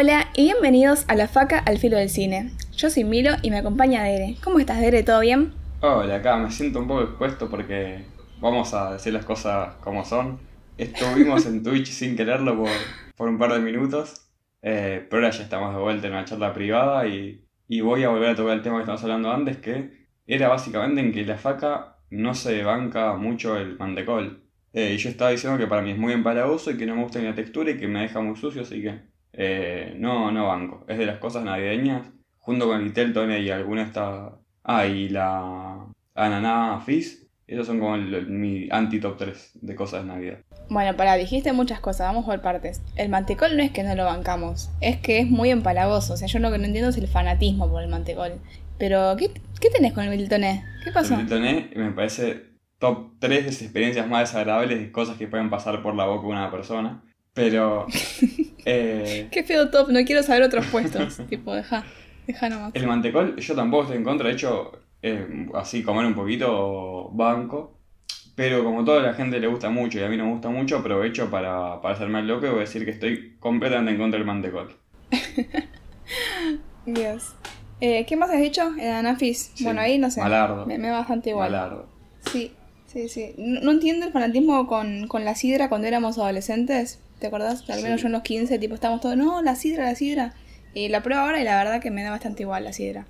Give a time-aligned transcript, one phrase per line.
[0.00, 2.52] Hola y bienvenidos a La Faca al Filo del Cine.
[2.74, 4.36] Yo soy Milo y me acompaña Dere.
[4.42, 5.02] ¿Cómo estás, Dere?
[5.02, 5.52] ¿Todo bien?
[5.82, 8.06] Hola, acá me siento un poco expuesto porque
[8.40, 10.40] vamos a decir las cosas como son.
[10.78, 12.70] Estuvimos en Twitch sin quererlo por,
[13.14, 14.26] por un par de minutos,
[14.62, 18.08] eh, pero ahora ya estamos de vuelta en una charla privada y, y voy a
[18.08, 21.36] volver a tocar el tema que estábamos hablando antes, que era básicamente en que la
[21.36, 24.44] faca no se banca mucho el mantecol.
[24.72, 27.02] Eh, y yo estaba diciendo que para mí es muy empalagoso y que no me
[27.02, 30.48] gusta ni la textura y que me deja muy sucio, así que eh, no, no
[30.48, 30.84] banco.
[30.88, 32.06] Es de las cosas navideñas,
[32.38, 34.32] junto con el Telton y alguna está...
[34.64, 37.26] Ah, y la Ananá Fizz.
[37.46, 40.38] Esos son como el- el- mi anti-top 3 de cosas de Navidad.
[40.68, 42.80] Bueno, para, dijiste muchas cosas, vamos por partes.
[42.94, 46.14] El mantecol no es que no lo bancamos, es que es muy empalagoso.
[46.14, 48.34] O sea, yo lo que no entiendo es el fanatismo por el mantecol.
[48.78, 50.64] Pero, ¿qué, qué tenés con el Miltoné?
[50.84, 51.14] ¿Qué pasó?
[51.14, 55.50] El Teltoné me parece top 3 de las experiencias más desagradables de cosas que pueden
[55.50, 57.02] pasar por la boca de una persona.
[57.34, 57.86] Pero...
[58.64, 61.20] eh, Qué feo top, no quiero saber otros puestos.
[61.28, 61.84] tipo, deja,
[62.26, 62.72] deja nomás.
[62.74, 64.72] El mantecol, yo tampoco estoy en contra, de hecho,
[65.02, 67.76] eh, así comer un poquito banco.
[68.36, 70.78] Pero como toda la gente le gusta mucho y a mí no me gusta mucho,
[70.78, 74.18] aprovecho para, para hacerme el loco y voy a decir que estoy completamente en contra
[74.18, 74.76] del mantecol.
[76.86, 77.34] Dios.
[77.80, 78.72] Eh, ¿Qué más has dicho?
[78.78, 79.52] El anafis.
[79.54, 80.22] Sí, Bueno, ahí no sé.
[80.22, 80.64] Malardo.
[80.64, 81.50] Me, me va bastante igual.
[81.50, 81.88] Malardo.
[82.32, 82.52] Sí,
[82.86, 83.34] sí, sí.
[83.36, 87.00] No, no entiendo el fanatismo con, con la sidra cuando éramos adolescentes.
[87.20, 87.68] ¿Te acordás?
[87.70, 88.02] Al menos Sí.
[88.02, 90.34] yo en los 15, tipo, estábamos todos, no, la sidra, la sidra.
[90.74, 93.06] Y la pruebo ahora y la verdad que me da bastante igual la sidra.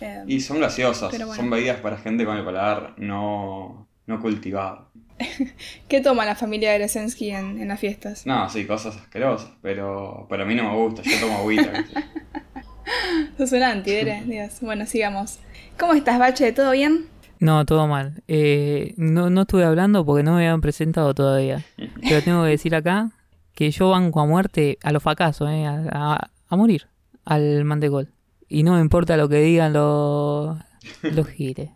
[0.00, 1.34] Eh, Y son gaseosas, bueno.
[1.34, 4.90] son bebidas para gente con el paladar no, no cultivado.
[5.88, 8.26] ¿Qué toma la familia de Lesensky en, en las fiestas?
[8.26, 11.72] No, sí, cosas asquerosas, pero, pero a mí no me gusta, yo tomo agüita.
[13.36, 14.22] Sos un anti, Dere.
[14.26, 14.58] Dios.
[14.60, 15.38] Bueno, sigamos.
[15.78, 16.52] ¿Cómo estás, Bache?
[16.52, 17.06] ¿Todo bien?
[17.40, 18.22] No, todo mal.
[18.28, 21.64] Eh, no, no estuve hablando porque no me habían presentado todavía.
[22.08, 23.10] Pero tengo que decir acá
[23.58, 26.86] que yo banco a muerte a los fracasos, eh, a, a- a morir
[27.24, 28.12] al mantecol.
[28.48, 30.56] Y no me importa lo que digan los,
[31.02, 31.70] los giles.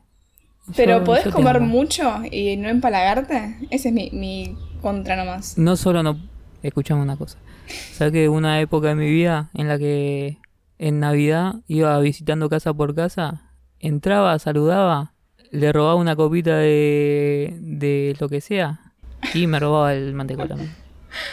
[0.76, 3.56] ¿Pero Yo- podés yo comer mucho y no empalagarte?
[3.71, 5.59] Ese es mi, mi contra nomás.
[5.59, 6.19] No solo no...
[6.62, 7.38] Escuchame una cosa.
[7.92, 10.38] ¿Sabes que una época de mi vida en la que
[10.78, 13.50] en Navidad iba visitando casa por casa,
[13.81, 15.15] entraba, saludaba,
[15.50, 18.92] le robaba una copita de, de lo que sea
[19.34, 20.71] y me robaba el mantecol también.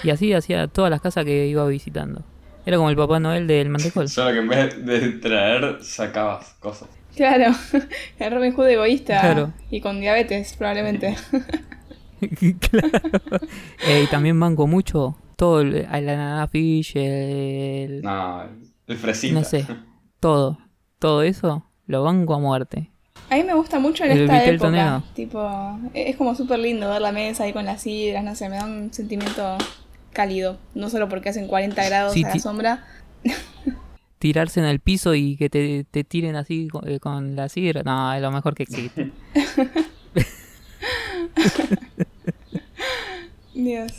[0.04, 2.24] Y así hacía todas las casas que iba visitando.
[2.66, 4.08] Era como el Papá Noel del mantecol.
[4.10, 6.90] Solo que en vez de traer, sacabas cosas.
[7.16, 7.54] Claro,
[8.20, 9.54] el Robin Hood egoísta Claro.
[9.72, 11.16] y con diabetes probablemente.
[12.60, 13.00] claro.
[13.88, 18.02] Eh, y también banco mucho todo el, el fish, el...
[18.02, 18.44] No,
[18.88, 19.34] el fresita.
[19.34, 19.66] No sé,
[20.20, 20.60] todo.
[21.00, 22.92] Todo eso lo banco a muerte.
[23.30, 25.04] A mí me gusta mucho en El esta época.
[25.16, 28.56] Tipo, es como súper lindo ver la mesa ahí con las sidras, no sé, me
[28.56, 29.58] da un sentimiento
[30.14, 30.58] cálido.
[30.74, 32.84] No solo porque hacen 40 grados Sí, a la sombra.
[34.18, 37.84] Tirarse en el piso y que te, te tiren así con, eh, con la sidra,
[37.84, 39.12] no, es lo mejor que existe.
[43.54, 43.92] Dios.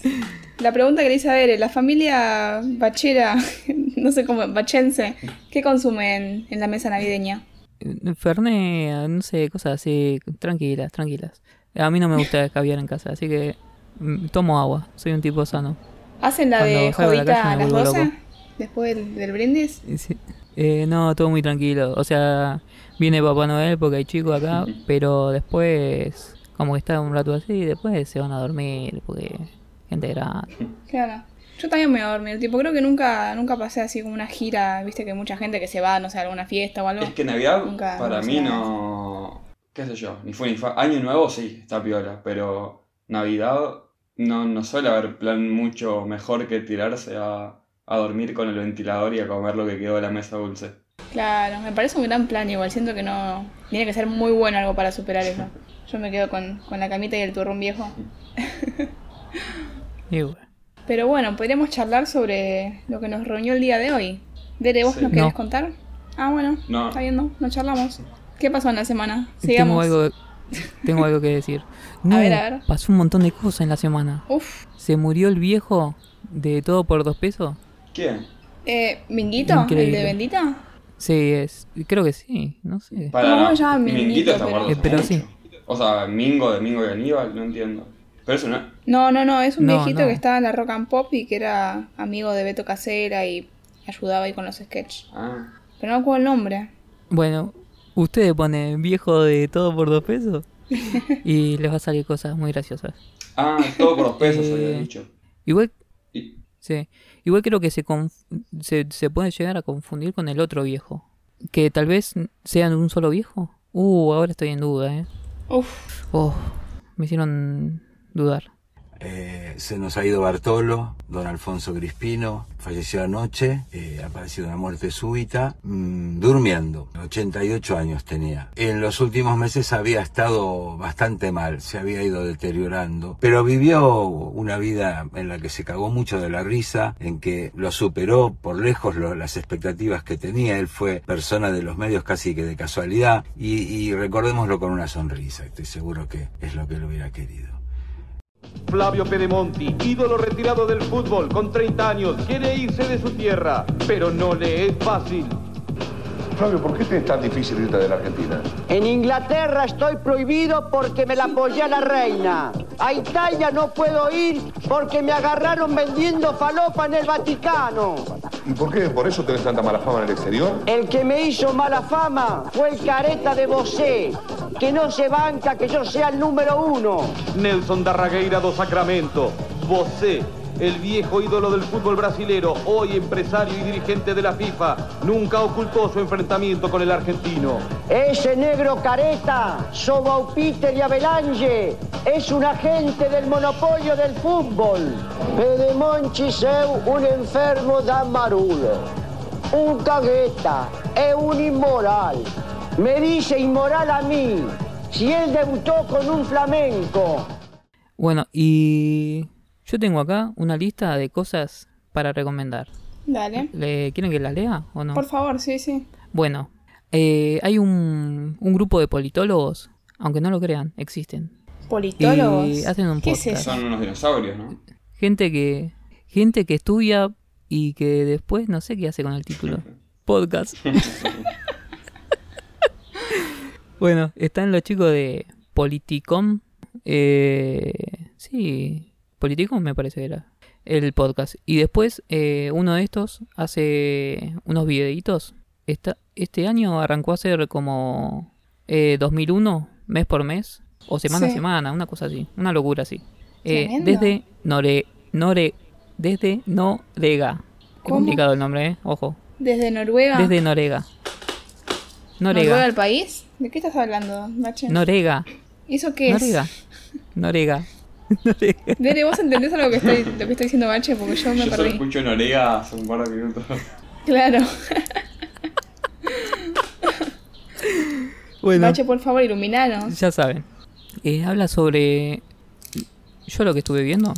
[0.59, 3.37] La pregunta que le hice a ver, la familia bachera,
[3.97, 5.15] no sé cómo, bachense,
[5.51, 7.43] ¿qué consumen en la mesa navideña?
[8.17, 11.41] Fernet, no sé, cosas así, tranquilas, tranquilas.
[11.75, 13.57] A mí no me gusta caviar en casa, así que
[13.99, 15.77] mm, tomo agua, soy un tipo sano.
[16.21, 18.05] ¿Hacen la Cuando de la jodita calle a las vuelvo 12?
[18.05, 18.17] loco.
[18.59, 19.83] Después del, del brindis.
[19.97, 20.19] Sí.
[20.57, 21.95] Eh, no, todo muy tranquilo.
[21.97, 22.61] O sea,
[22.99, 27.53] viene Papá Noel porque hay chicos acá, pero después, como que está un rato así,
[27.55, 29.39] y después se van a dormir porque
[29.89, 30.69] gente grande.
[30.89, 31.23] Claro.
[31.61, 34.27] Yo también me voy a dormir, tipo, creo que nunca, nunca pasé así como una
[34.27, 37.05] gira, viste que mucha gente que se va, no sé, a alguna fiesta o algo.
[37.05, 39.43] Es que Navidad Nunca- para mí no.
[39.75, 40.17] ¿Qué sé yo?
[40.25, 40.73] Ni fue ni fue.
[40.77, 43.59] Año nuevo sí, está piola, pero Navidad
[44.17, 49.15] no, no suele haber plan mucho mejor que tirarse a, a dormir con el ventilador
[49.15, 50.73] y a comer lo que quedó de la mesa dulce.
[51.13, 53.45] Claro, me parece un gran plan igual, siento que no...
[53.69, 55.45] Tiene que ser muy bueno algo para superar eso.
[55.93, 57.91] Yo me quedo con, con la camita y el turrón viejo.
[60.87, 64.21] Pero bueno, podríamos charlar sobre lo que nos reunió el día de hoy.
[64.59, 65.03] Dere, ¿vos Sí.
[65.03, 65.35] nos querés No.
[65.35, 65.71] contar?
[66.17, 66.89] Ah, bueno, No.
[66.89, 68.01] está viendo, nos charlamos.
[68.39, 69.29] ¿Qué pasó en la semana?
[69.39, 69.83] Sigamos.
[69.85, 70.15] Tengo algo,
[70.85, 71.63] tengo algo que decir.
[72.03, 72.61] No, ver, a ver.
[72.67, 74.25] pasó un montón de cosas en la semana.
[74.29, 75.95] Uf, Se murió el viejo
[76.31, 77.55] de todo por dos pesos.
[77.93, 78.27] ¿Quién?
[78.67, 79.67] eh, ¿Minguito?
[79.71, 80.55] ¿El de Bendita?
[80.97, 83.09] Sí, es, creo que sí, no sé.
[83.13, 85.23] Para No, no, ya, Minguito, Minguito está pero- muerto Eh, pero sí.
[85.67, 87.87] O sea, Mingo de Mingo y Aníbal, no entiendo.
[88.31, 88.63] Pero eso no.
[88.87, 90.07] No, no, no, es un No, viejito no.
[90.07, 93.49] que estaba en la rock and pop y que era amigo de Beto Casera y
[93.89, 95.09] ayudaba ahí con los sketches.
[95.13, 95.49] Ah.
[95.81, 96.71] Pero no me acuerdo el nombre.
[97.09, 97.53] Bueno,
[97.97, 100.45] ustedes ponen viejo de todo por dos pesos
[101.25, 102.95] y les va a salir cosas muy graciosas.
[103.37, 105.09] Ah, todo por los pesos Eh, había dicho.
[105.45, 105.73] Igual,
[106.13, 106.89] Y- Sí.
[107.25, 108.13] Igual creo que se, conf-
[108.61, 111.05] se, se puede llegar a confundir con el otro viejo.
[111.51, 113.51] Que tal vez sean un solo viejo.
[113.73, 115.07] Uh, ahora estoy en duda, eh.
[115.49, 116.33] Uf, Oh,
[116.97, 117.83] me hicieron
[118.15, 118.51] dudar.
[119.03, 124.59] Eh, se nos ha ido Bartolo, don Alfonso Crispino, falleció anoche, eh, ha padecido una
[124.59, 128.51] muerte súbita, mm, durmiendo, 88 años tenía.
[128.57, 134.59] En los últimos meses había estado bastante mal, se había ido deteriorando, pero vivió una
[134.59, 138.61] vida en la que se cagó mucho de la risa, en que lo superó por
[138.61, 143.25] lejos las expectativas que tenía, él fue persona de los medios casi que de casualidad,
[143.35, 147.60] y, y recordémoslo con una sonrisa, estoy seguro que es lo que él hubiera querido.
[148.71, 154.11] Flavio Pedemonti, ídolo retirado del fútbol con 30 años, quiere irse de su tierra, pero
[154.13, 155.27] no le es fácil.
[156.41, 158.41] Flavio, ¿por qué te es tan difícil irte de la Argentina?
[158.71, 162.51] En Inglaterra estoy prohibido porque me la apoyé a la reina.
[162.79, 167.97] A Italia no puedo ir porque me agarraron vendiendo falopa en el Vaticano.
[168.47, 168.89] ¿Y por qué?
[168.89, 170.53] ¿Por eso tenés tanta mala fama en el exterior?
[170.65, 174.13] El que me hizo mala fama fue el careta de Bosé,
[174.59, 177.03] que no se banca que yo sea el número uno.
[177.37, 179.31] Nelson Darragueira do Sacramento,
[179.69, 180.23] Bosé,
[180.61, 185.91] el viejo ídolo del fútbol brasilero, hoy empresario y dirigente de la FIFA, nunca ocultó
[185.91, 187.59] su enfrentamiento con el argentino.
[187.89, 194.95] Ese negro careta, Sobau Peter y Avelange, es un agente del monopolio del fútbol.
[195.37, 198.79] Pedemonchi seu un enfermo da marulo,
[199.53, 202.23] un cagueta, es un inmoral.
[202.77, 204.45] Me dice inmoral a mí,
[204.91, 207.27] si él debutó con un flamenco.
[207.97, 209.27] Bueno, y
[209.71, 212.69] yo tengo acá una lista de cosas para recomendar.
[213.07, 213.49] dale.
[213.53, 214.95] ¿Le, ¿Quieren que las lea o no?
[214.95, 215.87] Por favor, sí, sí.
[216.13, 216.51] Bueno,
[216.93, 221.31] eh, hay un, un grupo de politólogos, aunque no lo crean, existen.
[221.69, 222.49] Politólogos.
[222.49, 223.41] Y hacen un ¿Qué es podcast.
[223.43, 223.51] eso?
[223.53, 224.61] Son unos dinosaurios, ¿no?
[224.95, 225.73] Gente que
[226.09, 227.15] gente que estudia
[227.49, 229.59] y que después no sé qué hace con el título.
[230.05, 230.57] Podcast.
[233.79, 236.41] bueno, están los chicos de Politicom.
[236.85, 237.73] Eh,
[238.17, 238.90] sí,
[239.21, 240.27] Politicom me parece que era
[240.65, 241.37] el podcast.
[241.47, 245.35] Y después eh, uno de estos hace unos videitos.
[245.67, 248.35] Esta, este año arrancó a hacer como
[248.67, 251.33] eh, 2001, mes por mes, o semana Sí.
[251.33, 253.01] a semana, una cosa así, una locura así.
[253.45, 255.55] Eh, desde Nore, Nore,
[255.99, 257.45] desde Norega.
[257.85, 258.77] Complicado el nombre, ¿eh?
[258.83, 259.15] Ojo.
[259.39, 260.19] Desde Noruega.
[260.19, 260.85] Desde Norega.
[262.19, 262.67] ¿Noruega Norega.
[262.67, 263.25] el país?
[263.39, 264.69] ¿De qué estás hablando, Bache?
[264.69, 265.25] Norega.
[265.69, 266.21] ¿Y eso qué es?
[266.21, 266.47] Norega.
[267.15, 267.65] Norega.
[268.79, 270.97] Dere, ¿vos entendés algo que estoy, lo que estoy diciendo, Bache?
[270.97, 271.69] Porque yo me Yo perdí.
[271.71, 273.45] escucho Norega hace un par de minutos.
[274.07, 274.39] Claro.
[278.43, 279.99] Bueno, Bache, por favor, iluminanos.
[280.01, 280.45] ya saben.
[281.05, 282.23] Eh, habla sobre...
[283.27, 284.13] Yo lo que estuve viendo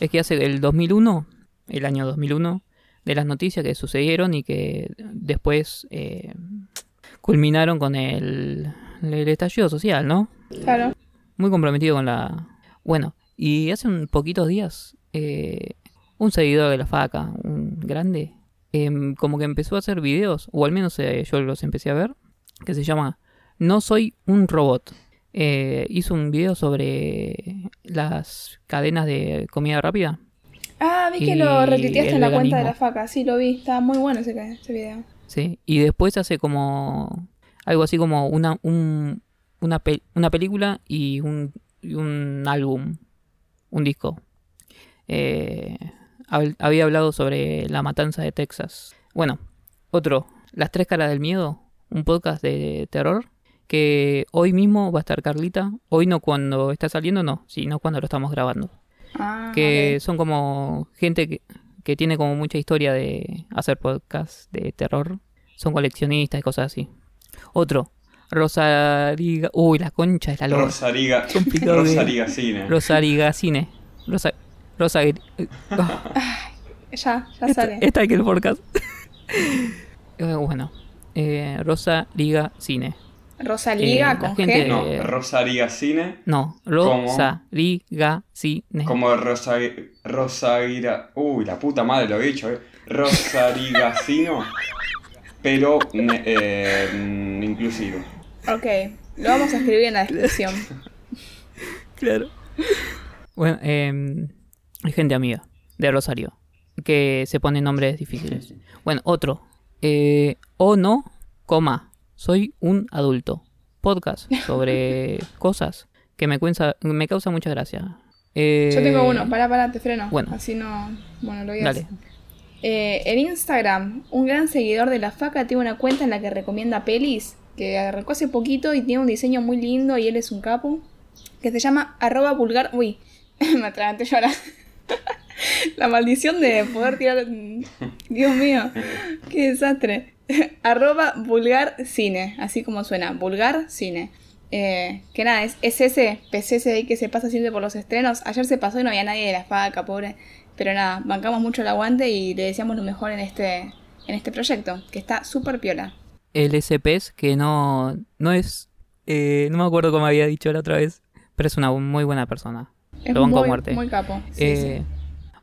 [0.00, 1.24] es que hace el 2001,
[1.68, 2.62] el año 2001,
[3.04, 6.34] de las noticias que sucedieron y que después eh,
[7.20, 8.72] culminaron con el,
[9.02, 10.28] el estallido social, ¿no?
[10.64, 10.92] Claro.
[11.36, 12.48] muy comprometido con la...
[12.84, 15.70] Bueno, y hace un poquitos días, eh,
[16.18, 18.34] un seguidor de la faca, un grande,
[18.72, 21.94] em, como que empezó a hacer videos, o al menos eh, yo los empecé a
[21.94, 22.14] ver,
[22.66, 23.18] que se llama
[23.58, 24.94] No soy un robot.
[25.32, 30.18] Eh, hizo un video sobre las cadenas de comida rápida.
[30.78, 33.06] Ah, vi que lo retuiteaste en la cuenta de la faca.
[33.06, 33.56] Sí, lo vi.
[33.56, 35.02] Estaba muy bueno ese, ese video.
[35.28, 35.58] ¿sí?
[35.66, 37.28] Y después hace como
[37.64, 39.22] algo así como una, un-
[39.60, 42.96] una, pe- una película y un, y un álbum,
[43.70, 44.20] un disco.
[45.08, 45.76] Eh,
[46.28, 48.94] hab- había hablado sobre la matanza de Texas.
[49.14, 49.38] Bueno,
[49.90, 51.60] otro, Las tres caras del miedo,
[51.90, 53.26] un podcast de terror
[53.68, 55.70] que hoy mismo va a estar Carlita.
[55.88, 58.68] Hoy no cuando está saliendo, no, sino cuando lo estamos grabando.
[59.14, 61.42] Ah, que son como gente que,
[61.84, 65.20] que tiene como mucha historia de hacer podcasts de terror.
[65.56, 66.88] Son coleccionistas y cosas así.
[67.52, 67.92] Otro,
[68.30, 69.50] Rosariga.
[69.52, 70.62] Uy, la concha de la loca.
[70.66, 71.26] Rosariga.
[71.32, 72.66] Complicado de- Rosariga Cine.
[72.68, 73.68] Rosariga Cine.
[74.06, 74.32] Rosa.
[74.78, 75.02] Rosa.
[75.02, 75.14] eh,
[75.70, 76.50] ah,
[76.92, 77.78] Ya, ya esta, sale.
[77.80, 78.60] esta que el podcast.
[80.18, 80.70] Eh, bueno,
[81.14, 82.94] eh, Rosa Liga Cine.
[83.38, 84.68] Rosaliga eh, la con gente- G.
[84.68, 86.16] No, Rosariga Cine.
[86.26, 87.06] No, ¿Cómo?
[87.06, 88.84] Rosa Liga Cine.
[88.84, 89.54] Como Rosa,
[90.04, 91.10] Rosagira.
[91.14, 92.58] Uy, la puta madre lo he dicho, eh.
[92.86, 94.44] Rosarigacino.
[95.40, 96.90] Pero ne- eh,
[97.42, 98.00] inclusivo.
[98.48, 98.66] Ok,
[99.16, 100.54] lo vamos a escribir en la descripción.
[101.96, 102.30] Claro.
[103.36, 103.92] Bueno, eh,
[104.82, 105.42] hay gente amiga
[105.78, 106.32] de Rosario
[106.84, 108.54] que se pone nombres difíciles.
[108.84, 109.42] Bueno, otro.
[109.82, 111.04] Eh, o no,
[111.46, 113.42] coma, soy un adulto.
[113.82, 117.96] Podcast sobre cosas que me, cuenza, me causa mucha gracia.
[118.34, 120.08] Eh, Yo tengo uno, pará, pará, te freno.
[120.10, 120.30] bueno.
[120.34, 120.90] Así no.
[121.22, 121.80] Bueno, lo voy a Dale.
[121.80, 121.92] hacer.
[122.62, 126.28] Eh, en Instagram, un gran seguidor de la faca tiene una cuenta en la que
[126.28, 130.30] recomienda pelis, que arrancó hace poquito y tiene un diseño muy lindo y él es
[130.32, 130.80] un capo,
[131.42, 132.70] que se llama arroba vulgar...
[132.72, 132.98] Uy,
[133.56, 134.30] me atraganté yo ahora.
[135.76, 137.26] la maldición de poder tirar...
[138.08, 138.70] Dios mío,
[139.28, 140.14] qué desastre.
[140.62, 144.10] arroba vulgar cine, así como suena, vulgar cine.
[144.52, 148.22] Eh, que nada, es, es ese PCS ahí que se pasa siempre por los estrenos.
[148.24, 150.16] Ayer se pasó y no había nadie de la faca, pobre.
[150.56, 153.72] Pero nada, bancamos mucho el aguante y le deseamos lo mejor en este,
[154.06, 155.94] en este proyecto, que está súper piola.
[156.34, 158.68] El SPS, que no, no es.
[159.06, 161.02] eh, no me acuerdo cómo había dicho la otra vez,
[161.36, 162.70] pero es una muy buena persona.
[163.04, 163.72] Es Lo banco a muy, muerte.
[163.72, 164.20] muy capo.
[164.32, 164.82] Sí, Eh,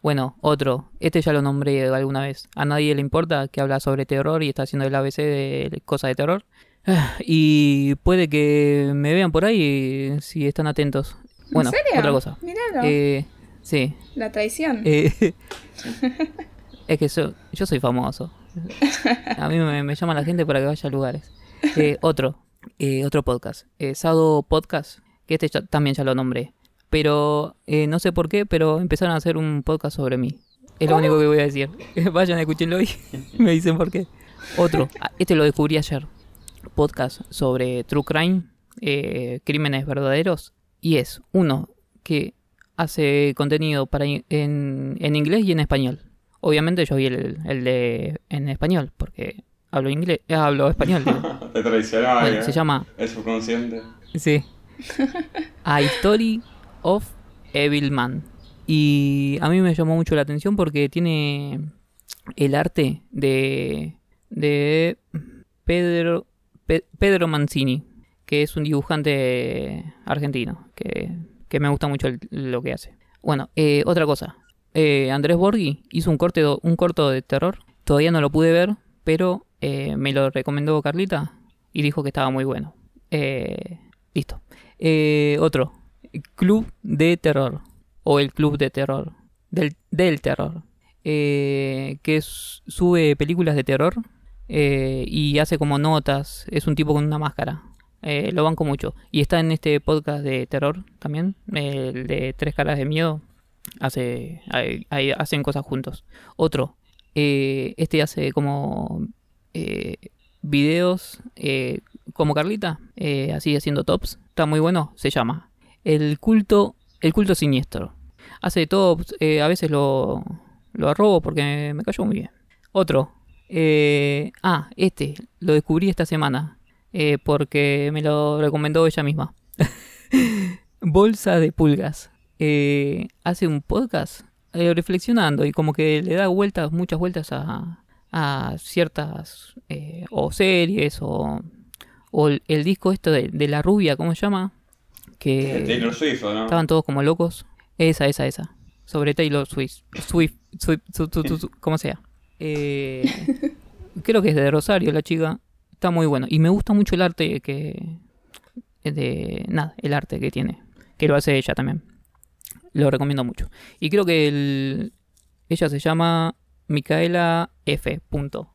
[0.01, 0.89] Bueno, otro.
[0.99, 2.47] Este ya lo nombré alguna vez.
[2.55, 6.09] A nadie le importa que habla sobre terror y está haciendo el ABC de cosas
[6.09, 6.45] de terror.
[7.19, 11.17] Y puede que me vean por ahí si están atentos.
[11.51, 11.99] Bueno, ¿En serio?
[11.99, 12.37] otra cosa.
[12.83, 13.25] Eh,
[13.61, 13.93] sí.
[14.15, 14.81] La traición.
[14.85, 15.11] Eh,
[16.87, 18.31] es que so- yo soy famoso.
[19.37, 21.31] A mí me, me llama la gente para que vaya a lugares.
[21.75, 22.37] Eh, otro,
[22.79, 23.65] eh, otro podcast.
[23.79, 26.53] Eh, Sado Podcast, que este ya- también ya lo nombré.
[26.89, 30.39] Pero eh, no sé por qué, pero empezaron a hacer un podcast sobre mí.
[30.79, 31.69] Es lo único que voy a decir.
[32.13, 32.87] Vayan, escúchenlo y
[33.37, 34.07] me dicen por qué.
[34.57, 36.05] Otro, ah, este lo descubrí ayer.
[36.75, 38.43] Podcast sobre True Crime,
[39.43, 40.53] crímenes verdaderos.
[40.79, 41.69] Y es uno
[42.03, 42.35] que
[42.77, 46.01] hace contenido para en, en inglés y en español.
[46.47, 51.03] Obviamente yo vi el, el de en español, porque hablo inglés, eh, hablo español.
[51.03, 51.19] digo.
[51.53, 52.43] Te traicionaba, Bueno, ¿eh?
[52.43, 53.81] se llama El subconsciente.
[54.15, 54.43] Sí.
[55.65, 56.41] A Story
[56.83, 57.05] of
[57.53, 58.23] Evil Man.
[58.65, 61.59] Y a mí me llamó mucho la atención porque tiene
[62.37, 63.97] el arte de,
[64.29, 64.97] de
[65.65, 66.27] Pedro,
[66.65, 67.83] Pe- Pedro Mancini,
[68.25, 71.11] que es un dibujante argentino, que,
[71.49, 72.95] que me gusta mucho el- lo que hace.
[73.21, 74.37] Bueno, eh, otra cosa.
[74.73, 77.59] Eh, Andrés Borghi hizo un, corte, un corto de terror.
[77.83, 81.33] Todavía no lo pude ver, pero eh, me lo recomendó Carlita
[81.73, 82.75] y dijo que estaba muy bueno.
[83.11, 83.79] Eh,
[84.13, 84.41] listo.
[84.79, 85.73] Eh, otro.
[86.35, 87.61] Club de Terror.
[88.03, 89.13] O el Club de Terror.
[89.49, 90.63] Del, del Terror.
[91.03, 93.93] Eh, que sube películas de terror.
[94.47, 96.45] y hace como notas.
[96.49, 97.63] Es un tipo con una máscara.
[98.01, 98.95] Lo banco mucho.
[99.11, 101.35] Y está en este podcast de terror también.
[101.51, 103.21] El de Tres Caras de Miedo.
[103.79, 104.41] Hace,
[105.17, 106.05] hacen cosas juntos.
[106.35, 106.77] Otro.
[107.15, 109.07] eh, este hace como
[109.53, 109.95] eh,
[110.41, 111.79] videos eh,
[112.13, 112.79] como Carlita,
[113.33, 114.19] así haciendo tops.
[114.29, 115.51] Está muy bueno, se llama
[115.83, 117.93] El culto, el culto siniestro.
[118.41, 120.23] Hace tops, a veces lo,
[120.73, 122.31] lo arrobo porque me cayó muy bien.
[122.71, 123.11] Otro,
[124.43, 126.59] ah, este, lo descubrí esta semana
[127.23, 129.33] porque me lo recomendó ella misma.
[130.81, 132.11] Bolsa de pulgas.
[132.39, 134.21] Eh, hace un podcast
[134.53, 140.31] eh, reflexionando y como que le da vueltas, muchas vueltas a, a ciertas eh, o
[140.31, 141.41] series o,
[142.11, 144.51] o el, el disco esto de, de la rubia, ¿cómo se llama?
[145.19, 147.45] Que Taylor Swift, estaban todos como locos.
[147.79, 148.55] Esa, esa, esa.
[148.85, 149.81] Sobre Taylor Swift.
[150.07, 151.99] Swift, Swift, su- su- su- su- como sea.
[152.39, 153.03] Eh,
[154.03, 155.39] creo que es de Rosario la chica.
[155.73, 156.27] Está muy bueno.
[156.29, 157.97] Y me gusta mucho el arte que...
[158.83, 160.61] De, nada, el arte que tiene.
[160.97, 161.83] Que lo hace ella también.
[162.73, 163.49] Lo recomiendo mucho.
[163.79, 164.93] Y creo que el,
[165.49, 166.35] ella se llama
[166.67, 167.99] Micaela F.
[168.09, 168.53] Punto.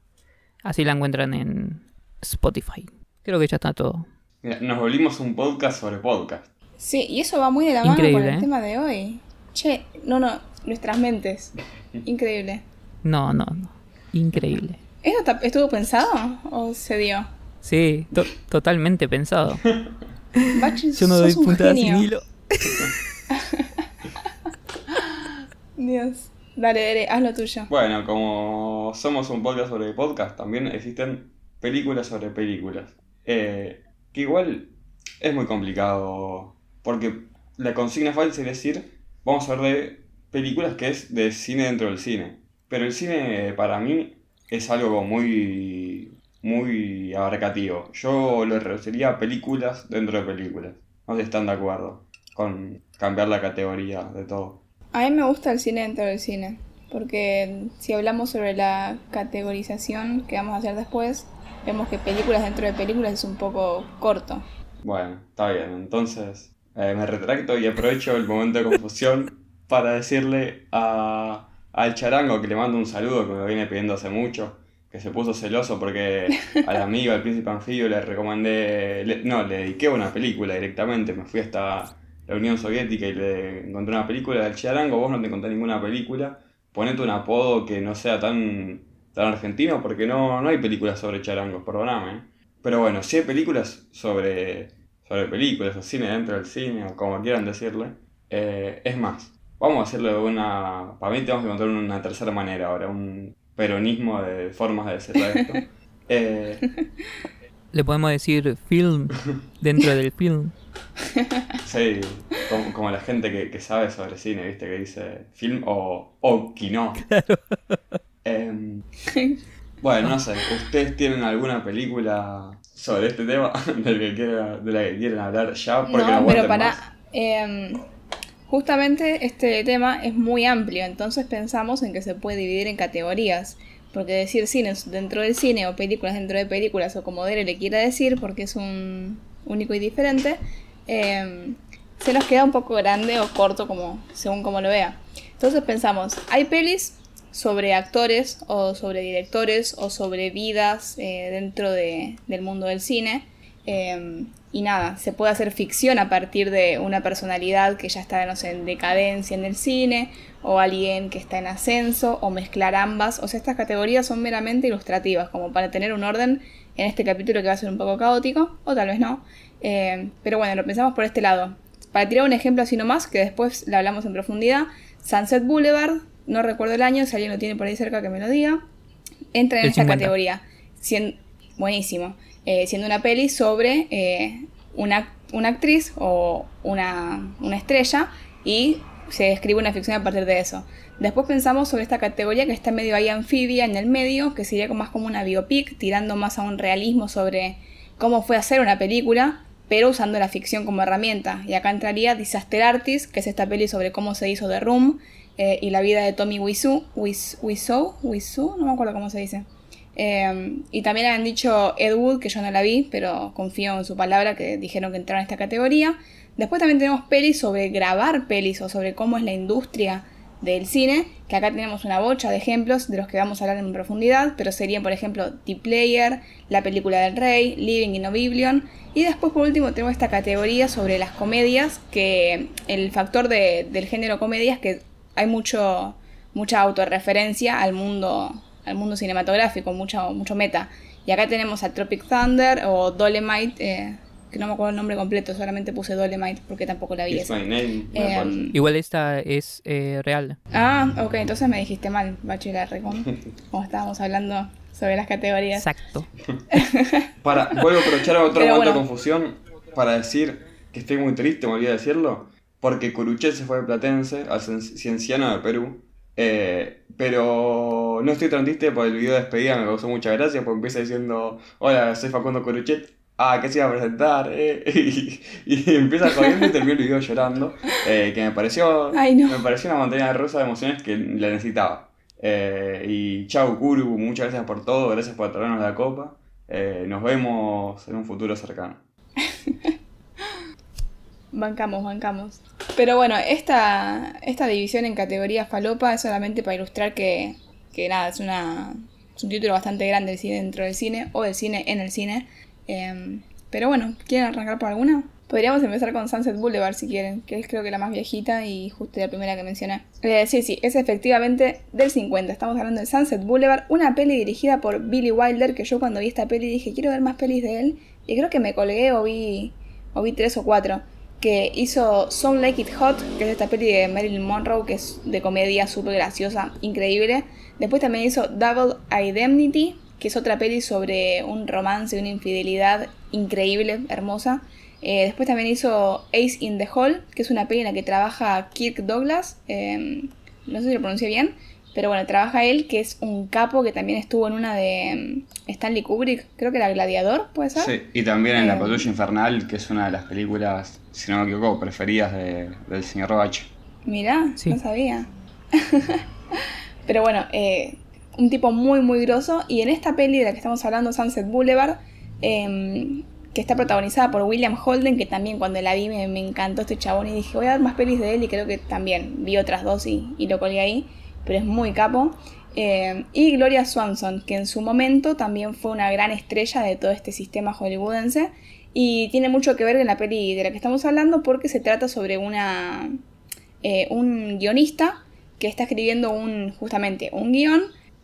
[0.63, 1.91] Así la encuentran en
[2.21, 2.87] Spotify.
[3.23, 4.07] Creo que ya está todo.
[4.43, 6.47] Mira, nos volvimos un podcast sobre podcast.
[6.77, 8.41] Sí, y eso va muy de la mano Increíble, con el ¿eh?
[8.41, 9.21] tema de hoy.
[9.55, 11.53] Che, no, no, nuestras mentes.
[12.05, 12.63] Increíble.
[13.05, 13.69] No, no, no.
[14.13, 14.79] Increíble.
[15.03, 17.27] ¿Esto está- estuvo pensado o se dio?
[17.61, 19.59] Sí, to- totalmente pensado.
[20.61, 22.21] Bachi, Yo no doy puntada sin hilo.
[25.77, 26.31] Dios.
[26.57, 27.67] Dale, dale, haz lo tuyo.
[27.71, 32.95] Bueno, como somos un podcast sobre podcast, también existen películas sobre películas.
[33.25, 33.83] Eh,
[34.13, 34.69] que igual
[35.21, 40.89] es muy complicado, porque la consigna fácil es decir, vamos a hablar de películas que
[40.89, 42.39] es de cine dentro del cine.
[42.69, 44.15] Pero el cine para mí
[44.51, 47.91] es algo muy, muy abarcativo.
[47.93, 50.75] Yo lo reduciría a películas dentro de películas.
[51.07, 52.05] No sé están de acuerdo
[52.35, 54.63] con cambiar la categoría de todo.
[54.93, 56.59] A mí me gusta el cine dentro del cine,
[56.91, 61.27] porque si hablamos sobre la categorización que vamos a hacer después,
[61.67, 64.43] vemos que películas dentro de películas es un poco corto.
[64.83, 65.73] Bueno, está bien.
[65.73, 72.41] Entonces, eh, me retracto y aprovecho el momento de confusión para decirle a, al charango
[72.41, 74.59] que le mando un saludo que me viene pidiendo hace mucho,
[74.91, 76.29] que se puso celoso porque
[76.67, 81.25] al amigo, al príncipe anfibio, le recomendé, le- no, le dediqué una película directamente, me
[81.25, 85.27] fui hasta la Unión Soviética y le encontré una película del charango, vos no te
[85.27, 86.41] encontrás ninguna película,
[86.73, 91.23] ponete un apodo que no sea tan, tan argentino porque no, no hay películas sobre
[91.23, 92.23] charangos, perdóname.
[92.63, 94.69] Pero bueno, sí hay películas sobre,
[95.09, 97.95] sobre películas o cine dentro del cine o como quieran decirle.
[98.31, 100.99] Eh, es más, vamos a hacerlo de una...
[101.01, 105.27] Para mí tenemos que encontrar una tercera manera ahora, un peronismo de formas de decirlo
[105.27, 105.53] esto.
[106.09, 106.59] Eh,
[107.73, 109.09] Le podemos decir film
[109.61, 110.51] dentro del film.
[111.67, 112.01] Sí,
[112.51, 114.67] como, como la gente que, que sabe sobre cine, ¿viste?
[114.67, 116.93] Que dice film o, o kino.
[118.25, 118.83] Em,
[119.83, 124.85] bueno, no sé, ¿ustedes tienen alguna película sobre este tema del que quiera- de la
[124.85, 125.83] que quieren hablar ya?
[125.83, 126.97] Porque no, No, pero para.
[127.13, 127.73] em,
[128.47, 133.57] justamente este tema es muy amplio, entonces pensamos en que se puede dividir en categorías.
[133.93, 137.59] Porque decir cines dentro del cine o películas dentro de películas o como Dere le
[137.59, 140.37] quiera decir, porque es un único y diferente,
[140.87, 141.55] em,
[141.99, 144.97] se nos queda un poco grande o corto como según como lo vea.
[145.33, 146.95] Entonces pensamos, hay pelis
[147.31, 153.25] sobre actores o sobre directores o sobre vidas eh, dentro de- del mundo del cine.
[153.67, 154.25] eh,
[154.55, 158.37] y nada, se puede hacer ficción a partir de una personalidad que ya está, no
[158.37, 160.11] sé, en decadencia en el cine,
[160.43, 163.19] o alguien que está en ascenso, o mezclar ambas.
[163.21, 166.43] O sea, estas categorías son meramente ilustrativas, como para tener un orden
[166.77, 169.25] en este capítulo que va a ser un poco caótico, o tal vez no.
[169.63, 171.57] Eh, pero bueno, lo pensamos por este lado.
[171.93, 174.65] Para tirar un ejemplo así nomás, que después le hablamos en profundidad,
[175.05, 178.19] Sunset Boulevard, no recuerdo el año, si alguien lo tiene por ahí cerca que me
[178.21, 178.61] lo diga,
[179.33, 179.99] entra en El esta 50.
[180.05, 180.43] categoría.
[180.81, 181.17] Sien-
[181.59, 182.17] buenísimo.
[182.47, 188.11] Eh, siendo una peli sobre eh, una, una actriz o una, una estrella
[188.45, 188.79] y
[189.11, 190.65] se escribe una ficción a partir de eso.
[190.99, 194.69] Después pensamos sobre esta categoría que está medio ahí anfibia en el medio, que sería
[194.73, 197.57] más como una biopic, tirando más a un realismo sobre
[197.99, 201.43] cómo fue hacer una película, pero usando la ficción como herramienta.
[201.49, 204.99] Y acá entraría Disaster Artist, que es esta peli sobre cómo se hizo The Room
[205.39, 209.21] eh, y la vida de Tommy Wiseau, Wis- Wiseau, Wiseau, no me acuerdo cómo se
[209.21, 209.45] dice.
[209.97, 213.87] Eh, y también han dicho Ed Wood, que yo no la vi, pero confío en
[213.87, 215.99] su palabra, que dijeron que entraron en esta categoría.
[216.37, 220.05] Después también tenemos pelis sobre grabar pelis o sobre cómo es la industria
[220.43, 223.57] del cine, que acá tenemos una bocha de ejemplos de los que vamos a hablar
[223.65, 228.69] en profundidad, pero serían por ejemplo The Player, La película del rey, Living in Oblivion,
[228.95, 233.87] y después por último tenemos esta categoría sobre las comedias, que el factor de- del
[233.87, 234.83] género comedia es que
[235.15, 235.95] hay mucho,
[236.35, 240.69] mucha autorreferencia al mundo, al mundo cinematográfico, mucho, mucho meta.
[241.07, 243.97] Y acá tenemos a Tropic Thunder o Dolemite, eh,
[244.33, 247.25] que no me acuerdo el nombre completo, solamente puse Dolemite porque tampoco la vi It's
[247.25, 247.37] esa.
[247.37, 248.51] my name, me parece.
[248.55, 250.39] Igual esta es eh, real.
[250.53, 253.05] Ah, ok, entonces me dijiste mal, bachiller Recon,
[253.51, 255.59] como estábamos hablando sobre las categorías.
[255.67, 256.07] Exacto.
[257.23, 259.35] Para, vuelvo a aprovechar otro Pero momento de confusión
[259.75, 260.41] para decir
[260.73, 262.29] que estoy muy triste, me olvidé de decirlo,
[262.61, 265.83] porque Curuchet se fue de Platense, al cien- Cienciano de Perú.
[266.17, 270.45] Eh, pero no estoy tan triste porque el video de despedida me causó mucha gracia,
[270.45, 272.91] porque empieza diciendo, hola, soy Facundo Curuchet.
[273.25, 274.65] Ah, que se iba a presentar, eh.
[274.75, 277.55] y, y empieza jodiendo y termina el video llorando.
[277.87, 279.29] eh, que me pareció, Ay, no.
[279.29, 281.89] me pareció una montaña rusa de emociones que la necesitaba.
[282.21, 286.17] Eh, y chau, Kuru, muchas gracias por todo, gracias por traernos la copa.
[286.87, 288.77] Nos vemos en un futuro cercano.
[291.35, 292.41] Bancamos, bancamos.
[292.77, 297.37] Pero bueno, esta, esta división en categorías falopa es solamente para ilustrar que,
[297.73, 298.75] que nada, es, una,
[299.17, 301.91] es un título bastante grande del cine dentro del cine o del cine en el
[301.91, 302.29] cine.
[302.67, 305.05] Em, pero bueno, ¿quieren arrancar por alguna?
[305.29, 308.69] Podríamos empezar con Sunset Boulevard si quieren, que es creo que la más viejita y
[308.69, 309.83] justo la primera que mencioné.
[310.03, 312.31] Eh, sí, sí, es efectivamente del 50.
[312.31, 316.09] Estamos hablando de Sunset Boulevard, una peli dirigida por Billy Wilder, que yo cuando vi
[316.09, 317.79] esta peli dije, quiero ver más pelis de él.
[318.07, 319.53] Y creo que me colgué o vi,
[319.95, 320.83] o vi tres o cuatro.
[321.21, 325.01] Que hizo Some Like It Hot, que es esta peli de Marilyn Monroe, que es
[325.05, 327.25] de comedia súper graciosa, increíble.
[327.59, 332.89] Después también hizo Double Indemnity, que es otra peli sobre un romance y una infidelidad
[333.13, 334.43] increíble, hermosa.
[334.83, 337.85] Eh, después también hizo Ace in the Hall, que es una peli en la que
[337.85, 339.39] trabaja Kirk Douglas.
[339.47, 340.03] eh,
[340.49, 341.37] no sé si lo pronuncié bien,
[341.73, 345.51] pero bueno, trabaja él, que es un capo que también estuvo en una de mm,
[345.53, 347.63] Stanley Kubrick, creo que era Gladiador, ¿puede ser?
[347.63, 351.13] Sí, y también en La Eh, Patrulla Infernal, que es una de las películas, si
[351.13, 353.39] no me equivoco, preferidas de- del señor Bach.
[353.85, 354.51] Mirá, Sí.
[354.51, 355.07] no sabía.
[356.87, 357.77] Pero bueno, eh,
[358.19, 359.43] un tipo muy, muy grosso.
[359.49, 361.79] Y en esta peli de la que estamos hablando, Sunset Boulevard,
[362.21, 363.03] em,
[363.35, 367.09] que está protagonizada por William Holden, que también cuando la vi me, encantó este chabón
[367.09, 369.65] y dije, voy a ver más pelis de él y creo que también vi otras
[369.65, 370.87] dos y, y lo colgué ahí,
[371.25, 372.13] pero es muy capo.
[372.55, 376.91] Eh, y Gloria Swanson, que en su momento también fue una gran estrella de todo
[376.91, 378.31] este sistema hollywoodense
[378.75, 381.61] Y tiene mucho que ver en la peli de la que estamos hablando porque se
[381.61, 382.91] trata sobre una
[383.63, 385.05] eh, un guionista
[385.39, 387.63] que está escribiendo un justamente un guion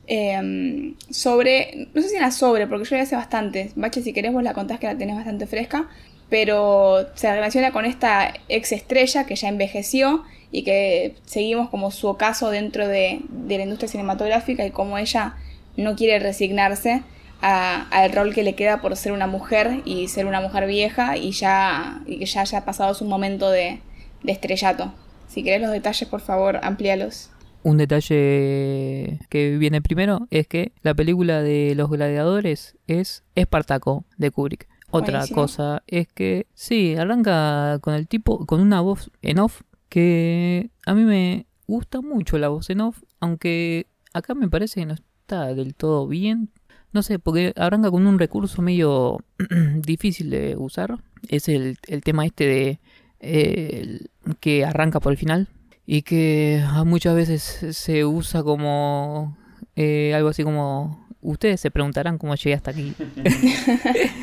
[0.09, 4.33] em, sobre, no sé si era sobre, porque yo ya hace bastante, Bache si querés
[4.33, 5.89] vos la contás que la tenés bastante fresca,
[6.31, 12.09] pero se relaciona con esta ex estrella que ya envejeció y que seguimos como su
[12.09, 15.37] ocaso dentro de, la industria cinematográfica y cómo ella
[15.77, 17.03] no quiere resignarse
[17.41, 21.31] al rol que le queda por ser una mujer y ser una mujer vieja y
[21.31, 23.81] ya que ya haya pasado su momento de,
[24.23, 24.93] de estrellato.
[25.29, 27.31] Si querés los detalles, por favor, amplíalos.
[27.69, 34.31] Un detalle que viene primero es que la película de los gladiadores es Espartaco de
[34.31, 34.67] Kubrick.
[34.91, 35.43] Otra Buenísimo.
[35.43, 40.95] cosa es que sí, arranca con el tipo, con una voz en off que a
[40.95, 45.53] mí me gusta mucho la voz en off, aunque acá me parece que no está
[45.53, 46.49] del todo bien.
[46.95, 49.19] No sé, porque arranca con un recurso medio
[49.83, 51.03] difícil de usar.
[51.29, 52.81] Es el, el tema este de
[53.21, 54.07] eh,
[54.41, 55.49] que arranca por el final
[55.91, 57.43] y que ah, muchas veces
[57.75, 59.39] se usa como
[59.75, 62.93] eh, algo así como ustedes se preguntarán cómo llegué hasta aquí.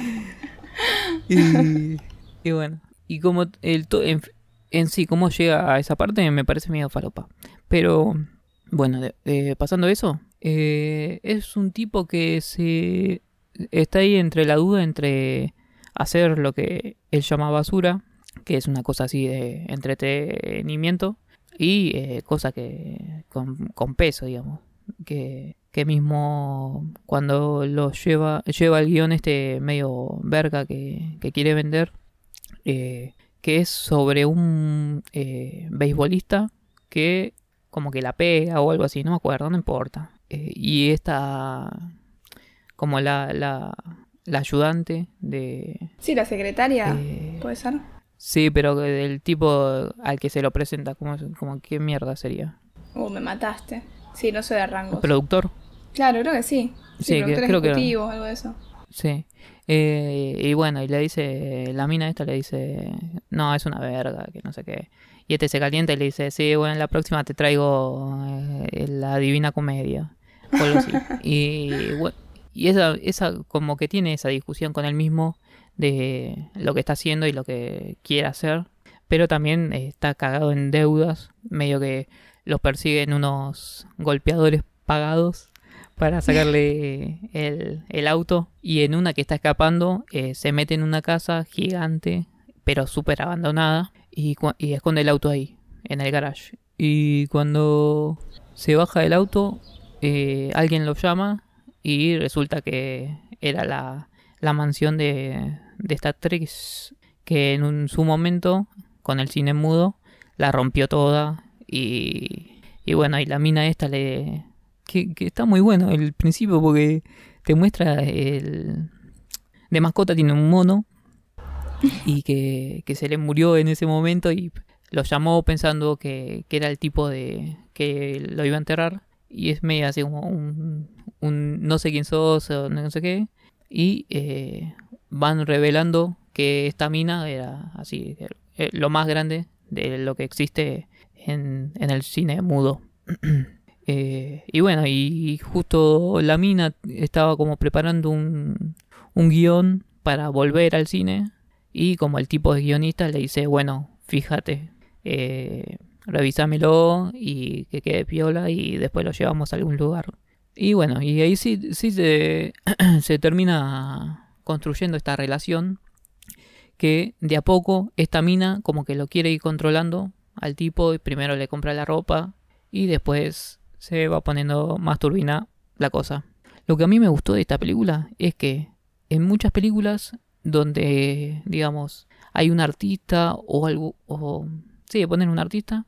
[1.27, 1.97] Y,
[2.43, 4.21] y bueno y como el to- en,
[4.71, 7.27] en sí cómo llega a esa parte me parece medio faropa
[7.67, 8.13] pero
[8.71, 13.21] bueno de- pasando eso eh, es un tipo que se
[13.71, 15.53] está ahí entre la duda entre
[15.95, 18.03] hacer lo que él llama basura
[18.43, 21.17] que es una cosa así de entretenimiento
[21.57, 24.59] y eh, cosa que con, con peso digamos
[25.05, 31.53] que, que mismo cuando lo lleva lleva el guion este medio verga que, que quiere
[31.53, 31.91] vender
[32.65, 36.49] eh, que es sobre un eh, beisbolista
[36.89, 37.33] que
[37.69, 41.69] como que la pega o algo así no me acuerdo no importa Eh, y esta
[42.75, 43.73] como la, la,
[44.25, 46.97] la ayudante de Sí, la secretaria,
[47.41, 47.73] puede ser.
[48.17, 52.57] Sí, pero del tipo al que se lo presenta, como, como qué mierda sería.
[52.95, 53.83] Uh, me mataste.
[54.13, 54.99] Sí, no sé de rangos.
[55.01, 55.49] ¿Productor?
[55.93, 56.73] Claro, creo que sí.
[56.99, 58.55] Sí, Sí, que- productor creo que- ejecutivo, algo de eso.
[58.89, 59.25] Sí.
[59.67, 62.91] Eh, y bueno, y le dice, la mina esta le dice,
[63.29, 64.89] no, es una verga, que no sé qué.
[65.27, 68.17] Y este se calienta y le dice, sí, bueno, en la próxima te traigo
[68.71, 70.15] eh, la Divina Comedia.
[70.53, 70.91] O algo así.
[71.23, 72.13] y bue-
[72.53, 75.35] y esa, esa, como que tiene esa discusión con él mismo
[75.77, 78.65] de lo que está haciendo y lo que quiere hacer.
[79.07, 82.07] Pero también eh, está cagado en deudas, medio que
[82.43, 85.51] los persiguen unos golpeadores pagados
[85.95, 90.83] para sacarle el, el auto y en una que está escapando eh, se mete en
[90.83, 92.27] una casa gigante
[92.65, 98.19] pero súper abandonada y, y esconde el auto ahí en el garage y cuando
[98.53, 99.61] se baja del auto
[100.01, 101.43] eh, alguien lo llama
[101.81, 104.09] y resulta que era la,
[104.39, 108.67] la mansión de, de esta actriz que en un- su momento
[109.01, 109.95] con el cine mudo
[110.37, 114.45] la rompió toda y, y bueno y la mina esta le
[114.85, 117.03] que, está muy bueno el principio porque
[117.43, 118.89] te muestra el
[119.71, 120.85] de mascota tiene un mono
[122.05, 124.51] y que, que se le murió en ese momento y
[124.91, 129.49] lo llamó pensando que, que era el tipo de que lo iba a enterrar y
[129.49, 130.87] es medio así como un,
[131.19, 133.27] un no sé quién sos o no sé qué
[133.69, 134.73] y eh,
[135.15, 138.17] van revelando que esta mina era así
[138.57, 142.81] eh, lo más grande de lo que existe en, en el cine mudo
[143.87, 148.73] Eh, y bueno, y justo la mina estaba como preparando un,
[149.13, 151.31] un guion para volver al cine.
[151.71, 154.71] Y como el tipo de guionista le dice, bueno, fíjate,
[155.03, 160.05] eh, revísamelo y que quede piola y después lo llevamos a algún lugar.
[160.55, 162.53] Y bueno, y ahí sí, sí se,
[163.01, 165.79] se termina construyendo esta relación
[166.77, 170.99] que de a poco esta mina como que lo quiere ir controlando al tipo y
[170.99, 172.33] primero le compra la ropa
[172.71, 176.25] y después se va poniendo más turbina la cosa.
[176.67, 178.69] Lo que a mí me gustó de esta película es que
[179.09, 184.47] en muchas películas donde, digamos, hay un artista o algo, o
[184.89, 185.85] sí, ponen un artista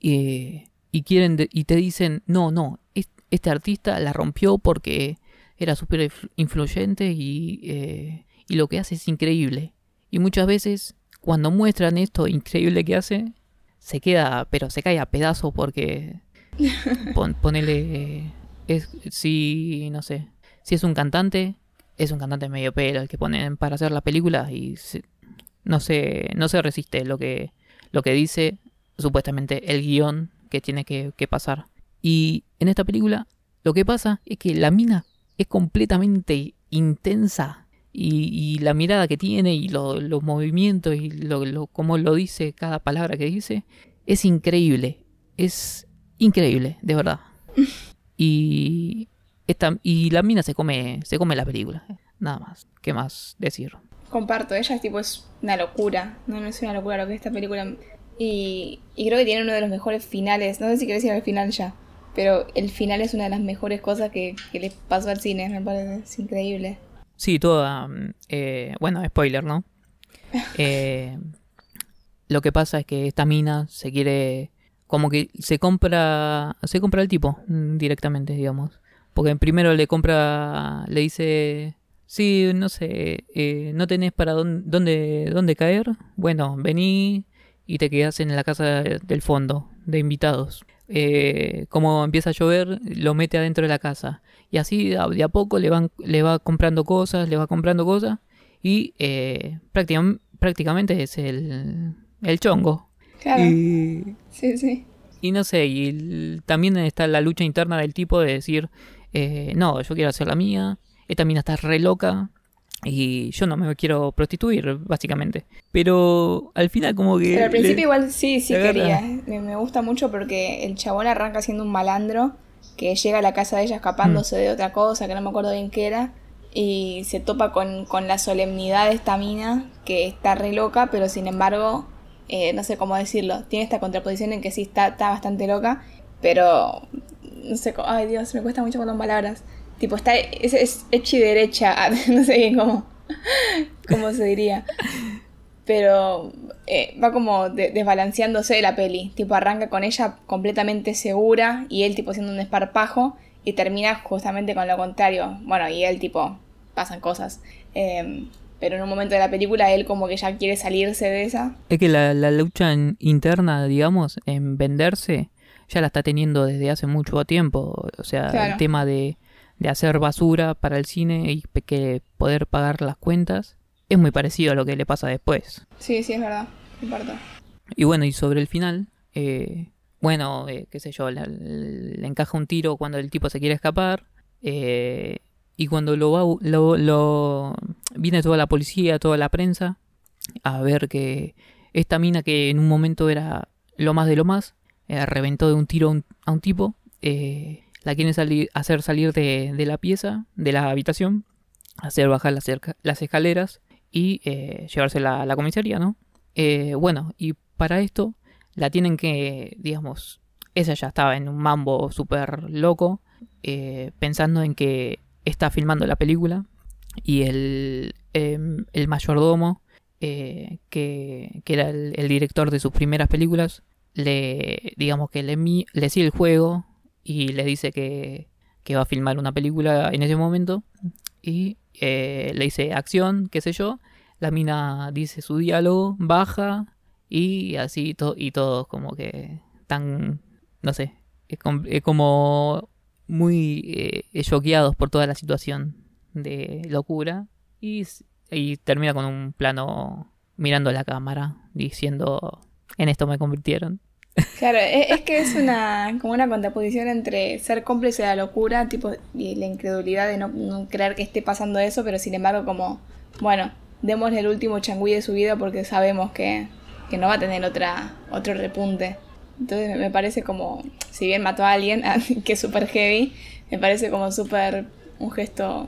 [0.00, 5.18] y, y quieren y te dicen, no, no, es- este artista la rompió porque
[5.56, 9.72] era súper influ- influyente y, eh, y lo que hace es increíble.
[10.10, 13.32] Y muchas veces cuando muestran esto increíble que hace,
[13.78, 16.20] se queda, pero se cae a pedazos porque
[17.14, 18.32] pon- ponele,
[18.68, 20.28] es, si, no sé,
[20.62, 21.56] si es un cantante,
[21.96, 25.04] es un cantante medio pelo el que ponen para hacer la película y se-
[25.64, 27.52] no se, no se resiste lo que,
[27.92, 28.58] lo que dice
[28.98, 31.66] supuestamente el guion que tiene que, que pasar.
[32.02, 33.26] Y en esta película
[33.62, 35.04] lo que pasa es que la mina
[35.38, 41.44] es completamente intensa y, y la mirada que tiene y lo- los movimientos y lo,
[41.44, 43.64] lo, cómo lo dice, cada palabra que dice,
[44.06, 45.04] es increíble.
[45.36, 45.86] Es
[46.18, 47.20] increíble, de verdad.
[48.16, 49.08] Y,
[49.46, 51.84] esta, y la mina se come, se come la película.
[52.20, 52.66] Nada más.
[52.80, 53.72] ¿Qué más decir?
[54.10, 56.18] Comparto, ella tipo es una locura.
[56.28, 57.74] No, no es una locura lo que es esta película.
[58.18, 60.60] Y, y creo que tiene uno de los mejores finales.
[60.60, 61.74] No sé si querés ir al final ya.
[62.14, 65.48] Pero el final es una de las mejores cosas que, que le pasó al cine,
[65.48, 65.96] me parece.
[66.04, 66.78] Es increíble.
[67.16, 67.88] Sí, toda.
[67.88, 69.64] mm, eh, bueno, spoiler, ¿no?
[70.58, 71.16] Eh,
[72.28, 74.50] lo que pasa es que esta mina se quiere.
[74.86, 76.56] Como que se compra.
[76.64, 78.80] Se compra al tipo mm, directamente, digamos.
[79.12, 80.84] Porque primero le compra.
[80.88, 81.76] Le dice.
[82.06, 83.24] Sí, no sé.
[83.34, 85.90] eh, ¿No tenés para dónde, dónde, dónde caer?
[86.16, 87.24] Bueno, vení
[87.66, 90.64] y te quedas en la casa del fondo de invitados.
[90.88, 94.22] Eh, como empieza a llover, lo mete adentro de la casa.
[94.50, 98.18] Y así de a, poco le, van, le va comprando cosas, le va comprando cosas.
[98.62, 102.88] Y eh, prácticam- prácticamente es el, el chongo.
[103.20, 103.44] Claro.
[103.44, 104.84] Y, Sí, sí.
[105.20, 108.68] y no sé, y el- también está la lucha interna del tipo de decir,
[109.12, 112.30] eh, no, yo quiero hacer la mía, esta mina está re loca
[112.84, 115.44] y yo no me quiero prostituir, básicamente.
[115.72, 117.32] Pero al final como que...
[117.34, 119.00] Pero al principio le- igual sí, sí quería.
[119.26, 122.32] Me, me gusta mucho porque el chabón arranca siendo un malandro
[122.76, 125.52] que llega a la casa de ella escapándose de otra cosa, que no me acuerdo
[125.52, 126.12] bien qué era,
[126.52, 131.08] y se topa con, con la solemnidad de esta mina, que está re loca, pero
[131.08, 131.86] sin embargo,
[132.28, 135.82] eh, no sé cómo decirlo, tiene esta contraposición en que sí está, está bastante loca,
[136.20, 136.82] pero
[137.44, 139.44] no sé cómo, ay Dios, me cuesta mucho con las palabras.
[139.78, 141.76] Tipo, está, es, es hecha y derecha,
[142.08, 142.86] no sé bien cómo,
[143.88, 144.64] cómo se diría
[145.66, 146.30] pero
[146.66, 149.12] eh, va como de- desbalanceándose la peli.
[149.14, 154.54] Tipo, arranca con ella completamente segura y él tipo siendo un esparpajo y termina justamente
[154.54, 155.38] con lo contrario.
[155.44, 156.38] Bueno, y él tipo,
[156.74, 157.40] pasan cosas.
[157.74, 158.26] Eh,
[158.60, 161.56] pero en un momento de la película él como que ya quiere salirse de esa.
[161.70, 165.30] Es que la, la lucha en- interna, digamos, en venderse,
[165.70, 167.88] ya la está teniendo desde hace mucho tiempo.
[167.96, 168.52] O sea, Claro.
[168.52, 169.16] el tema de,
[169.58, 173.56] de hacer basura para el cine y que poder pagar las cuentas
[173.88, 175.66] es muy parecido a lo que le pasa después.
[175.78, 176.48] Sí, sí, es verdad.
[176.80, 177.12] Comparto.
[177.76, 182.36] Y bueno, y sobre el final, eh, bueno, eh, qué sé yo, le, le encaja
[182.36, 184.04] un tiro cuando el tipo se quiere escapar.
[184.42, 185.18] eh,
[185.56, 187.54] y cuando lo va, lo, lo-
[187.94, 189.78] viene toda la policía, toda la prensa,
[190.42, 191.34] a ver que
[191.72, 194.54] esta mina que en un momento era lo más de lo más,
[194.88, 198.14] eh, reventó de un tiro a un, a un tipo, eh, la quieren
[198.54, 201.24] hacer salir de, la pieza, de la habitación,
[201.76, 205.96] hacer bajar las, escaleras y eh, llevársela a la comisaría, ¿no?
[206.34, 208.14] Eh, bueno, y para esto
[208.54, 210.20] la tienen que, digamos,
[210.54, 213.02] ella ya estaba en un mambo súper loco,
[213.42, 216.46] eh, pensando en que está filmando la película
[217.02, 219.62] y el, em, el mayordomo,
[220.00, 223.62] eh, que, que era el, director de sus primeras películas,
[223.94, 225.36] le, digamos que le,
[225.72, 226.66] le sigue el juego
[227.04, 228.28] y le dice que,
[228.64, 230.64] que va a filmar una película en ese momento.
[231.22, 233.78] Y eh, le dice acción, qué sé yo,
[234.20, 236.66] la mina dice su diálogo, baja
[237.08, 240.20] y así to- y todos como que tan,
[240.62, 240.94] no sé,
[241.28, 242.68] es, com- es como
[243.06, 243.62] muy
[244.12, 245.76] eh, choqueados por toda la situación
[246.14, 247.26] de locura.
[247.60, 247.86] Y,
[248.30, 252.40] y termina con un plano mirando a la cámara diciendo
[252.76, 253.80] en esto me convirtieron.
[254.38, 258.68] Claro, es, es que es una como una contraposición entre ser cómplice de la locura,
[258.68, 262.80] tipo, y la incredulidad de no, creer que esté pasando eso, pero sin embargo como,
[263.20, 266.46] bueno, démosle el último changüí de su vida porque sabemos que,
[266.90, 268.96] que no va a tener otra otro repunte.
[269.40, 271.82] Entonces me- parece como, si bien mató a alguien,
[272.24, 273.12] que es súper heavy,
[273.50, 274.66] me parece como súper
[275.00, 275.66] un gesto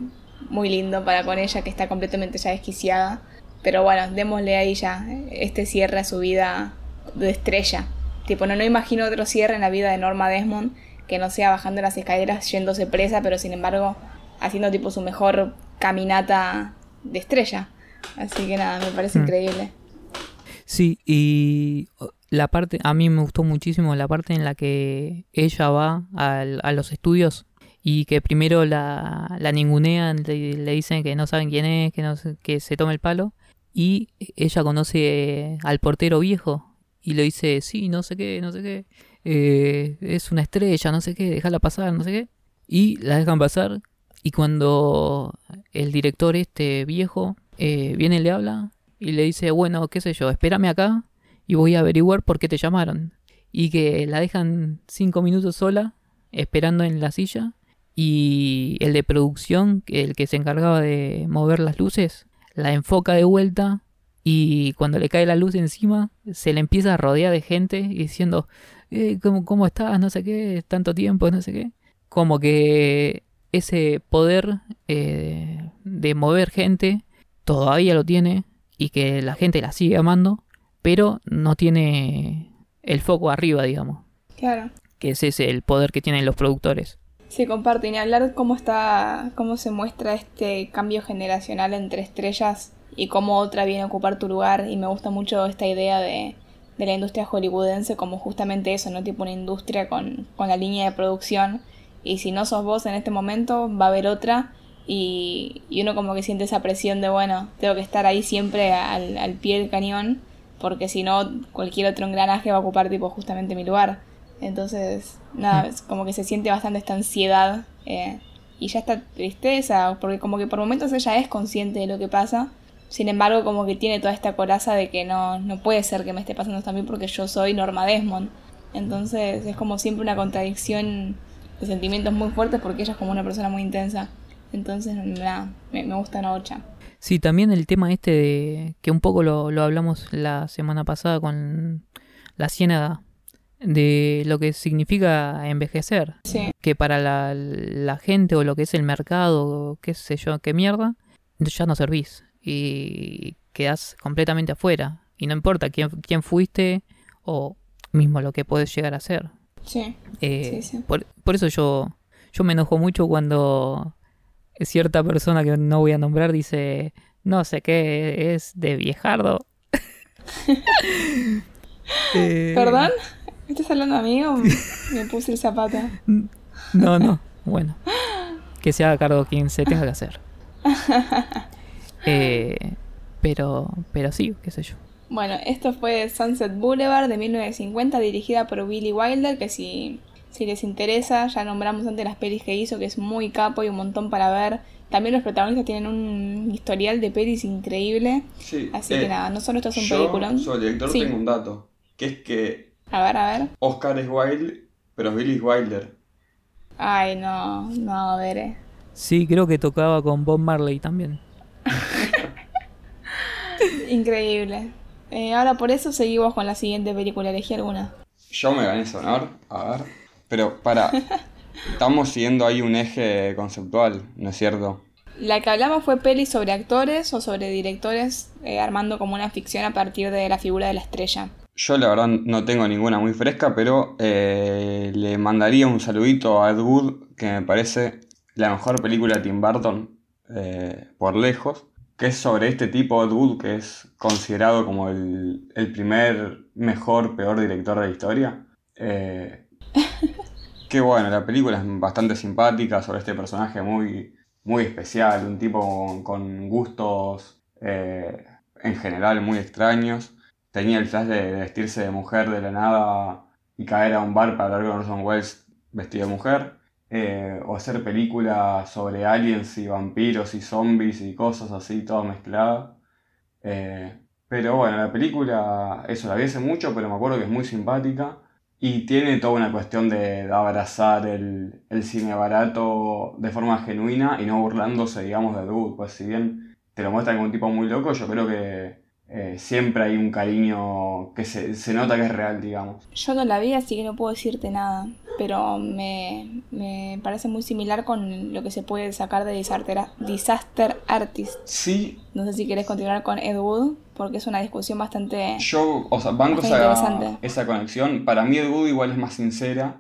[0.50, 3.22] muy lindo para con ella que está completamente ya desquiciada.
[3.62, 6.74] Pero bueno, démosle ahí ya este cierre a su vida
[7.14, 7.87] de estrella.
[8.26, 10.74] Tipo, no, no imagino otro cierre en la vida de Norma Desmond
[11.06, 13.96] que no sea bajando las escaleras yéndose presa, pero sin embargo
[14.40, 17.68] haciendo tipo su mejor caminata de estrella.
[18.16, 19.22] Así que nada, me parece Mm.
[19.22, 19.70] increíble.
[20.64, 21.88] Sí, y
[22.30, 26.60] la parte, a mí me gustó muchísimo la parte en la que ella va al-
[26.64, 27.46] a los estudios
[27.82, 32.02] y que primero la, la ningunean, le, le dicen que no saben quién es, que,
[32.02, 33.32] no, que se tome el palo,
[33.72, 36.74] y ella conoce al portero viejo
[37.07, 38.85] y le dice, sí, no sé qué, no sé qué,
[39.25, 42.29] eh, es una estrella, no sé qué, déjala pasar, no sé qué,
[42.66, 43.81] y la dejan pasar,
[44.25, 45.38] y cuando
[45.73, 50.29] el director este viejo eh, viene le habla, y le dice, bueno, qué sé yo,
[50.31, 51.05] espérame acá
[51.47, 53.12] y voy a averiguar por qué te llamaron.
[53.53, 55.95] Y que la dejan cinco minutos sola,
[56.33, 57.53] esperando en la silla,
[57.95, 63.23] y el de producción, el que se encargaba de mover las luces, la enfoca de
[63.23, 63.85] vuelta
[64.28, 68.48] y cuando le cae la luz encima se le empieza a rodear de gente diciendo
[68.90, 70.00] eh, ¿cómo, ¿cómo estás?
[70.00, 71.70] no sé qué, tanto tiempo, no sé qué.
[72.08, 77.04] Como que ese poder eh, de mover gente
[77.44, 78.42] todavía lo tiene
[78.76, 80.42] y que la gente la sigue amando,
[80.82, 82.50] pero no tiene
[82.82, 84.04] el foco arriba, digamos.
[84.36, 84.70] Claro.
[84.98, 86.98] Que ese es el poder que tienen los productores.
[87.28, 87.86] Sí, comparto.
[87.86, 93.64] Y hablar cómo está, cómo se muestra este cambio generacional entre estrellas y cómo otra
[93.64, 94.66] viene a ocupar tu lugar.
[94.68, 96.35] Y me gusta mucho esta idea de,
[96.78, 99.04] de la industria hollywoodense como justamente eso, ¿no?
[99.04, 101.61] Tipo una industria con, con la línea de producción.
[102.02, 104.52] Y si no sos vos en este momento, va a haber otra.
[104.87, 108.72] Y, y uno como que siente esa presión de, bueno, tengo que estar ahí siempre
[108.72, 110.22] al, al pie del cañón.
[110.59, 114.00] Porque si no, cualquier otro engranaje va a ocupar tipo justamente mi lugar.
[114.40, 118.20] Entonces, nada, es como que se siente bastante esta ansiedad eh,
[118.59, 122.09] y ya esta tristeza, porque como que por momentos ella es consciente de lo que
[122.09, 122.50] pasa,
[122.88, 126.12] sin embargo como que tiene toda esta coraza de que no, no puede ser que
[126.12, 128.29] me esté pasando mí porque yo soy Norma Desmond.
[128.75, 131.16] Entonces es como siempre una contradicción
[131.61, 134.09] de sentimientos muy fuertes porque ella es como una persona muy intensa.
[134.53, 136.61] Entonces, me, me gusta Nocha.
[136.99, 141.20] Sí, también el tema este de que un poco lo, lo hablamos la semana pasada
[141.20, 141.85] con
[142.37, 143.03] la ciénaga
[143.61, 146.14] de lo que significa envejecer.
[146.25, 146.51] Sí.
[146.61, 150.55] Que para la, la gente o lo que es el mercado, qué sé yo, qué
[150.55, 150.94] mierda,
[151.38, 155.02] ya no servís y quedás completamente afuera.
[155.18, 156.82] Y no importa quién, quién fuiste
[157.22, 157.56] o
[157.92, 159.30] mismo lo que puedes llegar a ser.
[159.64, 159.96] Sí.
[160.20, 160.85] Eh, Sí, sí.
[160.87, 161.96] Por, por eso yo,
[162.32, 163.94] yo me enojo mucho cuando
[164.61, 169.44] cierta persona que no voy a nombrar dice, no sé qué, es de viejardo.
[172.14, 172.90] Eh, ¿Perdón?
[173.46, 175.78] ¿Me estás hablando a mí o me puse el zapato?
[176.72, 177.76] No, no, bueno.
[178.61, 180.20] Que se haga cargo quien se tenga que hacer.
[182.07, 182.57] Eh,
[183.21, 184.75] pero, pero sí, qué sé yo.
[185.09, 190.64] Bueno, esto fue Sunset Boulevard de 1950, dirigida por Billy Wilder, que si, si les
[190.64, 194.11] interesa, ya nombramos antes las pelis que hizo, que es muy capo y un montón
[194.11, 194.61] para ver.
[194.90, 198.23] También los protagonistas tienen un historial de pelis increíble.
[198.38, 200.37] Sí, Así eh, que nada, no solo esto es un yo, peliculón.
[200.61, 201.01] director Sí.
[201.01, 203.49] tengo un dato, que es que A ver, a ver.
[203.59, 204.62] Oscar es Wilde,
[204.95, 205.97] pero Billy es Wilder.
[206.79, 208.38] Ay, no, no, a ver.
[208.38, 208.57] eh.
[208.92, 211.19] Sí, creo que tocaba con Bob Marley también.
[213.88, 214.71] Increíble.
[215.11, 217.31] Eh, ahora por eso seguimos con la siguiente película.
[217.31, 217.95] Elegí alguna.
[218.31, 219.85] Yo me gané ese honor, a ver.
[220.29, 220.90] Pero para,
[221.73, 224.83] estamos siguiendo ahí un eje conceptual, ¿no es cierto?
[225.19, 229.64] La que hablamos fue pelis sobre actores o sobre directores eh, armando como una ficción
[229.64, 231.31] a partir de la figura de la estrella.
[231.55, 236.51] Yo la verdad no tengo ninguna muy fresca, pero eh, le mandaría un saludito a
[236.51, 238.01] Ed Wood, que me parece
[238.35, 239.99] la mejor película de Tim Burton
[240.35, 241.64] eh, por lejos,
[241.96, 247.16] que es sobre este tipo Ed Wood, que es considerado como el, el primer mejor,
[247.16, 248.46] peor director de la historia.
[248.76, 249.48] Eh,
[250.68, 256.02] que bueno, la película es bastante simpática sobre este personaje muy, muy especial, un tipo
[256.04, 258.26] con, gustos eh,
[258.62, 260.16] en general muy extraños
[260.56, 263.26] tenía el flash de vestirse de mujer de la nada
[263.59, 266.54] y caer a un bar para hablar con Orson Welles vestido de mujer.
[266.90, 272.79] Eh, o hacer películas sobre aliens y vampiros y zombies y cosas así, todo mezclado.
[273.42, 277.31] Eh, pero bueno, la película, eso la vi hace mucho, pero me acuerdo que es
[277.31, 278.18] muy simpática.
[278.59, 284.25] Y tiene toda una cuestión de, abrazar el, el cine barato de forma genuina y
[284.27, 285.77] no burlándose, digamos, de Dude.
[285.77, 289.37] Pues si bien te lo muestran como un tipo muy loco, yo creo que eh,
[289.38, 292.88] siempre hay un cariño que se, se nota que es real, digamos.
[292.92, 294.87] Yo no la vi, así que no puedo decirte nada.
[295.18, 300.81] Pero me, me parece muy similar con lo que se puede sacar de Disaster, Disaster
[300.87, 301.37] Artist.
[301.44, 305.37] Sí, No sé si querés continuar con Ed Wood, porque es una discusión bastante...
[305.38, 308.04] yo, o sea, banco esa, esa conexión.
[308.04, 309.77] Para mí Ed Wood igual es más sincera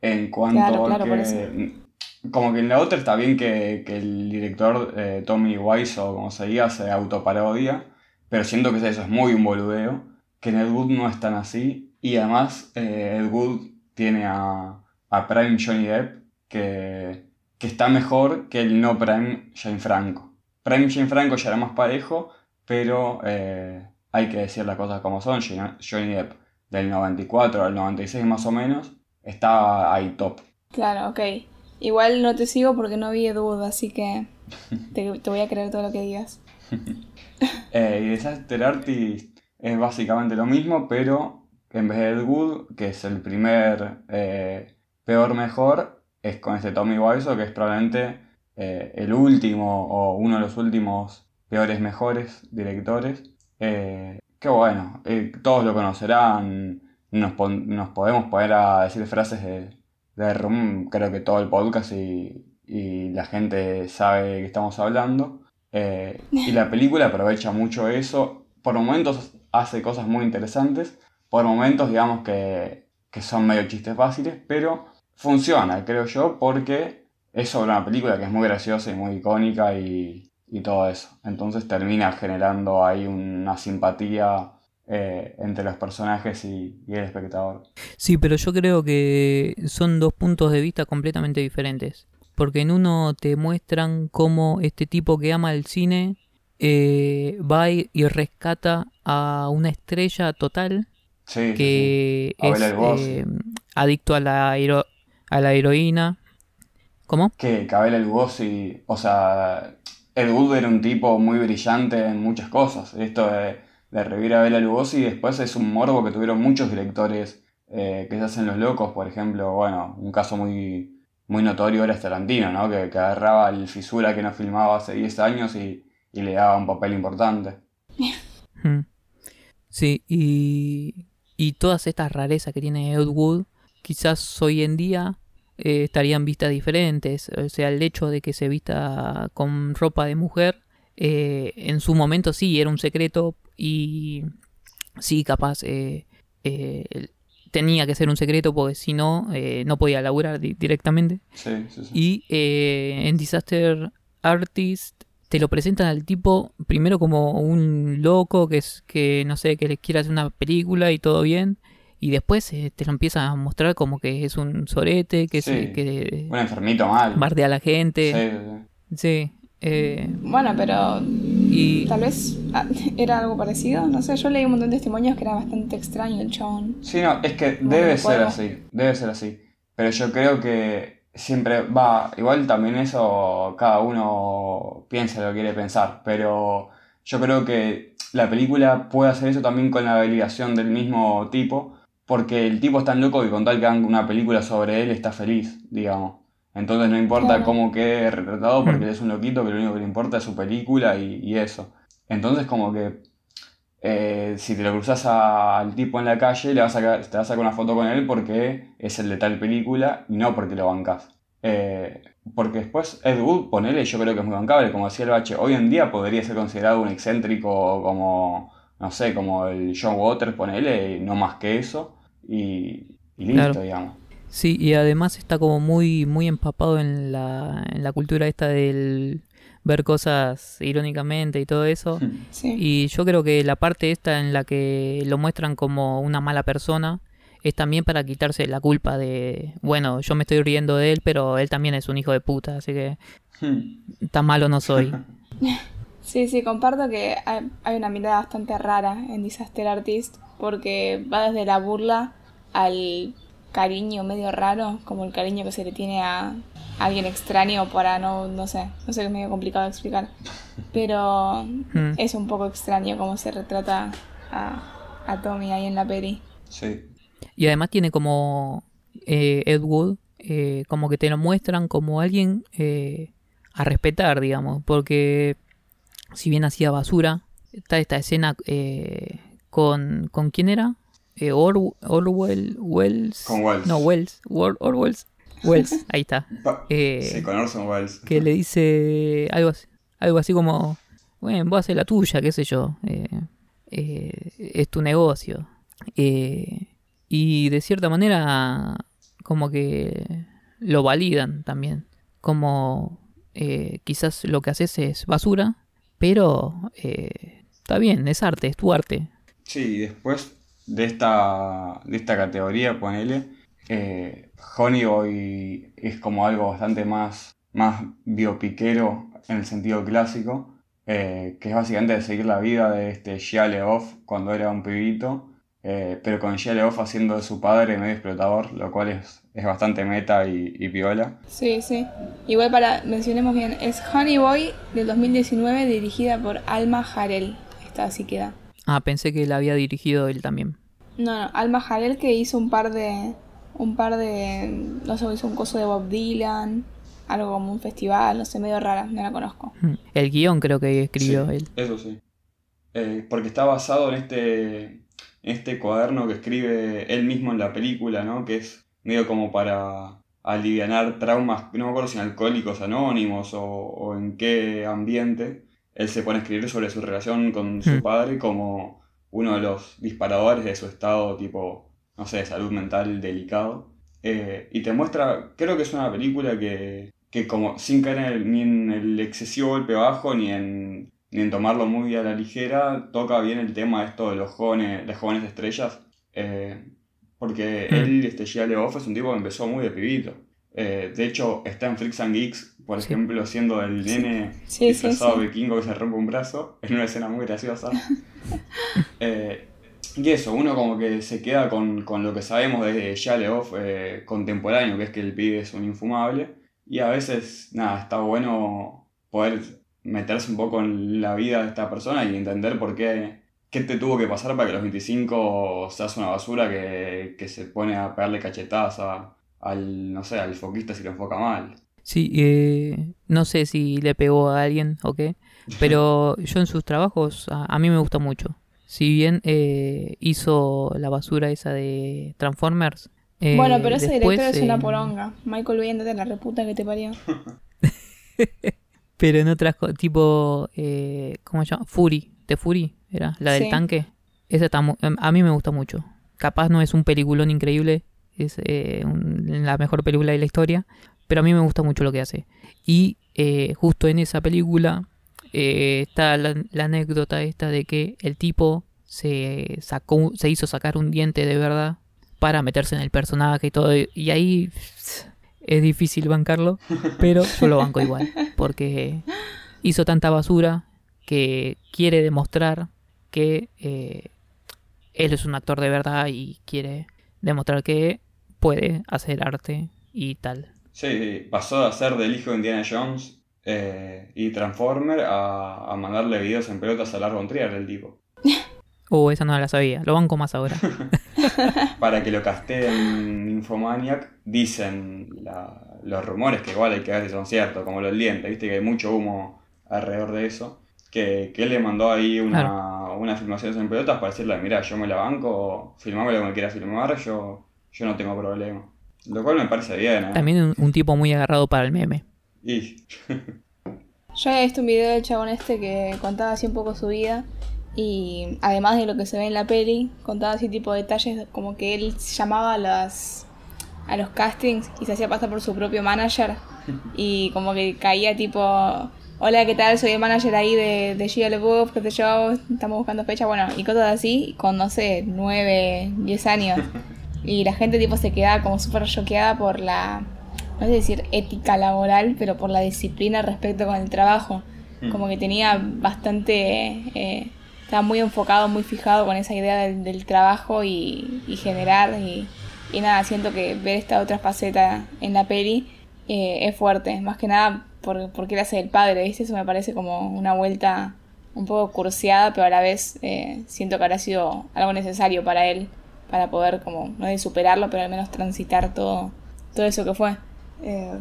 [0.00, 1.88] en cuanto Claro, a claro, por que...
[2.30, 6.14] Como que en la otra está bien que, que el director eh, Tommy Wise o
[6.16, 7.84] como se diga se autoparodia,
[8.28, 10.02] pero siento que eso es muy un boludeo,
[10.40, 13.60] que en Ed Wood no es tan así, y además eh, Ed Wood
[13.98, 14.80] tiene a,
[15.10, 17.24] a Prime Johnny Depp, que,
[17.58, 20.34] que está mejor que el no Prime Jane Franco.
[20.62, 22.30] Prime Jane Franco ya era más parejo,
[22.64, 26.32] pero eh, hay que decir las cosas como son, Johnny Depp
[26.70, 28.92] del 94 al 96 más o menos,
[29.24, 30.42] está ahí top.
[30.70, 31.18] Claro, ok.
[31.80, 34.28] Igual no te sigo porque no vi Ed Wood, así que
[34.94, 36.40] te, te voy a creer todo lo que digas.
[37.70, 41.37] Eh, y Disaster Artist es básicamente lo mismo, pero
[41.70, 46.72] en vez de Ed Wood, que es el primer eh, peor mejor, es con este
[46.72, 48.20] Tommy Wiseau, que es probablemente
[48.56, 53.22] eh, el último o uno de los últimos peores mejores directores.
[53.60, 59.70] Eh, bueno, eh, todos lo conocerán, nos, nos podemos poner a decir frases de,
[60.16, 64.78] de Rum, creo que todo el podcast y, y la gente sabe de qué estamos
[64.78, 65.42] hablando.
[65.70, 68.46] Y la película aprovecha mucho eso.
[68.62, 70.98] Por momentos hace cosas muy interesantes.
[71.28, 74.34] Por momentos, digamos que, que son medio chistes fáciles.
[74.46, 79.16] Pero funciona, creo yo, porque es sobre una película que es muy graciosa y muy
[79.16, 81.08] icónica y, y todo eso.
[81.24, 84.52] Entonces termina generando ahí una simpatía
[84.90, 87.64] eh, entre los personajes y, el espectador.
[87.98, 92.06] Sí, pero yo creo que son dos puntos de vista completamente diferentes.
[92.34, 96.16] Porque en uno te muestran cómo este tipo que ama el cine
[96.58, 100.88] eh, va y rescata a una estrella total
[101.28, 101.54] Sí, sí, sí.
[101.54, 103.24] que A es eh,
[103.74, 104.86] adicto a la, hero-
[105.30, 106.18] a la heroína.
[107.06, 107.30] ¿Cómo?
[107.36, 109.76] que Cabela Lugosi, o sea,
[110.14, 112.92] Ed Wood era un tipo muy brillante en muchas cosas.
[112.94, 113.60] Esto de,
[113.90, 118.18] de revivir a Bela Lugosi después es un morbo que tuvieron muchos directores eh, que
[118.18, 122.68] se hacen los locos, por ejemplo, bueno, un caso muy, muy notorio era Tarantino, ¿no?
[122.70, 126.56] Que, que agarraba el fisura que no filmaba hace 10 años y, y le daba
[126.56, 127.58] un papel importante.
[128.64, 128.80] Mm.
[129.68, 131.07] Sí, y,
[131.38, 133.44] y todas estas rarezas que tiene Ed Wood,
[133.80, 135.18] quizás hoy en día
[135.56, 137.30] eh, estarían vistas diferentes.
[137.30, 140.60] O sea, el hecho de que se vista con ropa de mujer,
[140.96, 144.24] eh, en su momento sí era un secreto y
[145.00, 146.06] sí, capaz eh,
[147.50, 151.20] tenía que ser un secreto porque si no, eh, no podía laburar di- directamente.
[151.34, 151.90] Sí, sí, sí.
[151.94, 153.90] Y en Disaster
[154.22, 154.97] Artist
[155.28, 159.68] te lo presentan al tipo primero como un loco que es que no sé que
[159.68, 161.58] le quiere hacer una película y todo bien
[162.00, 165.50] y después eh, te lo empieza a mostrar como que es un sorete que Sí.
[165.50, 167.14] se que Un enfermito mal.
[167.16, 168.96] bardea a la gente sí, sí.
[168.96, 171.02] sí, eh, Bueno, pero
[171.50, 172.64] y tal vez ah,
[172.96, 173.86] era algo parecido.
[173.88, 176.76] No sé, yo leí un montón de testimonios que era bastante extraño el chabón.
[176.82, 179.40] Sí, no, es que No, debe ser así, debe ser así.
[179.74, 185.52] Pero yo creo que siempre va, igual también eso cada uno piensa lo que quiere
[185.54, 186.68] pensar, pero
[187.04, 191.74] yo creo que la película puede hacer eso también con la validación del mismo tipo,
[192.06, 194.90] porque el tipo es tan loco que con tal que hagan una película sobre él
[194.90, 196.16] está feliz, digamos.
[196.54, 197.44] Entonces no importa Claro.
[197.44, 198.82] cómo quede retratado porque Mm.
[198.84, 201.36] él es un loquito que lo único que le importa es su película y, y
[201.36, 201.72] eso.
[202.08, 203.02] Entonces como que
[203.82, 206.86] eh, si te lo cruzas a- al tipo en la calle, le vas a, te
[206.98, 210.34] vas a sacar una foto con él porque es el de tal película y no
[210.34, 211.10] porque lo bancas.
[211.42, 212.02] Eh,
[212.34, 215.36] porque después Ed Wood, ponele, yo creo que es muy bancable, como decía el Bache,
[215.36, 220.34] hoy en día podría ser considerado un excéntrico como, no sé, como el John Waters,
[220.34, 221.96] ponele, no más que eso,
[222.28, 223.62] y, y listo, Claro.
[223.62, 223.96] digamos.
[224.28, 229.22] sí y además está como muy muy empapado en la en la cultura esta del
[229.68, 232.00] ver cosas irónicamente y todo eso
[232.32, 232.56] Sí.
[232.58, 236.42] Y yo creo que la parte esta en la que lo muestran como una mala
[236.42, 236.98] persona
[237.44, 241.38] es también para quitarse la culpa de, bueno, yo me estoy riendo de él, pero
[241.38, 242.98] él también es un hijo de puta, así que
[243.40, 244.08] Hmm.
[244.10, 244.92] tan malo no soy.
[246.02, 251.28] Sí, sí, comparto que hay, hay una mirada bastante rara en Disaster Artist porque va
[251.30, 252.12] desde la burla
[252.54, 253.14] al
[253.52, 256.34] cariño medio raro, como el cariño que se le tiene a
[256.78, 260.08] alguien extraño para no, no sé, no sé, es medio complicado de explicar.
[260.72, 261.92] Pero Mm.
[261.96, 263.92] es un poco extraño cómo se retrata
[264.30, 266.20] a, a Tommy ahí en la peli.
[266.48, 266.84] Sí.
[267.36, 268.62] Y además tiene como
[269.06, 273.12] eh, Ed Wood, eh, como que te lo muestran como alguien eh,
[273.54, 275.36] a respetar, digamos, porque
[276.14, 277.22] si bien hacía basura,
[277.52, 279.18] está esta escena eh,
[279.50, 280.74] con, ¿con quién era?
[281.20, 283.24] Eh, Or- Orwell, Wells.
[283.26, 283.66] Con Wells.
[283.66, 284.20] No, Wells.
[284.28, 285.06] Or- Orwells.
[285.44, 286.26] Wells, ahí está.
[286.68, 288.00] Eh, sí, con Orson Welles.
[288.00, 289.66] Que le dice algo así,
[289.98, 290.76] algo así como,
[291.20, 292.76] bueno, vos haces la tuya, qué sé yo.
[292.86, 293.06] eh,
[293.70, 295.46] eh, es tu negocio.
[297.08, 298.76] Y de cierta manera,
[299.24, 300.24] como que
[300.58, 301.86] lo validan también.
[302.20, 302.98] Como
[303.84, 305.56] quizás lo que haces es basura,
[305.98, 309.08] pero está bien, es arte, es tu arte.
[309.44, 310.34] Sí, y después
[310.68, 313.24] de esta, de esta categoría, ponele,
[313.68, 320.54] eh, Honeyboy es como algo bastante más, más biopiquero en el sentido clásico,
[320.86, 324.62] eh, que es básicamente de seguir la vida de este Shia LaBeouf cuando era un
[324.62, 325.30] pibito,
[325.62, 329.44] eh, pero con Shia LaBeouf haciendo de su padre medio explotador, lo cual es, es
[329.44, 331.18] bastante meta y, y piola.
[331.26, 331.86] Sí, sí.
[332.26, 337.36] Igual para, mencionemos bien, es Honey Boy del 2019 dirigida por Alma Harel.
[337.66, 338.32] Esta así queda.
[338.70, 340.56] Ah, pensé que la había dirigido él también.
[340.98, 343.14] No, no, Alma Harel que hizo un par de
[343.54, 344.48] un par de.
[344.84, 346.64] No sé, hizo un coso de Bob Dylan,
[347.08, 349.54] algo como un festival, no sé, medio rara, no la conozco.
[349.62, 349.74] Mm.
[349.94, 351.48] El guion creo que escribió Sí, él.
[351.56, 351.98] Eso sí.
[352.74, 354.82] Eh, porque está basado en este, en
[355.22, 358.26] este cuaderno que escribe él mismo en la película, ¿no?
[358.26, 363.42] Que es medio como para alivianar traumas, no me acuerdo si en alcohólicos anónimos o,
[363.42, 365.47] o en qué ambiente.
[365.78, 367.82] Él se pone a escribir sobre su relación con su Hmm.
[367.82, 373.00] padre como uno de los disparadores de su estado tipo, no sé, de salud mental
[373.00, 373.72] delicado.
[374.02, 378.04] Eh, y te muestra, creo que es una película que, que como sin caer en
[378.04, 382.14] el- ni en el excesivo golpe bajo ni en, ni en tomarlo muy a la
[382.14, 385.80] ligera, toca bien el tema esto de los jóvenes, las jóvenes estrellas.
[386.14, 386.64] eh,
[387.18, 387.74] porque Mm.
[387.74, 390.14] él, este Shia LaBeouf, es un tipo que empezó muy de pibito.
[390.54, 395.16] Eh, de hecho, está en Freaks and Geeks, por ejemplo, siendo el nene Sí, disfrazado
[395.16, 395.22] sí.
[395.26, 397.70] vikingo que se rompe un brazo, en una escena muy graciosa.
[399.00, 399.48] Eh,
[399.96, 403.52] y eso, uno como que se queda con, con lo que sabemos de Shia LaBeouf
[403.58, 406.36] eh, contemporáneo, que es que el pibe es un infumable.
[406.66, 409.40] Y a veces, nada, está bueno poder
[409.84, 413.78] meterse un poco en la vida de esta persona y entender por qué, qué te
[413.78, 417.76] tuvo que pasar para que a los 25 seas una basura que, que se pone
[417.76, 421.54] a pegarle cachetadas a- al, no sé, al foquista si lo enfoca mal.
[421.88, 425.16] Sí, eh, no sé si le pegó a alguien o qué,
[425.58, 428.36] pero yo en sus trabajos a, a mí me gusta mucho.
[428.66, 432.90] Si bien eh, hizo la basura esa de Transformers.
[433.20, 435.14] eh, bueno, pero ese después, director es una eh, poronga.
[435.24, 436.92] Michael Bay, andate a la reputa que te parió.
[438.96, 441.64] Pero en otras cosas, tipo, eh, ¿cómo se llama?
[441.66, 443.48] Fury, de Fury, era la del Sí.
[443.50, 443.86] tanque.
[444.28, 445.84] Esa está mu- em, a mí me gusta mucho.
[446.16, 447.84] Capaz no es un peliculón increíble,
[448.16, 450.66] es eh, un- la mejor película de la historia,
[451.08, 452.26] pero a mí me gusta mucho lo que hace.
[452.64, 454.88] Y eh, justo en esa película
[455.32, 460.92] eh, está la, anécdota esta de que el tipo se sacó, se hizo sacar un
[460.92, 461.78] diente de verdad
[462.20, 464.50] para meterse en el personaje y todo, y ahí
[465.40, 466.58] es difícil bancarlo,
[466.98, 469.02] pero yo lo banco igual, porque
[469.62, 470.64] hizo tanta basura
[471.06, 472.68] que quiere demostrar
[473.10, 474.10] que eh,
[474.92, 476.86] él es un actor de verdad y quiere
[477.22, 478.00] demostrar que
[478.40, 480.52] puede hacer arte y tal.
[480.78, 486.20] Sí, pasó de ser del hijo de Indiana Jones eh, y Transformer a, a mandarle
[486.22, 487.98] videos en pelotas a Lars Trier, el tipo.
[488.88, 490.54] Oh, esa no la sabía, lo banco más ahora.
[491.80, 497.10] Para que lo casteen Infomaniac, dicen la- los rumores, que igual hay que ver si
[497.10, 500.62] son ciertos, como lo del diente, viste que hay mucho humo alrededor de eso,
[500.92, 504.76] que, que él le mandó ahí una, unas filmaciones en pelotas para decirle, mira, yo
[504.76, 508.64] me la banco, filmame lo que me quieras filmar, yo, yo no tengo problema.
[509.08, 510.10] Lo cual me parece bien, ¿eh?
[510.14, 512.04] También un, un tipo muy agarrado para el meme.
[512.42, 512.84] Y
[514.16, 517.24] Yo he visto un video del chabón este que contaba así un poco su vida
[517.76, 521.56] y además de lo que se ve en la peli, contaba así tipo detalles como
[521.56, 523.26] que él llamaba a las
[523.86, 526.34] a los castings y se hacía pasar por su propio manager
[526.96, 528.40] y como que caía tipo
[529.20, 532.78] hola qué tal soy el manager ahí de, de Gia LeBouf que te yo estamos
[532.78, 536.58] buscando fecha bueno y cosas así con no sé 9, 10 años
[537.24, 540.02] y la gente tipo se quedaba como súper choqueada por la
[540.60, 544.42] no sé decir ética laboral, pero por la disciplina respecto con el trabajo.
[544.80, 544.90] Mm.
[544.90, 547.30] Como que tenía bastante, eh,
[547.62, 551.98] estaba muy enfocado, muy fijado con esa idea del, del trabajo y, y generar.
[552.00, 552.26] Y,
[552.72, 555.68] y nada, siento que ver esta otra faceta en la peli
[556.08, 557.00] eh, es fuerte.
[557.00, 559.22] Más que nada por, porque él hace el padre, ¿viste?
[559.22, 560.94] Eso me parece como una vuelta
[561.34, 565.46] un poco cursiada, pero a la vez eh, siento que habrá sido algo necesario para
[565.46, 565.68] él,
[566.10, 569.10] para poder como, no de superarlo, pero al menos transitar todo,
[569.54, 570.16] todo eso que fue.
[570.62, 570.92] Eh,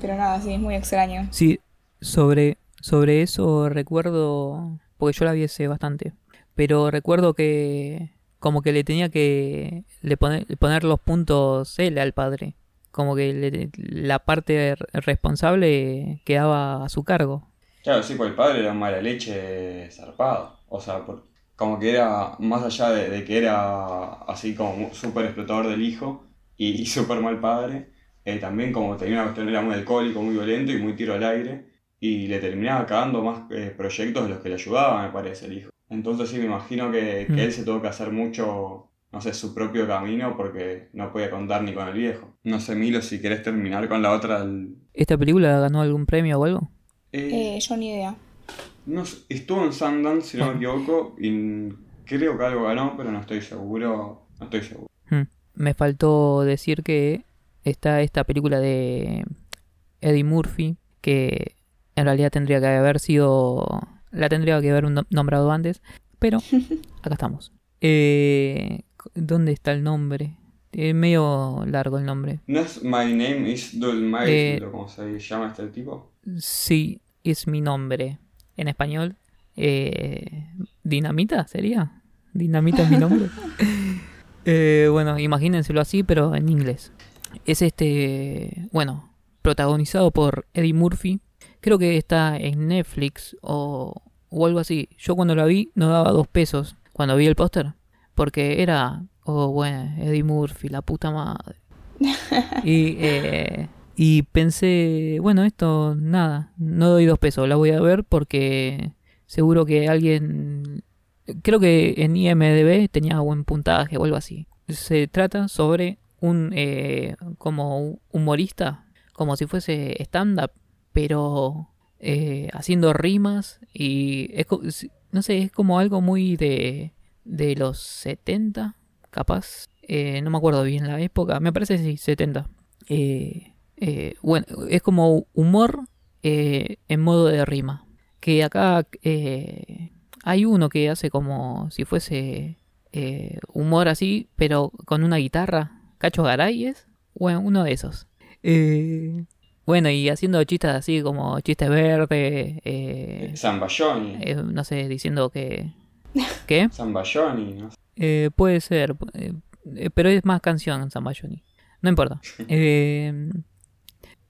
[0.00, 1.28] pero nada, sí, es muy extraño.
[1.30, 1.60] Sí,
[2.00, 6.12] sobre, sobre eso recuerdo, porque yo la vi hace bastante,
[6.54, 12.12] pero recuerdo que como que le tenía que le poner, poner los puntos él al
[12.12, 12.54] padre.
[12.90, 17.46] Como que le- la parte responsable quedaba a su cargo.
[17.82, 20.56] Claro, sí, pues el padre era un mala leche zarpado.
[20.68, 21.24] O sea, por-
[21.56, 26.26] como que era, más allá de, de que era así como súper explotador del hijo
[26.56, 27.90] y, y súper mal padre,
[28.24, 31.24] eh, también como tenía una cuestión, era muy alcohólico, muy violento y muy tiro al
[31.24, 31.66] aire.
[31.98, 35.58] Y le terminaba cagando más eh, proyectos de los que le ayudaban, me parece, el
[35.58, 35.70] hijo.
[35.88, 37.44] Entonces sí, me imagino que, que Mm.
[37.44, 41.62] él se tuvo que hacer mucho, no sé, su propio camino porque no podía contar
[41.62, 42.36] ni con el viejo.
[42.44, 44.42] No sé, Milo, si querés terminar con la otra...
[44.42, 46.70] el- ¿Esta película ganó algún premio o algo?
[47.12, 48.16] Eh, Eh, yo ni idea.
[48.86, 51.68] No estuvo en Sundance, si no me equivoco, y
[52.04, 54.22] creo que algo ganó, pero no estoy seguro.
[54.38, 54.86] No estoy seguro.
[55.10, 55.22] Hmm.
[55.54, 57.24] Me faltó decir que
[57.64, 59.24] está esta película de
[60.00, 61.56] Eddie Murphy, que
[61.96, 63.66] en realidad tendría que haber sido...
[64.12, 65.82] La tendría que haber nom- nombrado antes,
[66.18, 66.38] pero
[67.02, 67.52] acá estamos.
[67.80, 68.82] Eh,
[69.14, 70.36] ¿Dónde está el nombre?
[70.72, 72.40] Es medio largo el nombre.
[72.46, 76.12] ¿No es My Name is Dolmail, Eh, como se llama este tipo?
[76.38, 78.18] Sí, es mi nombre.
[78.56, 79.16] En español,
[79.56, 80.46] eh,
[80.82, 82.02] Dinamita sería.
[82.32, 83.28] Dinamita es mi nombre.
[84.48, 86.92] Eh, bueno, imagínenselo así, pero en inglés.
[87.46, 89.10] Es este, bueno,
[89.42, 91.18] protagonizado por Eddie Murphy.
[91.60, 94.88] Creo que está en Netflix o, o algo así.
[94.98, 97.74] Yo cuando la vi no daba dos pesos cuando vi el póster.
[98.14, 101.56] Porque era, oh bueno, Eddie Murphy, la puta madre.
[102.64, 108.04] y, eh, y pensé, bueno, esto nada, no doy dos pesos, la voy a ver
[108.04, 108.92] porque
[109.26, 110.84] seguro que alguien...
[111.42, 114.46] Creo que en IMDB tenía buen puntaje o algo así.
[114.68, 120.52] Se trata sobre un eh, como humorista, como si fuese stand-up,
[120.92, 124.46] pero eh, haciendo rimas y es
[125.10, 126.92] no sé, es como algo muy de,
[127.24, 128.76] de los 70,
[129.10, 129.68] capaz.
[129.82, 132.48] Eh, no me acuerdo bien la época, me parece sí, 70.
[132.88, 135.80] Eh, eh, bueno, es como humor
[136.22, 137.86] eh, en modo de rima.
[138.20, 139.90] Que acá eh,
[140.24, 142.56] hay uno que hace como si fuese
[142.92, 145.80] eh, humor así, pero con una guitarra.
[145.98, 146.86] Cacho Garay es.
[147.14, 148.06] Bueno, uno de esos.
[148.42, 149.24] Eh,
[149.64, 152.60] bueno, y haciendo chistes así como chistes verdes.
[152.64, 154.16] Eh, Zambayoni.
[154.20, 155.72] eh, no sé, diciendo que...
[156.46, 156.68] ¿Qué?
[156.70, 157.76] Zambayoni, no sé.
[157.96, 158.94] Eh, puede ser,
[159.94, 161.42] pero es más canción Zambayoni.
[161.82, 162.20] No importa.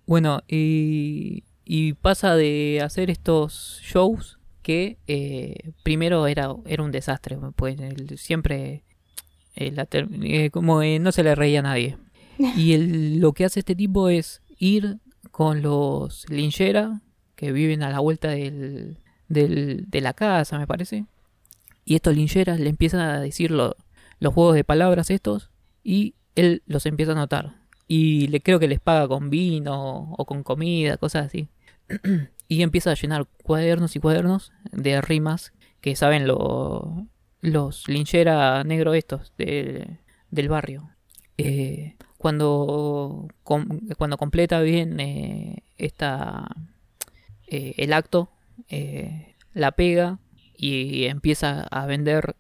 [0.07, 7.39] Bueno, y, y pasa de hacer estos shows que eh, primero era, era un desastre.
[7.57, 8.85] Pues él siempre
[9.57, 9.75] eh,
[10.23, 11.97] eh, como eh, no se le reía a nadie.
[12.57, 14.99] Y el- lo que hace este tipo es ir
[15.31, 17.01] con los linchera
[17.35, 18.99] que viven a la vuelta del,
[19.29, 21.07] del- de la casa, me parece.
[21.85, 23.77] Y estos lincheras le empiezan a decir lo-
[24.21, 25.51] los juegos de palabras estos
[25.83, 27.55] y él los empieza a notar.
[27.89, 31.49] Y le creo que les paga con vino o con comida, cosas así.
[32.49, 37.07] y empieza a llenar cuadernos y cuadernos de rimas que saben lo-
[37.41, 39.99] los linchera negro estos de-
[40.31, 40.91] del barrio.
[41.39, 46.49] Eh, cuando, cuando completa bien eh, esta,
[47.47, 48.31] eh, el acto,
[49.55, 50.19] la pega
[50.57, 52.35] y empieza a vender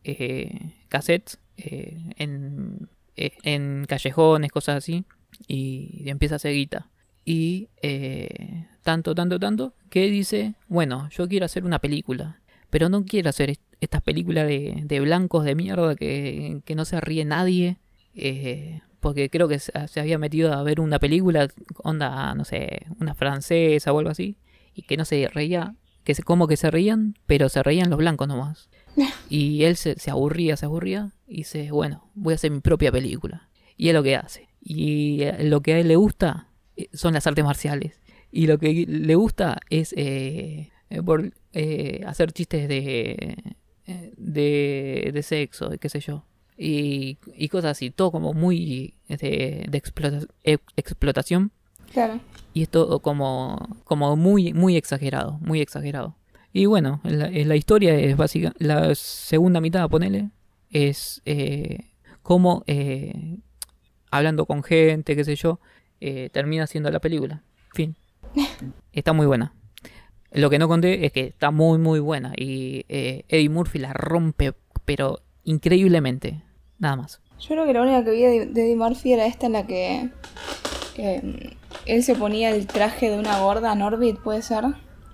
[0.88, 5.04] cassettes en, en callejones, cosas así,
[5.46, 6.88] y empieza a hacer guita.
[7.24, 13.04] Y eh, tanto, tanto, tanto, que dice, bueno, yo quiero hacer una película, pero no
[13.04, 17.24] quiero hacer est- estas películas de, de blancos de mierda que, que no se ríe
[17.24, 17.78] nadie,
[18.14, 21.48] eh, porque creo que se, se había metido a ver una película,
[21.82, 24.36] onda, no sé, una francesa o algo así,
[24.74, 25.74] y que no se reía,
[26.04, 28.68] que se, como que se reían, pero se reían los blancos nomás.
[29.28, 32.92] Y él se, se aburría, se aburría, y dice, bueno, voy a hacer mi propia
[32.92, 33.48] película.
[33.76, 34.45] Y es lo que hace.
[34.68, 38.00] Y eh, lo que a él le gusta eh, son las artes marciales.
[38.32, 40.70] Y lo que le gusta es eh,
[41.04, 41.32] por,
[42.04, 43.36] hacer chistes de,
[44.16, 46.24] de, de sexo, qué sé yo.
[46.58, 51.52] Y, y cosas así, todo como muy de, de explota- ex- explotación.
[51.92, 52.18] Claro.
[52.52, 56.16] Y es todo como, como muy, muy exagerado, muy exagerado.
[56.52, 58.52] Y bueno, la, la historia es básica.
[58.58, 60.30] La segunda mitad, ponele,
[60.70, 61.90] es eh,
[62.22, 63.36] como eh,
[64.16, 65.60] hablando con gente, qué sé yo,
[66.00, 67.42] eh, termina siendo la película.
[67.72, 67.96] Fin.
[68.92, 69.52] Está muy buena.
[70.32, 72.32] Lo que no conté es que está muy, muy buena.
[72.36, 74.52] Y eh, Eddie Murphy la rompe,
[74.84, 76.42] pero increíblemente.
[76.78, 77.20] Nada más.
[77.38, 80.10] Yo creo que la única que vi de, Eddie Murphy era esta en la que
[80.96, 81.56] eh,
[81.86, 84.64] él se ponía el traje de una gorda en Orbit, ¿puede ser?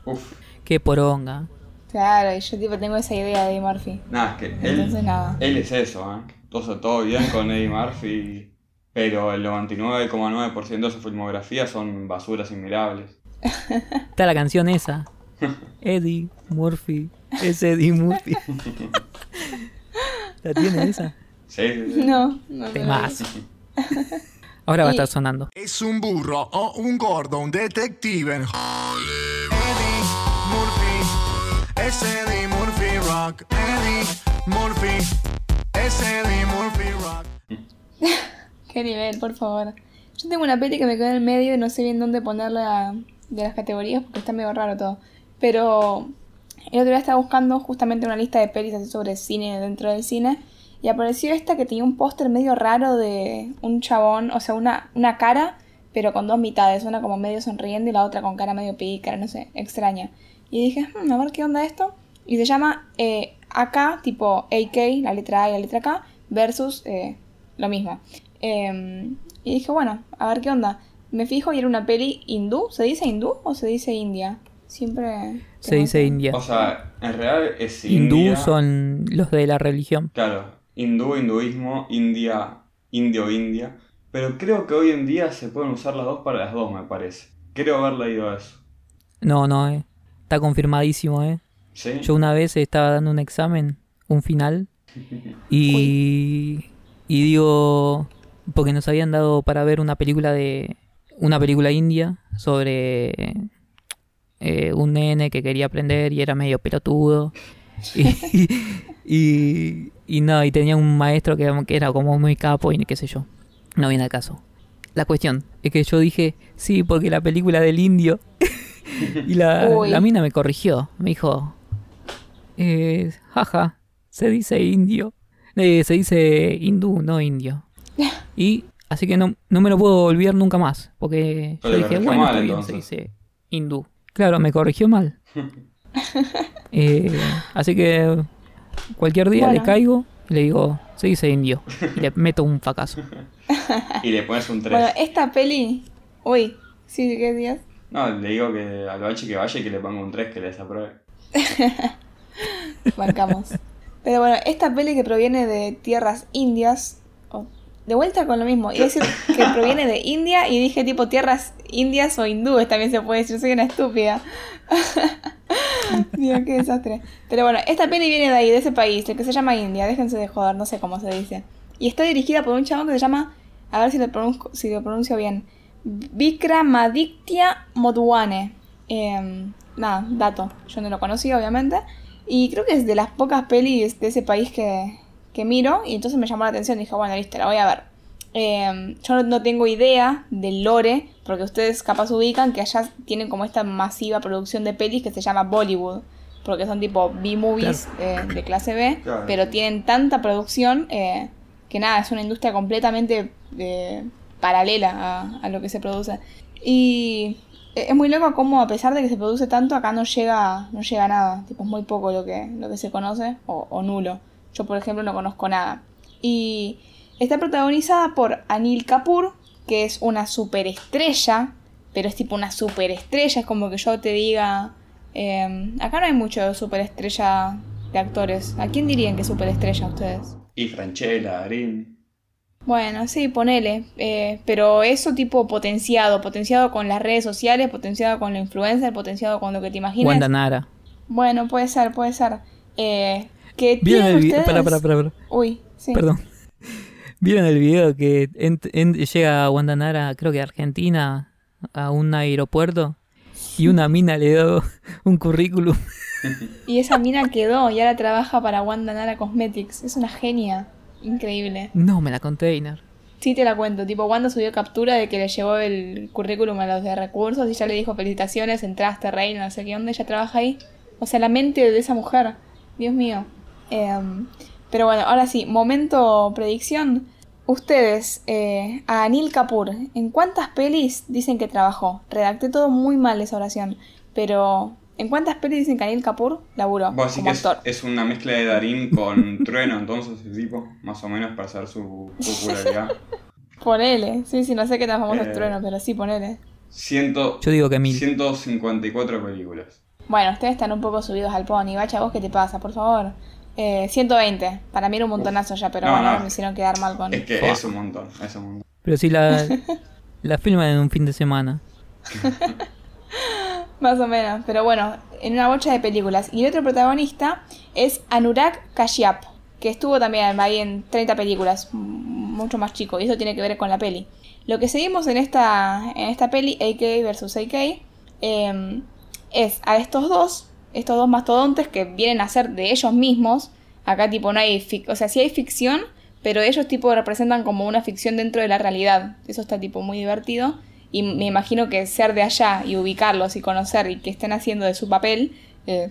[0.05, 0.33] Uf.
[0.65, 1.47] Qué poronga.
[1.91, 4.01] Claro, y yo tipo tengo esa idea de Eddie Murphy.
[4.11, 5.37] Nada, es que él, Entonces nada.
[5.41, 6.33] él es eso, ¿eh?
[6.49, 8.52] Todo, todo bien con Eddie Murphy,
[8.93, 13.11] pero el 99,9% de su filmografía son basuras inmirables.
[14.11, 15.05] Está la canción esa.
[15.81, 17.11] Eddie Murphy.
[17.43, 18.37] Es Eddie Murphy.
[20.43, 21.15] ¿La tiene esa?
[21.49, 22.05] Sí, sí, sí.
[22.05, 22.67] No, no.
[24.67, 25.49] Ahora va a estar sonando.
[25.55, 28.37] Es un burro o un gordo, un detective.
[28.37, 28.47] Eddie
[30.51, 33.45] Murphy, es Eddie Murphy Rock.
[33.51, 34.05] Eddie
[34.47, 34.99] Murphy,
[35.75, 37.27] es Eddie Murphy Rock.
[38.73, 39.75] Qué nivel, por favor.
[40.17, 42.23] Yo tengo una peli que me quedó en el medio y no sé bien dónde
[42.23, 42.95] ponerla
[43.29, 44.99] de las categorías porque está medio raro todo.
[45.41, 46.09] Pero
[46.71, 50.03] el otro día estaba buscando justamente una lista de pelis así sobre cine dentro del
[50.03, 50.39] cine
[50.81, 54.91] y apareció esta que tenía un póster medio raro de un chabón, o sea, una,
[54.95, 55.59] una cara,
[55.93, 59.19] pero con dos mitades, una como medio sonriendo y la otra con cara medio pícara,
[59.19, 60.11] no sé, extraña.
[60.51, 61.95] Y dije, "Hmm, a ver qué onda esto.
[62.27, 66.83] Y se llama eh, AK, tipo AK, la letra A y la letra K, versus
[66.87, 67.17] eh,
[67.59, 68.01] lo mismo.
[68.43, 70.81] Em, y dije, bueno, a ver qué onda.
[71.11, 72.67] Me fijo y era una peli hindú.
[72.71, 74.39] ¿Se dice hindú o se dice india?
[74.73, 75.43] Siempre...
[75.61, 76.33] Se dice India.
[76.35, 78.37] O sea, en realidad es Hindú India.
[78.37, 80.11] son los de la religión.
[80.15, 83.77] Claro, hindú, hinduismo, India, indio, India.
[84.11, 86.85] Pero creo que hoy en día se pueden usar las dos para las dos, me
[86.85, 87.29] parece.
[87.53, 88.61] Creo haber leído eso.
[89.21, 89.85] No, no, eh.
[90.23, 91.39] Está confirmadísimo, eh.
[91.75, 92.01] ¿Sí?
[92.01, 93.77] Yo una vez estaba dando un examen,
[94.09, 94.69] un final,
[95.51, 96.65] y,
[97.09, 98.09] y digo,
[98.55, 100.77] porque nos habían dado para ver una película de,
[101.19, 103.35] una película india sobre
[104.41, 107.33] eh, un nene que quería aprender y era medio pelotudo.
[107.95, 108.49] Y,
[109.05, 112.97] y, y no, y tenía un maestro que, que era como muy capo y qué
[112.97, 113.27] sé yo.
[113.77, 114.43] No viene al caso.
[114.95, 118.21] La cuestión es que yo dije, sí, porque la película del indio.
[119.27, 120.91] y la mina me corrigió.
[120.99, 121.55] Me dijo,
[122.57, 123.79] eh, jaja,
[124.11, 125.15] se dice indio.
[125.57, 127.65] Eh, se dice hindú, no indio.
[128.37, 130.91] Y así que no, no me lo puedo olvidar nunca más.
[130.99, 132.85] Porque Pero yo te dije, bueno, mal, está bien, entonces.
[132.87, 133.11] se dice
[133.51, 133.87] hindú.
[134.13, 135.19] Claro, me corrigió mal.
[136.75, 137.15] Eh,
[137.53, 138.23] así que
[138.97, 139.61] cualquier día Bueno.
[139.61, 141.63] le caigo y le digo, se dice indio.
[141.97, 143.03] Y le meto un fracaso.
[144.03, 144.73] Y le pones un 3.
[144.73, 145.85] Bueno, esta peli...
[146.25, 147.59] Uy, sí, ¿qué días?
[147.91, 150.41] No, le digo que al bache que vaya y que le ponga un 3 que
[150.41, 150.93] le desapruebe.
[152.97, 153.51] Bancamos.
[154.03, 157.02] Pero bueno, esta peli que proviene de tierras indias,
[157.87, 161.55] de vuelta con lo mismo, a decir que proviene de India y dije tipo tierras
[161.69, 164.21] indias o hindúes también se puede decir, soy una estúpida.
[166.13, 167.03] Dios, qué desastre.
[167.29, 169.87] Pero bueno, esta peli viene de ahí, de ese país, el que se llama India,
[169.87, 171.43] déjense de joder, no sé cómo se dice.
[171.79, 173.35] Y está dirigida por un chabón que se llama,
[173.71, 175.45] a ver si lo pronuncio, si lo pronuncio bien,
[175.85, 178.53] Vikramaditya Modwane.
[178.89, 181.77] Em, nada, dato, yo no lo conocía obviamente.
[182.27, 184.99] Y creo que es de las pocas pelis de ese país que,
[185.33, 185.83] que miro.
[185.87, 186.79] Y entonces me llamó la atención.
[186.79, 187.83] Dije, bueno, listo, la voy a ver.
[188.35, 191.09] Eh, yo no, no tengo idea del lore.
[191.25, 195.21] Porque ustedes capaz ubican que allá tienen como esta masiva producción de pelis que se
[195.21, 196.03] llama Bollywood.
[196.45, 199.01] Porque son tipo B-movies eh, de clase B.
[199.05, 199.25] Claro.
[199.27, 201.29] Pero tienen tanta producción eh,
[201.69, 204.05] que nada, es una industria completamente eh,
[204.41, 206.19] paralela a, a lo que se produce.
[206.63, 207.39] Y
[207.75, 210.83] es muy loco como a pesar de que se produce tanto, acá no llega, no
[210.83, 211.45] llega nada.
[211.49, 214.21] Tipo, es muy poco lo que, lo que se conoce, o, o nulo.
[214.55, 215.83] Yo, por ejemplo, no conozco nada.
[216.21, 216.79] Y
[217.19, 219.33] está protagonizada por Anil Kapoor,
[219.67, 221.53] que es una superestrella,
[221.95, 224.75] pero es tipo una superestrella, es como que yo te diga...
[225.15, 227.59] eh, acá no hay mucho superestrella
[227.93, 228.55] de actores.
[228.59, 230.37] ¿A quién dirían que es superestrella ustedes?
[230.55, 231.99] Y Franchella, Green.
[232.65, 233.85] Bueno, sí, ponele.
[233.97, 239.41] eh, pero eso tipo potenciado, potenciado con las redes sociales, potenciado con la influencer, potenciado
[239.41, 240.07] con lo que te imaginas.
[240.07, 240.69] Wanda Nara.
[241.09, 242.39] Bueno, puede ser, puede ser.
[242.77, 244.45] Eh, ¿Qué ¿Vieron el video?
[244.45, 245.13] para, para, para.
[245.31, 245.93] Uy, sí.
[245.93, 246.21] Perdón.
[247.21, 251.33] ¿Vieron el video que en- en- llega Wanda Nara, creo que a Argentina,
[251.73, 252.97] a un aeropuerto?
[253.59, 254.63] Y una mina le dio
[255.05, 255.77] un currículum.
[256.69, 259.83] Y esa mina quedó y ahora trabaja para Wanda Nara Cosmetics.
[259.83, 260.69] Es una genia.
[261.03, 261.71] Increíble.
[261.75, 262.81] No, me la container.
[263.19, 263.85] Sí te la cuento.
[263.87, 267.55] Tipo, Wanda subió captura de que le llevó el currículum a los de recursos y
[267.55, 270.59] ya le dijo felicitaciones, entraste, reina, no sé qué onda, ella trabaja ahí.
[271.01, 272.35] O sea, la mente de esa mujer.
[272.79, 273.25] Dios mío.
[273.73, 274.27] Em,
[274.71, 277.07] pero bueno, ahora sí, momento predicción.
[277.47, 282.03] Ustedes, eh, a Anil Kapoor, ¿en cuántas pelis dicen que trabajó?
[282.09, 283.77] Redacté todo muy mal esa oración,
[284.15, 287.63] pero ¿en cuántas pelis dicen que Anil Kapoor laburó Vos decís como que es, actor?
[287.65, 291.67] es una mezcla de Darín con Trueno, entonces, ese tipo, más o menos para saber
[291.69, 292.93] su popularidad.
[293.63, 295.27] Ponele, sí, sí, no sé qué tan famoso Eh.
[295.27, 296.39] es Trueno, pero sí, ponele.
[296.69, 297.95] Ciento, Yo digo que mil.
[297.95, 299.83] 154 películas.
[300.09, 301.75] Bueno, ustedes están un poco subidos al pony.
[301.77, 302.59] Bacha, ¿vos qué te pasa?
[302.59, 303.13] Por favor.
[303.57, 304.61] Eh, 120.
[304.73, 306.21] Para mí era un montonazo ya, pero No, bueno, no.
[306.21, 307.13] me hicieron quedar mal con...
[307.13, 307.51] Es que Fua.
[307.51, 308.63] es un montón, es un montón.
[308.83, 309.47] Pero si la,
[310.23, 311.61] la filman en un fin de semana.
[313.81, 314.43] Más o menos.
[314.47, 316.29] Pero bueno, en una bocha de películas.
[316.33, 317.43] Y el otro protagonista
[317.75, 319.25] es Anurag Kashyap,
[319.61, 323.57] que estuvo también ahí en 30 películas, mucho más chico, y eso tiene que ver
[323.57, 324.07] con la peli.
[324.47, 327.55] Lo que seguimos en esta, en esta peli, AK versus AK,
[328.23, 328.83] eh,
[329.31, 333.51] es a estos dos, estos dos mastodontes que vienen a ser de ellos mismos.
[333.85, 335.81] Acá tipo no hay, fic- o sea, sí hay ficción,
[336.23, 339.17] pero ellos tipo representan como una ficción dentro de la realidad.
[339.27, 340.55] Eso está tipo muy divertido.
[340.91, 344.67] Y me imagino que ser de allá y ubicarlos y conocer y que estén haciendo
[344.67, 345.33] de su papel,
[345.67, 345.91] eh,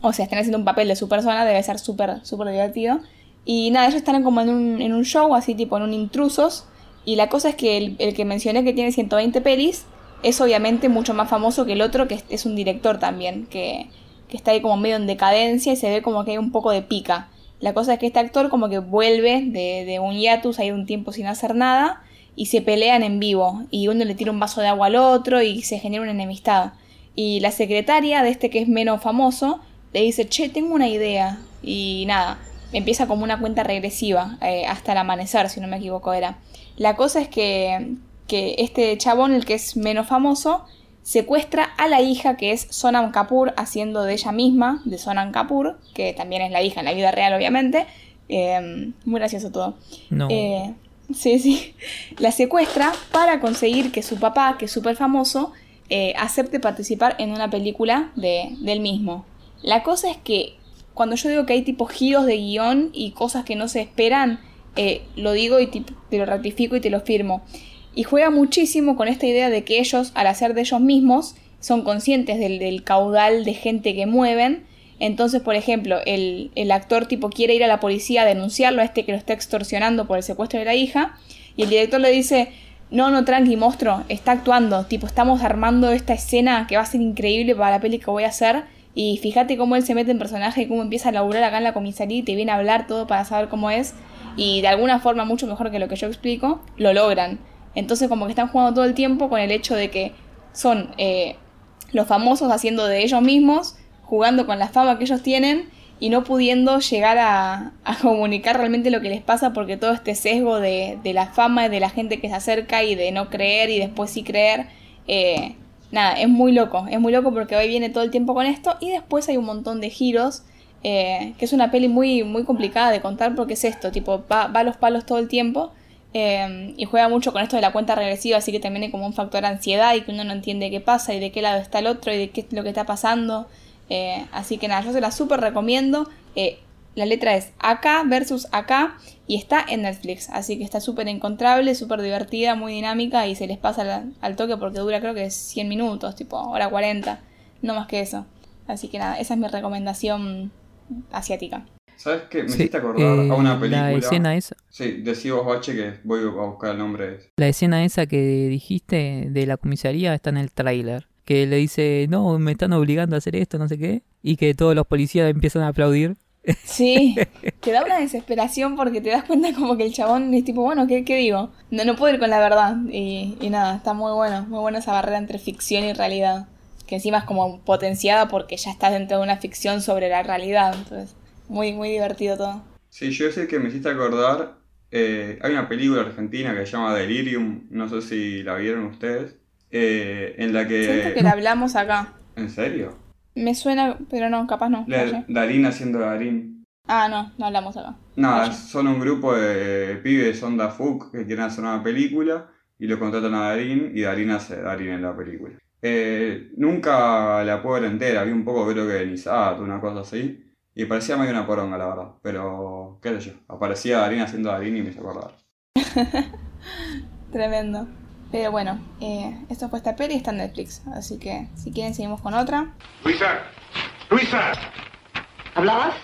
[0.00, 3.00] o sea, estén haciendo un papel de su persona, debe ser súper, súper divertido.
[3.44, 6.64] Y nada, ellos están como en un, en un show, así tipo en un intrusos.
[7.04, 9.84] Y la cosa es que el, el que mencioné que tiene 120 pelis
[10.22, 13.88] es obviamente mucho más famoso que el otro, que es, es un director también, que,
[14.28, 16.70] que está ahí como medio en decadencia y se ve como que hay un poco
[16.70, 17.28] de pica.
[17.60, 20.86] La cosa es que este actor como que vuelve de, de un hiatus, hay un
[20.86, 22.02] tiempo sin hacer nada,
[22.36, 25.42] y se pelean en vivo, y uno le tira un vaso de agua al otro
[25.42, 26.72] y se genera una enemistad.
[27.16, 29.58] Y la secretaria de este que es menos famoso
[29.92, 31.40] le dice, che, tengo una idea.
[31.64, 32.38] Y nada,
[32.72, 36.38] empieza como una cuenta regresiva, eh, hasta el amanecer, si no me equivoco era.
[36.76, 37.96] La cosa es que,
[38.28, 40.64] que este chabón, el que es menos famoso,
[41.08, 45.78] secuestra a la hija que es Sonam Kapoor haciendo de ella misma, de Sonam Kapoor,
[45.94, 47.86] que también es la hija en la vida real obviamente.
[48.28, 49.78] Eh, muy gracioso todo.
[50.10, 50.28] No.
[50.30, 50.74] Eh,
[51.14, 51.72] sí, sí.
[52.18, 55.52] La secuestra para conseguir que su papá, que es súper famoso,
[55.88, 59.24] eh, acepte participar en una película de, del mismo.
[59.62, 60.56] La cosa es que
[60.92, 64.40] cuando yo digo que hay tipo giros de guion y cosas que no se esperan,
[64.76, 67.40] eh, lo digo y te, te lo ratifico y te lo firmo.
[67.94, 71.82] Y juega muchísimo con esta idea de que ellos, al hacer de ellos mismos, son
[71.82, 74.64] conscientes del, del caudal de gente que mueven.
[75.00, 78.84] Entonces, por ejemplo, el, el actor tipo quiere ir a la policía a denunciarlo a
[78.84, 81.16] este que lo está extorsionando por el secuestro de la hija.
[81.56, 82.48] Y el director le dice,
[82.90, 84.86] no, no, tranqui, monstruo, está actuando.
[84.86, 88.24] Tipo, estamos armando esta escena que va a ser increíble para la peli que voy
[88.24, 88.64] a hacer.
[88.94, 91.64] Y fíjate cómo él se mete en personaje y cómo empieza a laburar acá en
[91.64, 93.94] la comisaría y te viene a hablar todo para saber cómo es.
[94.36, 97.38] Y de alguna forma, mucho mejor que lo que yo explico, lo logran.
[97.74, 100.12] Entonces, como que están jugando todo el tiempo con el hecho de que
[100.52, 101.36] son eh,
[101.92, 105.68] los famosos haciendo de ellos mismos, jugando con la fama que ellos tienen
[106.00, 110.14] y no pudiendo llegar a, a comunicar realmente lo que les pasa porque todo este
[110.14, 113.30] sesgo de, de, la fama y de la gente que se acerca y de no
[113.30, 114.66] creer y después sí creer,
[115.06, 115.56] eh,
[115.90, 118.76] nada, es muy loco, es muy loco porque hoy viene todo el tiempo con esto
[118.80, 120.42] y después hay un montón de giros,
[120.84, 124.46] eh, que es una peli muy, muy complicada de contar porque es esto, tipo, va,
[124.46, 125.72] va a los palos todo el tiempo.
[126.14, 129.06] Eh, y juega mucho con esto de la cuenta regresiva, así que también hay como
[129.06, 131.80] un factor ansiedad y que uno no entiende qué pasa y de qué lado está
[131.80, 133.46] el otro y de qué es lo que está pasando.
[133.90, 136.08] Eh, así que nada, yo se la súper recomiendo.
[136.34, 136.58] Eh,
[136.94, 138.96] la letra es acá versus acá
[139.26, 140.30] y está en Netflix.
[140.30, 144.36] Así que está súper encontrable, súper divertida, muy dinámica y se les pasa al, al,
[144.36, 147.20] toque porque dura creo que 100 minutos, tipo hora 40,
[147.62, 148.26] no más que eso.
[148.66, 150.50] Así que nada, esa es mi recomendación
[151.12, 151.64] asiática.
[151.98, 152.44] ¿Sabes qué?
[152.44, 153.90] Me sí, hiciste acordar eh, a una película.
[153.90, 154.56] La escena esa.
[154.70, 157.18] Sí, decí vos, Bache, que voy a buscar el nombre.
[157.36, 162.06] La escena esa que dijiste de la comisaría está en el tráiler que le dice,
[162.08, 165.30] no, me están obligando a hacer esto, no sé qué, y que todos los policías
[165.30, 166.16] empiezan a aplaudir.
[166.64, 167.16] Sí,
[167.60, 170.86] te da una desesperación porque te das cuenta como que el chabón es tipo, bueno,
[170.86, 171.50] ¿qué, qué digo?
[171.70, 172.76] No, no puedo ir con la verdad.
[172.90, 176.46] Y, y, nada, está muy bueno, muy buena esa barrera entre ficción y realidad.
[176.86, 180.74] Que encima es como potenciada porque ya estás dentro de una ficción sobre la realidad.
[180.74, 181.14] Entonces,
[181.48, 182.62] muy, muy divertido todo.
[182.88, 184.58] Sí, yo sé que me hiciste acordar,
[184.90, 189.36] eh, hay una película argentina que se llama Delirium, no sé si la vieron ustedes.
[189.70, 190.84] Eh, en la que...
[190.84, 192.14] Siento que la hablamos acá.
[192.36, 192.96] ¿En serio?
[193.34, 194.84] Me suena, pero no, capaz no.
[194.88, 196.64] La, Darín haciendo Darín.
[196.86, 197.96] Ah, no, no hablamos acá.
[198.16, 202.86] Nada, no, son un grupo de pibes onda Fuck que quieren hacer una película y
[202.86, 205.54] lo contratan a Darín y Darín hace Darín en la película.
[205.82, 210.00] Eh, nunca la puedo ver entera, vi un poco creo que de Nisato, una cosa
[210.00, 210.47] así.
[210.78, 212.08] Y parecía medio una poronga, la verdad.
[212.22, 215.32] Pero, qué sé yo, aparecía Darín haciendo Darín y me hizo acordar.
[217.32, 217.88] Tremendo.
[218.30, 220.86] Pero bueno, eh, esto fue esta peli y está en Netflix.
[220.94, 222.74] Así que si quieren seguimos con otra.
[223.02, 223.40] Luisa,
[224.08, 224.52] Luisa.
[225.56, 225.96] ¿Hablabas?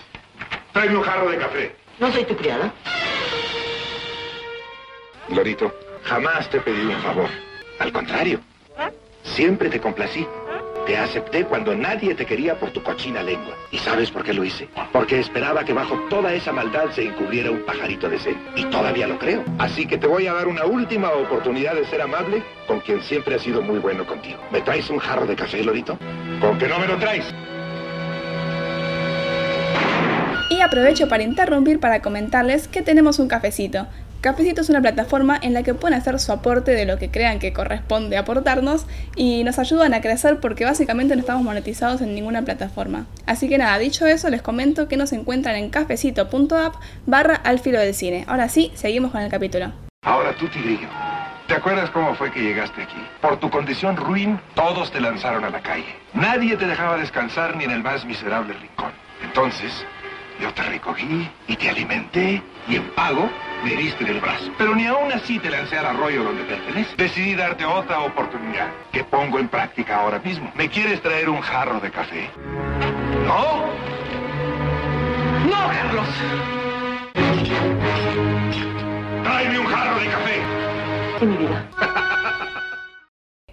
[0.73, 1.75] Tráeme un jarro de café.
[1.97, 2.73] No soy tu criada.
[5.29, 5.73] Lorito,
[6.03, 7.29] jamás te pedí un favor.
[7.79, 8.41] Al contrario,
[9.23, 10.27] siempre te complací.
[10.85, 13.55] Te acepté cuando nadie te quería por tu cochina lengua.
[13.71, 14.69] ¿Y sabes por qué lo hice?
[14.93, 18.35] Porque esperaba que bajo toda esa maldad se encubriera un pajarito de sed.
[18.55, 19.43] Y todavía lo creo.
[19.57, 23.33] Así que te voy a dar una última oportunidad de ser amable con quien siempre
[23.33, 24.37] ha sido muy bueno contigo.
[24.51, 25.97] ¿Me traes un jarro de café, Lorito?
[26.39, 27.25] ¿Con que no me lo traes?
[30.51, 33.87] Y aprovecho para interrumpir para comentarles que tenemos un cafecito.
[34.25, 37.37] Cafecito es una plataforma en la que pueden hacer su aporte de lo que crean
[37.37, 42.41] que corresponde aportarnos y nos ayudan a crecer porque básicamente no estamos monetizados en ninguna
[42.41, 43.05] plataforma.
[43.27, 46.73] Así que nada, dicho eso, les comento que nos encuentran en cafecito.app
[47.05, 48.25] barra al filo del cine.
[48.27, 49.71] Ahora sí, seguimos con el capítulo.
[50.01, 50.87] Ahora tú, Tigrillo.
[51.47, 52.97] ¿Te acuerdas cómo fue que llegaste aquí?
[53.21, 55.85] Por tu condición ruin, todos te lanzaron a la calle.
[56.15, 58.91] Nadie te dejaba descansar ni en el más miserable rincón.
[59.23, 59.85] Entonces,
[60.41, 63.29] yo te recogí y te alimenté y en pago
[63.63, 64.51] me heriste del brazo.
[64.57, 66.95] Pero ni aún así te lancé al arroyo donde perteneces.
[66.97, 70.51] Decidí darte otra oportunidad que pongo en práctica ahora mismo.
[70.55, 72.29] ¿Me quieres traer un jarro de café?
[73.25, 73.65] ¿No?
[75.49, 76.07] ¡No, Carlos!
[79.23, 80.41] ¡Tráeme un jarro de café!
[81.21, 81.69] En mi vida.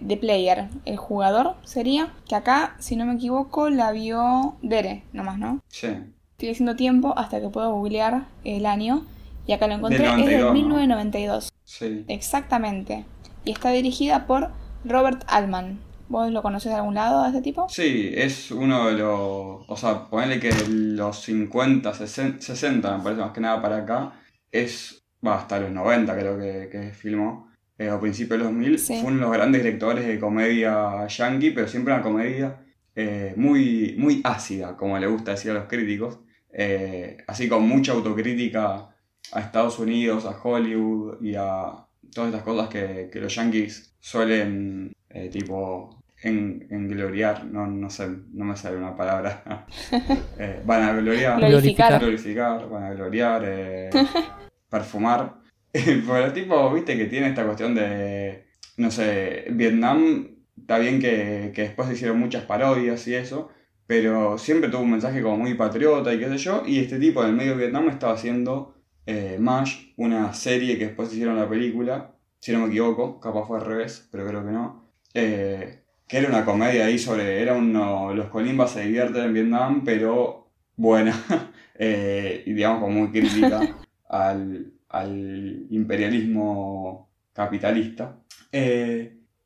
[0.05, 5.37] The Player, el jugador sería, que acá, si no me equivoco, la vio Dere, nomás,
[5.37, 5.61] ¿no?
[5.69, 5.87] Sí.
[6.31, 9.05] Estoy haciendo tiempo hasta que puedo googlear el año.
[9.45, 10.53] Y acá lo encontré, Del es 92, del ¿no?
[10.53, 11.49] 1992.
[11.63, 12.05] Sí.
[12.07, 13.05] Exactamente.
[13.45, 14.51] Y está dirigida por
[14.85, 15.79] Robert Altman.
[16.09, 17.67] ¿Vos lo conocés de algún lado a este tipo?
[17.69, 19.65] Sí, es uno de los.
[19.67, 24.13] O sea, ponele que los 50, 60, 60, me parece más que nada para acá,
[24.51, 25.03] es.
[25.25, 28.77] Va, hasta los 90 creo que, que filmó, eh, o principios de los 2000.
[28.79, 28.99] Sí.
[29.01, 32.61] Fue uno de los grandes directores de comedia yankee, pero siempre una comedia
[32.95, 36.19] eh, muy, muy ácida, como le gusta decir a los críticos.
[36.51, 38.89] eh, así con mucha autocrítica
[39.33, 44.93] a Estados Unidos, a Hollywood y a todas estas cosas que, que los yankees suelen,
[45.09, 49.65] eh, tipo, en, engloriar, no, no sé, no me sale una palabra.
[50.39, 51.99] eh, van a gloriar, Glorificar.
[51.99, 53.89] glorificar, van a gloriar, eh,
[54.69, 55.39] perfumar.
[55.71, 58.45] Pero el tipo, viste, que tiene esta cuestión de,
[58.77, 63.49] no sé, Vietnam, está bien que, que después se hicieron muchas parodias y eso,
[63.87, 67.21] pero siempre tuvo un mensaje como muy patriota y qué sé yo, y este tipo
[67.23, 68.72] en el medio de Vietnam estaba haciendo
[69.05, 73.59] eh, MASH, una serie que después hicieron la película, si no me equivoco, capaz fue
[73.59, 78.13] al revés, pero creo que no, eh, que era una comedia ahí sobre, era uno,
[78.13, 81.15] los colimbas se divierten en Vietnam, pero buena,
[81.75, 83.75] eh, y digamos como muy crítica
[84.09, 88.19] al, al imperialismo capitalista.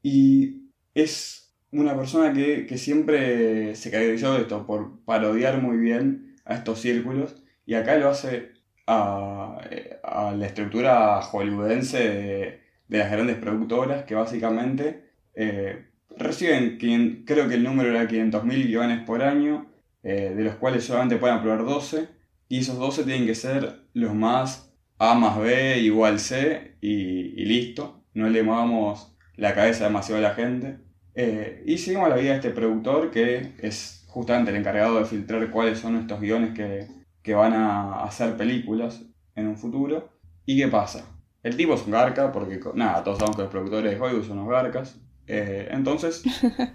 [0.04, 6.36] Y es una persona que, que siempre se caracterizó de esto, por parodiar muy bien
[6.46, 8.57] a estos círculos, y acá lo hace
[8.88, 9.60] a,
[10.36, 12.00] la estructura hollywoodense
[12.88, 15.04] de, las grandes productoras, que básicamente
[15.36, 19.68] eh, reciben, quin- creo que el número era 500.000 guiones por año,
[20.04, 22.08] eh, de los cuales solamente pueden aprobar 12,
[22.50, 26.90] y esos 12 tienen que ser los más A más B igual C y,
[27.42, 28.04] y listo.
[28.14, 30.80] No le movamos la cabeza demasiado a la gente.
[31.14, 35.50] Eh, y seguimos la vida de este productor que es justamente el encargado de filtrar
[35.52, 36.88] cuáles son estos guiones que,
[37.28, 39.04] que van a hacer películas
[39.36, 40.08] en un futuro.
[40.46, 41.04] ¿Y qué pasa?
[41.44, 44.40] El tipo es un garca, porque nada, todos sabemos que los productores de Hollywood son
[44.40, 44.98] unos garcas.
[45.28, 46.24] Eh, entonces,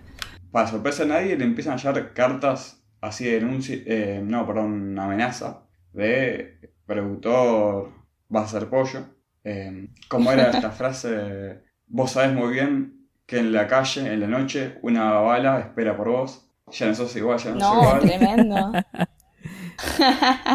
[0.53, 4.99] para sorpresa de nadie, le empiezan a llegar cartas así de denuncia, eh, no, perdón,
[4.99, 5.63] amenaza
[5.95, 7.89] de productor,
[8.29, 9.07] vas a hacer pollo.
[9.45, 11.63] Eh, ¿Cómo era esta frase?
[11.87, 16.11] Vos sabés muy bien que en la calle, en la noche, una bala espera por
[16.11, 16.47] vos.
[16.73, 18.01] Ya no sos igual, ya no, sos No, igual.
[18.01, 18.73] tremendo.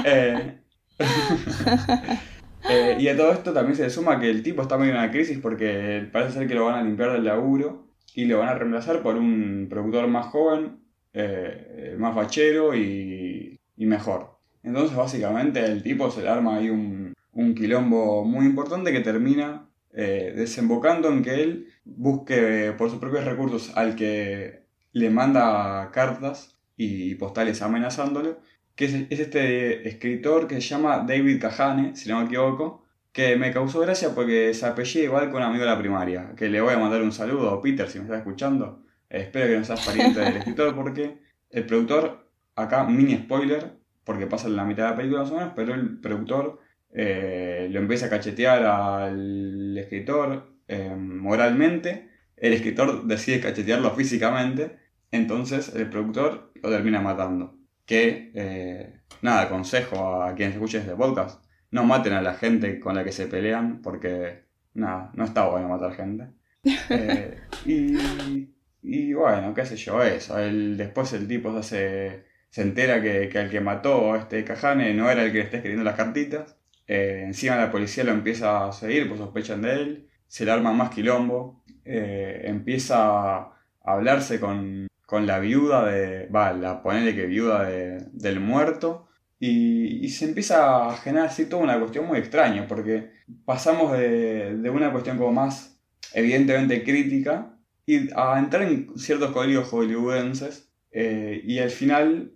[0.05, 0.59] Eh,
[2.69, 5.11] eh, y a todo esto también se suma que el tipo está medio en una
[5.11, 8.55] crisis porque parece ser que lo van a limpiar del laburo y lo van a
[8.55, 10.79] reemplazar por un productor más joven,
[11.13, 14.37] eh, más fachero y, mejor.
[14.63, 19.63] Entonces básicamente el tipo se le arma ahí un, un quilombo muy importante que termina
[19.93, 27.15] desembocando en que él busque por sus propios recursos al que le manda cartas y
[27.15, 28.39] postales amenazándolo
[28.77, 33.35] que es, es este escritor que se llama David Kahane, si no me equivoco, que
[33.35, 36.61] me causó gracia porque se apellida igual con un amigo de la primaria, que le
[36.61, 38.83] voy a mandar un saludo, Peter, si me está escuchando.
[39.09, 41.17] Espero que no seas pariente del escritor porque
[41.49, 45.35] el productor, acá mini spoiler, porque pasa en la mitad de la película más o
[45.37, 46.59] menos, pero el productor
[46.93, 54.77] eh, lo empieza a cachetear al escritor eh, moralmente, el escritor decide cachetearlo físicamente,
[55.09, 57.56] entonces el productor lo termina matando
[57.87, 62.95] que, eh, nada, consejo a quienes escuchen este podcast, no maten a la gente con
[62.95, 64.43] la que se pelean, porque,
[64.75, 66.27] nada, no está bueno matar gente.
[66.89, 68.49] Eh, y,
[68.83, 70.37] y bueno, qué sé yo, eso.
[70.39, 74.43] El, después el tipo se, hace- se entera que, que al que mató a este
[74.43, 76.57] Cajane no era el que le está escribiendo las cartitas.
[76.87, 80.09] Eh, encima la policía lo empieza a seguir, pues sospechan de él.
[80.27, 81.63] Se le arma más quilombo.
[81.85, 82.97] Eh, empieza
[83.43, 86.27] a hablarse con, con la viuda de.
[86.27, 89.07] Va, la ponele que viuda de- del muerto.
[89.39, 93.11] Y, y se empieza a generar así toda una cuestión muy extraña, porque
[93.45, 95.79] pasamos de, de una cuestión como más
[96.13, 97.53] evidentemente crítica
[97.85, 100.71] y a entrar en ciertos códigos hollywoodenses.
[100.91, 102.31] eh, y al final,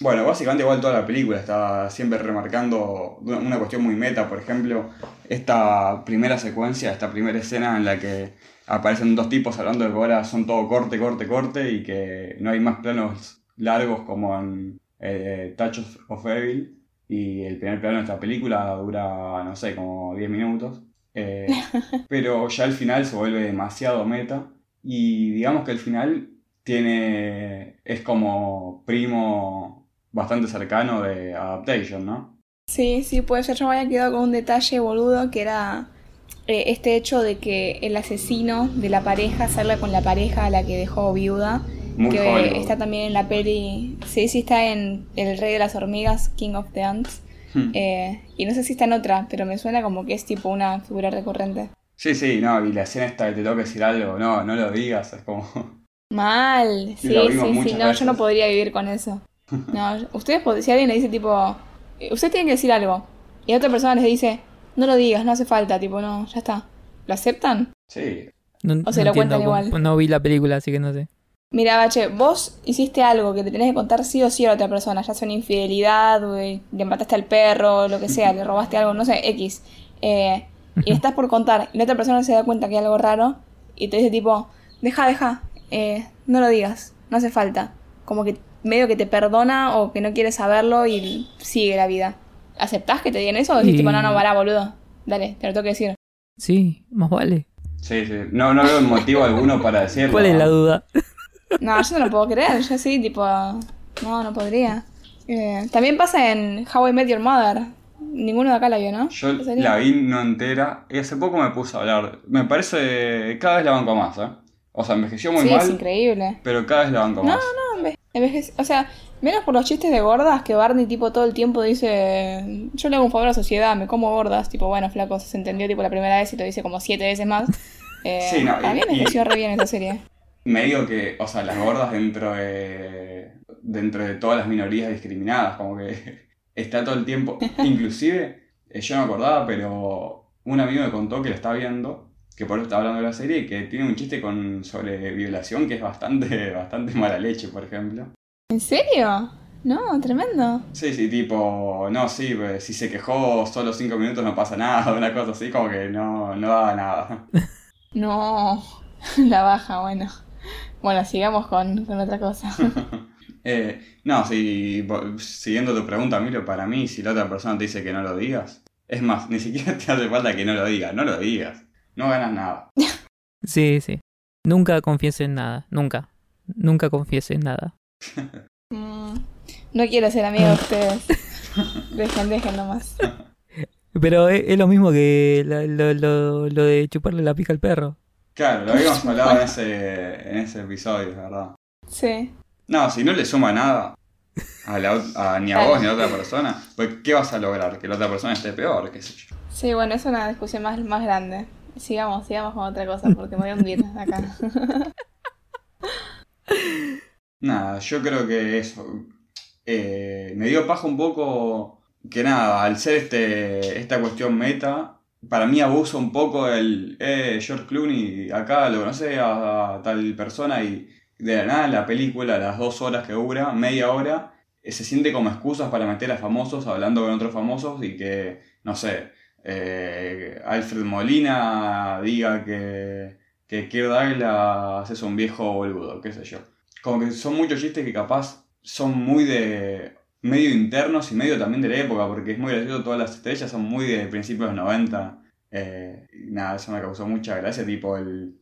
[0.00, 4.38] bueno, básicamente igual toda la película está siempre remarcando una una cuestión muy meta, por
[4.38, 4.88] ejemplo,
[5.28, 8.32] esta primera secuencia, esta primera escena en la que
[8.66, 12.50] aparecen dos tipos hablando de que ahora son todo corte, corte, corte y que no
[12.50, 18.02] hay más planos largos como en eh, Touch of- Evil y el primer plano de
[18.04, 20.82] esta película dura, no sé, como 10 minutos.
[21.14, 21.70] Eh,
[22.08, 24.50] pero ya el final se vuelve demasiado meta
[24.82, 26.30] y digamos que el final
[26.62, 32.36] tiene es como primo bastante cercano de Adaptation, ¿no?
[32.68, 33.56] Sí, sí, puede ser.
[33.56, 35.88] Yo me había quedado con un detalle boludo que era
[36.46, 40.50] eh, este hecho de que el asesino de la pareja salga con la pareja a
[40.50, 41.62] la que dejó viuda
[41.96, 43.98] Muy que está también en la peli.
[44.06, 47.22] Sí, sí, está en El Rey de las Hormigas, King of the Ants.
[47.52, 47.70] Hmm.
[47.74, 50.48] Eh, y no sé si está en otra, pero me suena como que es tipo
[50.48, 51.70] una figura recurrente.
[51.96, 54.70] Sí, sí, no, y la escena esta que te toca decir algo, no, no lo
[54.70, 55.48] digas, es como...
[56.12, 59.20] Mal, sí, sí, sí, no, yo no podría vivir con eso.
[59.72, 61.56] No, ustedes, si alguien le dice tipo,
[62.00, 63.06] eh, usted tiene que decir algo,
[63.46, 64.40] y a otra persona les dice,
[64.76, 66.64] no lo digas, no hace falta, tipo, no, ya está.
[67.06, 67.72] ¿Lo aceptan?
[67.88, 68.28] Sí,
[68.62, 69.70] No, O se no lo cuentan igual.
[69.82, 71.08] No vi la película, así que no sé.
[71.52, 74.54] Mira, Bache, vos hiciste algo que te tenés que contar sí o sí a la
[74.54, 78.42] otra persona, ya sea una infidelidad, eh, le mataste al perro, lo que sea, le
[78.42, 79.62] robaste algo, no sé, X.
[80.02, 80.46] Eh,
[80.84, 83.36] y estás por contar, y la otra persona se da cuenta que hay algo raro,
[83.76, 84.48] y te dice tipo,
[84.82, 87.72] deja, deja, eh, no lo digas, no hace falta.
[88.04, 92.16] Como que medio que te perdona o que no quiere saberlo y sigue la vida.
[92.58, 94.74] ¿Aceptás que te digan eso o decís Y- tipo, no, no, pará, boludo?
[95.04, 95.94] Dale, te lo tengo que decir.
[96.36, 97.46] Sí, más vale.
[97.80, 98.14] sí, sí.
[98.32, 100.12] No, no veo motivo alguno para decirlo.
[100.12, 100.84] ¿Cuál es la duda?
[101.60, 104.84] No, yo no lo puedo creer, yo sí, tipo, no, no podría.
[105.28, 107.62] Eh, también pasa en How I Met Your Mother.
[108.00, 109.08] Ninguno de acá la vio, ¿no?
[109.08, 112.18] Yo la vi no entera y hace poco me puse a hablar.
[112.26, 114.28] Me parece cada vez la banco más, ¿eh?
[114.72, 116.38] O sea, envejeció muy sí, es mal, increíble.
[116.42, 117.38] pero cada vez la banco No, más.
[117.38, 118.88] no, enve- envejece- O sea,
[119.20, 122.96] menos por los chistes de gordas que Barney, tipo, todo el tiempo dice: Yo le
[122.96, 124.48] hago un favor a la sociedad, me como gordas.
[124.48, 127.26] Tipo, bueno, flaco, se entendió, tipo, la primera vez y lo dice como siete veces
[127.26, 127.48] más.
[128.04, 129.98] Eh, Sí, no, mí y- envejeció re bien esa serie.
[130.44, 135.56] Me digo que, o sea, las gordas dentro de, dentro de todas las minorías discriminadas,
[135.56, 137.36] como que está todo el tiempo.
[137.64, 142.12] Inclusive, eh, yo no me acordaba, pero un amigo me contó que lo está viendo,
[142.36, 145.10] que por eso está hablando de la serie, y que tiene un chiste con, sobre
[145.10, 148.06] violación que es bastante, bastante mala leche, por ejemplo.
[148.48, 149.30] ¿En serio?
[149.64, 150.62] No, tremendo.
[150.72, 154.92] Sí, sí, tipo, no, sí, pues, si se quejó solo cinco minutos no pasa nada,
[154.96, 157.26] una cosa así, como que no, no daba nada.
[157.94, 158.62] No,
[159.16, 160.06] la baja, bueno.
[160.82, 162.54] Bueno, sigamos con, con otra cosa.
[163.42, 164.86] Eh, no, si,
[165.16, 168.14] siguiendo tu pregunta, Milo, para mí, si la otra persona te dice que no lo
[168.14, 171.64] digas, es más, ni siquiera te hace falta que no lo digas, no lo digas,
[171.94, 172.70] no ganas nada.
[173.42, 174.00] Sí, sí.
[174.44, 175.66] Nunca confíes en nada.
[175.70, 176.10] Nunca.
[176.44, 177.75] Nunca confíes en nada.
[178.70, 179.14] Mm,
[179.72, 181.06] no quiero ser amigo de ustedes.
[181.92, 182.96] Dejen, dejen nomás.
[184.00, 187.96] Pero es, es lo mismo que lo, lo- lo de chuparle la pica al perro.
[188.34, 191.54] Claro, lo habíamos hablado en ese, en ese episodio, ¿verdad?
[191.88, 192.32] Sí.
[192.68, 193.94] No, si no le suma nada
[194.66, 197.32] a la ot- a- ni a vos ni a la otra persona, pues ¿qué vas
[197.32, 197.78] a lograr?
[197.78, 199.36] Que la otra persona esté peor, qué sé yo.
[199.50, 201.46] Sí, bueno, es una discusión más, más grande.
[201.78, 204.22] Sigamos, sigamos con otra cosa porque me voy a hundir acá.
[207.46, 209.06] Nada, yo creo que eso.
[209.66, 215.46] eh, me dio paja un poco que nada, al ser este, esta cuestión meta, para
[215.46, 220.88] mí abusa un poco el, eh, George Clooney acá lo conoce a, tal persona y
[221.18, 225.12] de la nada la película, las dos horas que dura, media hora, eh, se siente
[225.12, 229.12] como excusas para meter a famosos hablando con otros famosos y que, no sé,
[229.44, 236.55] eh, Alfred Molina diga que, que Kirk Douglas es un viejo boludo, qué sé yo
[236.86, 241.60] como que son muchos chistes que capaz son muy de medio internos y medio también
[241.60, 244.54] de la época, porque es muy gracioso, todas las estrellas son muy de principios de
[244.54, 245.20] los 90.
[245.50, 248.36] eh, nada, eso me causó mucha gracia, tipo el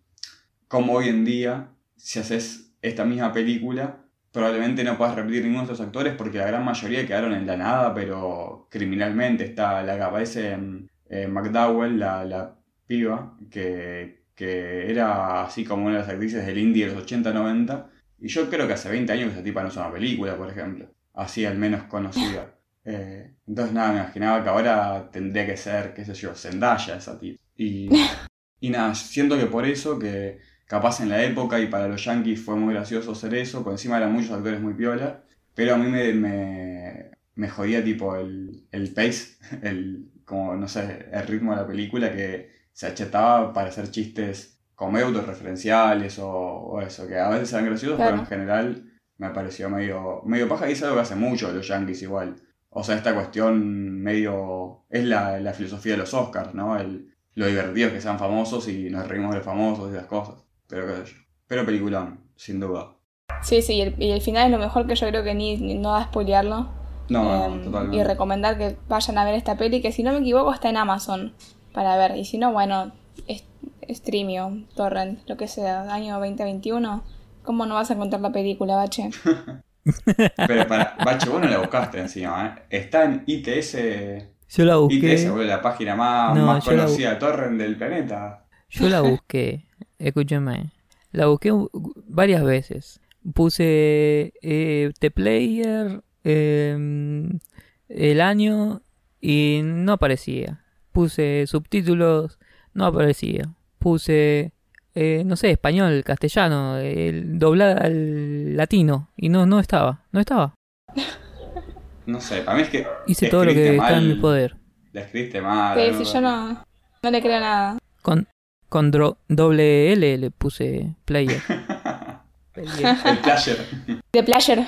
[0.69, 5.73] como hoy en día, si haces esta misma película, probablemente no puedas repetir ninguno de
[5.73, 10.03] estos actores porque la gran mayoría quedaron en la nada, pero criminalmente está la que
[10.03, 10.91] aparece en
[11.33, 16.89] McDowell, la, la piba, que, que era así como una de las actrices del indie
[16.89, 17.94] de los 80-90.
[18.25, 20.49] Y yo creo que hace 20 años que esa tipa no es una película, por
[20.49, 20.91] ejemplo.
[21.13, 22.51] Así al menos conocida.
[22.87, 27.19] Eh, entonces nada, me imaginaba que ahora tendría que ser, qué sé yo, Zendaya esa
[27.19, 27.43] tipa.
[27.57, 27.89] Y,
[28.61, 32.43] y nada, siento que por eso, que capaz en la época y para los yankees
[32.45, 35.25] fue muy gracioso hacer eso, por encima eran muchos actores muy piola,
[35.55, 41.07] pero a mí me, me, me jodía tipo el, el pace, el, como no sé,
[41.11, 46.81] el ritmo de la película que se achetaba para hacer chistes como autorreferenciales o, o
[46.81, 48.85] eso, que a veces eran graciosos, pero en general
[49.19, 52.37] me pareció medio, medio paja y es algo que hace mucho los yankees igual.
[52.71, 54.85] O sea, esta cuestión medio...
[54.91, 56.77] es la, la filosofía de los Oscars, ¿no?
[56.79, 60.07] El, lo divertido es que sean famosos y nos reímos de los famosos y esas
[60.09, 60.45] cosas.
[60.67, 61.19] Pero qué sé yo.
[61.47, 62.97] Pero peliculón, sin duda.
[63.43, 65.57] Sí, sí, y el, y el final es lo mejor que yo creo que ni,
[65.57, 66.69] ni- no da a spoilearlo.
[67.11, 67.97] No, no, Em, totalmente.
[67.99, 70.79] y recomendar que vayan a ver esta peli, que si no me equivoco está en
[70.79, 71.35] Amazon
[71.73, 72.17] para ver.
[72.17, 72.93] Y si no, bueno,
[73.29, 73.45] es,
[73.89, 77.05] Streamio, Torrent, lo que sea, año 2021.
[77.43, 79.11] ¿Cómo no vas a encontrar la película, Bache?
[80.47, 82.63] Pero para, Bache, vos no la buscaste encima, ¿eh?
[82.71, 83.77] Está en ITS...
[84.49, 85.15] Yo la busqué.
[85.15, 88.47] ITS, boludo, la página más, No, más la conocida de Torrent del planeta.
[88.71, 89.67] Yo la busqué.
[89.99, 90.73] Escúchame.
[91.11, 91.51] La busqué
[92.07, 93.01] varias veces.
[93.33, 97.29] puse eh, The Player, eh,
[97.89, 98.83] el año
[99.21, 100.65] y no aparecía.
[100.93, 102.39] Puse subtítulos,
[102.75, 103.49] no aparecía.
[103.79, 104.53] Puse,
[104.95, 110.55] eh, no sé, español, castellano, el doblada al latino y no, no estaba, no estaba.
[112.07, 112.87] No sé, para mí es que.
[113.07, 114.57] Hice todo lo que escribiste está en mal, mi poder.
[114.93, 115.79] La escribiste mal.
[115.97, 116.63] Sí, sí, yo no,
[117.03, 117.79] no le creo nada.
[118.03, 118.29] Con,
[118.69, 121.41] con dro- doble L le puse player.
[122.53, 122.97] Player.
[123.07, 123.67] El player.
[124.13, 124.67] De pleasure.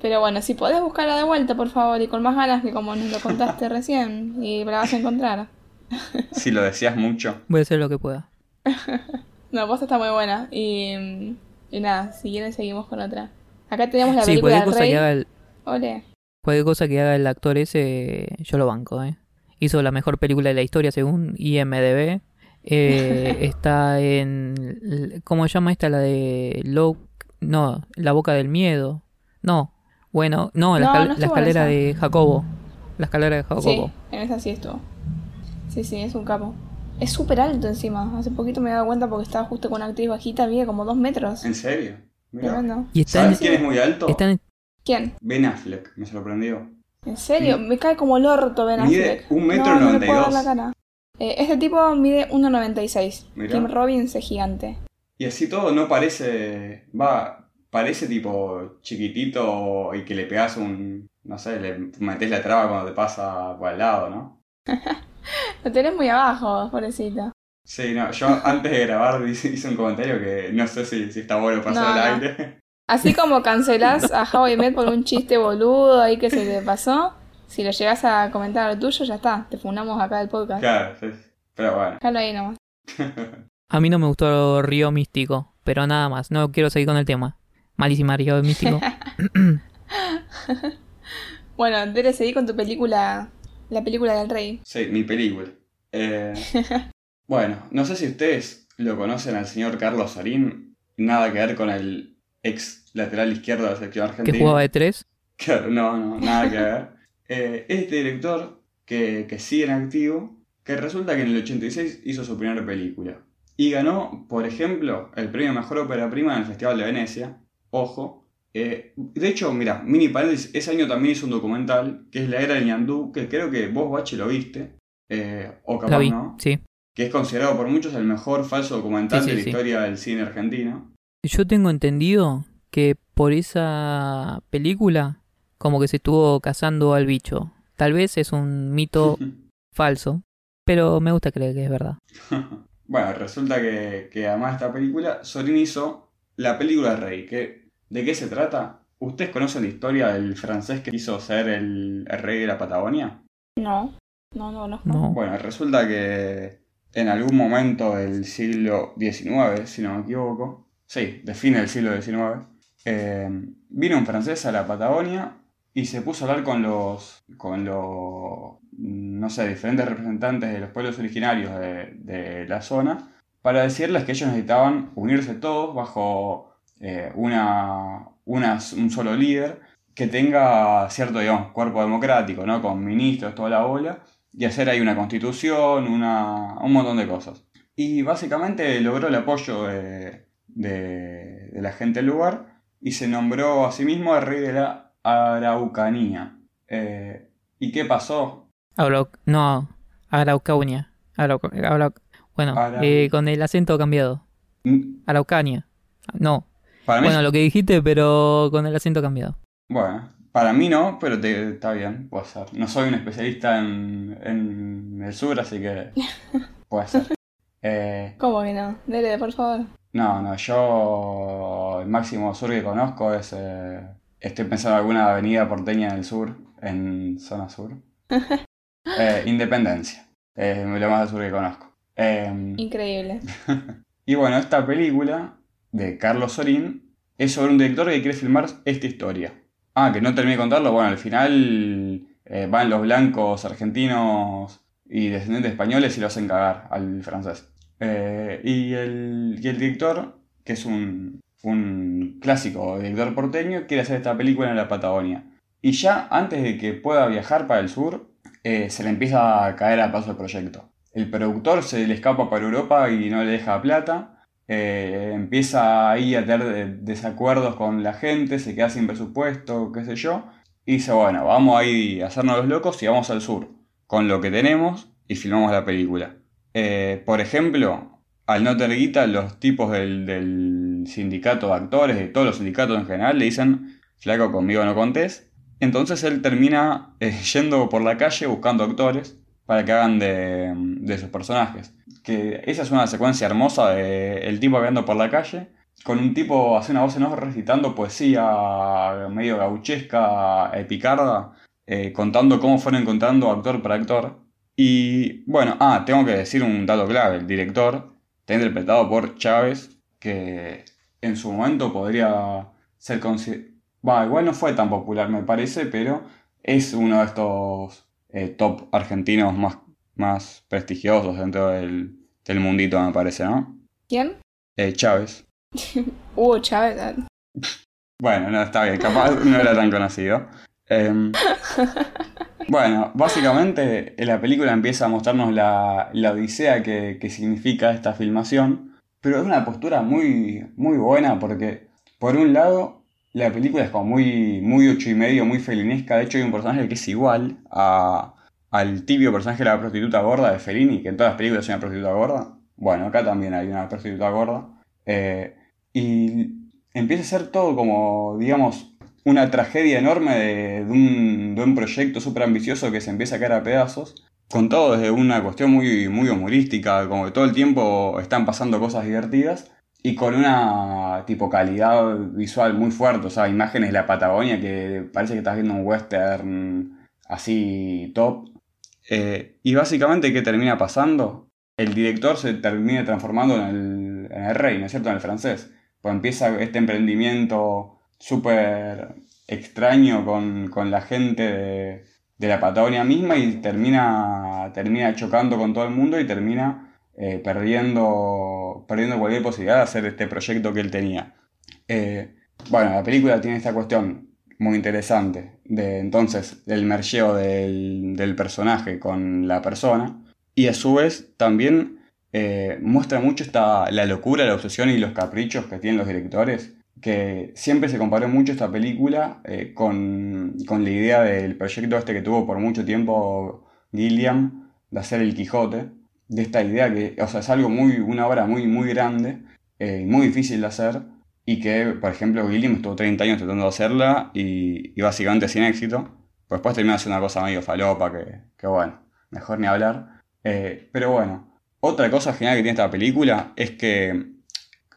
[0.00, 2.94] Pero bueno, si podés buscarla de vuelta, por favor, y con más ganas que como
[2.94, 5.48] nos lo contaste recién, y la vas a encontrar.
[6.32, 7.40] si lo decías mucho.
[7.48, 8.28] Voy a hacer lo que pueda.
[9.50, 10.46] No, posta está muy buena.
[10.50, 10.92] Y,
[11.70, 13.30] y nada, si quieren seguimos con otra.
[13.70, 14.90] Acá tenemos la Sí, película cualquier del cosa rey.
[14.90, 15.26] que haga el,
[15.64, 16.04] Ole.
[16.44, 19.16] cualquier cosa que haga el actor ese, yo lo banco, ¿eh?
[19.58, 22.20] Hizo la mejor película de la historia según IMDB.
[22.64, 25.22] Eh, está en...
[25.24, 25.88] ¿Cómo se llama esta?
[25.88, 26.60] La de...
[26.64, 26.98] Low,
[27.40, 29.02] no, La Boca del Miedo.
[29.40, 29.72] No.
[30.12, 32.44] Bueno, no, la, No, escal- no la escalera de Jacobo.
[32.98, 33.62] La escalera de Jacobo.
[33.62, 34.80] Sí, en esa sí estuvo.
[35.68, 36.54] Sí, sí, es un capo.
[36.98, 38.18] Es súper alto encima.
[38.18, 40.84] Hace poquito me he dado cuenta porque estaba justo con una actriz bajita, mide como
[40.84, 41.44] dos metros.
[41.44, 41.96] ¿En serio?
[42.32, 42.84] Mira.
[42.92, 44.08] Y está ¿Sabes en, quién es muy alto?
[44.08, 44.40] está en-
[44.84, 45.12] ¿Quién?
[45.20, 46.70] Ben Affleck, me sorprendió.
[47.06, 47.58] ¿En serio?
[47.58, 49.30] Me cae como el orto Ben Mide Affleck.
[49.30, 50.32] un metro no, no le puedo 92.
[50.32, 50.72] dar la cara.
[51.20, 53.26] Eh, este tipo mide 1,96.
[53.34, 53.52] Mirá.
[53.52, 54.78] Kim Robbins es gigante.
[55.18, 56.86] Y así todo no parece.
[56.98, 61.06] Va, parece tipo chiquitito y que le pegas un.
[61.24, 64.42] No sé, le metes la traba cuando te pasa por al lado, ¿no?
[65.64, 67.32] Lo tenés muy abajo, pobrecito.
[67.64, 71.20] Sí, no, yo antes de grabar hice hice un comentario que no sé si, si
[71.20, 72.26] está bueno pasar No, al no.
[72.26, 72.58] aire.
[72.88, 76.62] Así como cancelás a How I Met por un chiste boludo ahí que se te
[76.62, 77.12] pasó,
[77.46, 79.46] si lo llegas a comentar al tuyo, ya está.
[79.50, 80.60] Te fundamos acá del podcast.
[80.60, 81.08] Claro, sí.
[81.54, 81.92] Pero bueno.
[82.00, 82.56] Déjalo ahí nomás.
[83.68, 86.30] A mí no me gustó Río Místico, pero nada más.
[86.30, 87.36] No quiero seguir con el tema.
[87.78, 88.80] Malísima Río Místico.
[91.56, 93.30] Bueno, Dere, seguí con tu película,
[93.68, 94.60] la película del rey.
[94.64, 95.48] Sí, mi película.
[95.90, 96.32] Eh,
[97.26, 100.76] bueno, no sé si ustedes lo conocen al señor Carlos Sarín.
[100.96, 104.38] Nada que ver con el ex lateral izquierdo de la selección que argentina.
[104.38, 105.04] jugaba de tres.
[105.36, 106.88] Claro, no, no, nada que ver.
[107.28, 112.24] Eh, este director que, que sigue en activo, que resulta que en el 86 hizo
[112.24, 113.18] su primera película.
[113.56, 117.38] Y ganó, por ejemplo, el premio Mejor Ópera Prima en el Festival de Venecia.
[117.70, 118.24] Ojo.
[118.54, 122.40] Eh, de hecho, mira, mini paréntesis, ese año también hizo un documental, que es La
[122.40, 124.76] Era del Ñandú, que creo que vos, Bache, lo viste.
[125.10, 126.36] eh, o capaz vi, no.
[126.38, 126.58] sí.
[126.94, 129.98] Que es considerado por muchos el mejor falso documental Sí, sí, de la historia del
[129.98, 130.90] cine argentino.
[131.24, 135.20] Yo tengo entendido que por esa película
[135.58, 137.52] como que se estuvo cazando al bicho.
[137.76, 139.18] Tal vez es un mito
[139.74, 140.22] falso,
[140.64, 141.98] pero me gusta creer que es verdad.
[142.90, 147.26] Bueno, resulta que, que además de esta película, Sorín hizo la película Rey.
[147.26, 147.57] Que,
[147.90, 148.80] ¿De qué se trata?
[148.98, 153.22] ¿Ustedes conocen la historia del francés que quiso ser el, el rey de la Patagonia?
[153.56, 153.94] No,
[154.34, 154.80] no, no, no.
[154.84, 155.12] No.
[155.12, 156.60] Bueno, resulta que
[156.92, 162.00] en algún momento del siglo XIX, si no me equivoco, sí, de fin del siglo
[162.00, 162.46] XIX,
[162.84, 163.28] eh,
[163.68, 165.36] vino un francés a la Patagonia
[165.72, 170.70] y se puso a hablar con los, con los, no sé, diferentes representantes de los
[170.70, 173.12] pueblos originarios de, de la zona
[173.42, 176.47] para decirles que ellos necesitaban unirse todos bajo
[176.80, 179.60] eh, una, una- un solo líder
[179.94, 182.62] que tenga cierto, digamos, cuerpo democrático, ¿no?
[182.62, 183.98] Con ministros, toda la bola,
[184.32, 187.44] y hacer ahí una constitución, una, un montón de cosas.
[187.74, 193.66] Y básicamente logró el apoyo de, de- de la gente del lugar y se nombró
[193.66, 196.36] a sí mismo el rey de la Araucanía.
[196.68, 198.50] Eh, ¿Y qué pasó?
[198.76, 199.68] Arau- no,
[200.10, 200.92] Araucania.
[201.16, 201.94] Arau- Arau-
[202.36, 204.24] bueno, eh, con el acento cambiado.
[205.06, 205.66] Araucania.
[206.12, 206.46] No.
[206.88, 209.36] Para mí, Bueno, lo que dijiste, pero con el acento cambiado.
[209.68, 212.46] bueno, para mí no, pero te- está bien, puede ser.
[212.54, 215.90] No soy un especialista en, en el sur, así que
[216.70, 217.02] puede ser.
[217.60, 218.78] Eh, ¿Cómo que no?
[218.86, 219.66] Dere, por favor.
[219.92, 223.34] No, no, yo el máximo sur que conozco es...
[223.36, 223.80] eh,
[224.18, 227.70] estoy pensando en alguna avenida porteña en el sur, en zona sur.
[228.98, 231.70] Eh, Independencia, es lo más sur que conozco.
[231.94, 233.20] Eh, Increíble.
[234.06, 235.34] y bueno, esta película
[235.72, 239.34] de Carlos Sorín es sobre un director que quiere filmar esta historia.
[239.74, 245.08] Ah, que no terminé de contarlo, bueno, al final eh, van los blancos argentinos y
[245.08, 247.48] descendientes españoles y lo hacen cagar al francés.
[247.80, 253.96] Eh, y, el, y el director, que es un, un clásico director porteño, quiere hacer
[253.96, 255.24] esta película en la Patagonia.
[255.60, 258.10] Y ya antes de que pueda viajar para el sur,
[258.44, 260.70] eh, se le empieza a caer a paso el proyecto.
[260.94, 264.17] el productor se le escapa para Europa y no le deja plata.
[264.48, 269.84] Eh, empieza ahí a tener de- desacuerdos con la gente, se queda sin presupuesto, qué
[269.84, 270.24] sé yo.
[270.64, 273.48] Y dice, bueno, vamos ahí a hacernos los locos y vamos al sur
[273.86, 276.16] con lo que tenemos y filmamos la película.
[276.54, 282.26] Eh, por ejemplo, al no tener guita, los tipos del, sindicato de actores, de todos
[282.26, 285.30] los sindicatos en general, le dicen, flaco, conmigo no contés.
[285.60, 291.08] Entonces él termina eh, yendo por la calle buscando actores para que hagan de sus
[291.08, 291.74] personajes.
[292.08, 295.48] Que esa es una secuencia hermosa de el tipo andando por la calle,
[295.84, 301.32] con un tipo hace una voz en off recitando poesía medio gauchesca, epicarda,
[301.66, 304.20] eh, contando cómo fueron encontrando actor por actor.
[304.56, 309.78] Y bueno, ah, tengo que decir un dato clave, el director está interpretado por Chávez,
[309.98, 310.64] que
[311.02, 312.48] en su momento podría
[312.78, 313.52] ser considerado...
[314.06, 316.04] igual no fue tan popular me parece, pero
[316.42, 319.58] es uno de estos eh, top argentinos más,
[319.94, 321.97] más prestigiosos dentro del,
[322.28, 323.58] del mundito, me parece, ¿no?
[323.88, 324.16] ¿Quién?
[324.56, 325.24] Eh, Chávez.
[326.16, 326.78] Hugo Chávez.
[326.80, 326.94] ah.
[328.00, 330.28] Bueno, no, está bien, capaz no era tan conocido.
[330.68, 331.10] Em,
[332.48, 337.94] bueno, básicamente eh, la película empieza a mostrarnos la, la odisea que, que significa esta
[337.94, 341.66] filmación, pero es una postura muy, muy buena porque,
[341.98, 342.84] por un lado,
[343.14, 345.96] la película es como muy, muy ocho y medio, muy felinesca.
[345.96, 348.14] De hecho, hay un personaje que es igual a,
[348.50, 351.54] al tibio personaje de la prostituta gorda de Fellini, que en todas las películas hay
[351.54, 352.38] una prostituta gorda.
[352.56, 354.48] Bueno, acá también hay una prostituta gorda.
[354.86, 355.36] Eh,
[355.72, 356.32] y
[356.72, 362.24] empieza a ser todo como, digamos, una tragedia enorme de, un, de un proyecto súper
[362.24, 364.06] ambicioso que se empieza a caer a pedazos.
[364.28, 368.60] Con todo desde una cuestión muy, muy humorística, como que todo el tiempo están pasando
[368.60, 369.50] cosas divertidas
[369.82, 374.86] y con una tipo calidad visual muy fuerte, o sea, imágenes de la Patagonia que
[374.92, 378.28] parece que estás viendo un western así top.
[378.88, 381.30] Eh, y básicamente, ¿qué termina pasando?
[381.56, 384.88] El director se termina transformando en el, rey, ¿no es cierto?
[384.88, 385.50] En el francés.
[385.80, 388.94] Pues empieza este emprendimiento súper
[389.26, 391.84] extraño con, con la gente de,
[392.18, 397.20] de la Patagonia misma y termina, termina chocando con todo el mundo y termina eh,
[397.22, 401.14] perdiendo, perdiendo cualquier posibilidad de hacer este proyecto que él tenía.
[401.68, 402.16] Eh,
[402.50, 404.07] bueno, la película tiene esta cuestión
[404.38, 405.32] muy interesante.
[405.44, 410.02] De entonces del mergeo del, del personaje con la persona.
[410.34, 411.80] Y a su vez también
[412.12, 416.54] eh, muestra mucho esta, la locura, la obsesión y los caprichos que tienen los directores
[416.80, 421.92] que siempre se comparó mucho esta película eh, con, con la idea del proyecto este
[421.92, 425.70] que tuvo por mucho tiempo Gilliam de hacer el Quijote,
[426.08, 429.18] de esta idea que, o sea, es algo muy, una obra muy, muy grande,
[429.58, 430.82] eh, muy difícil de hacer,
[431.30, 435.82] y que, por ejemplo, Gilliam estuvo 30 años tratando de hacerla y, básicamente sin éxito.
[436.26, 438.80] Pues después terminó haciendo una cosa medio falopa que, que bueno,
[439.10, 440.00] mejor ni hablar.
[440.24, 444.06] Eh, pero bueno, otra cosa genial que tiene esta película es que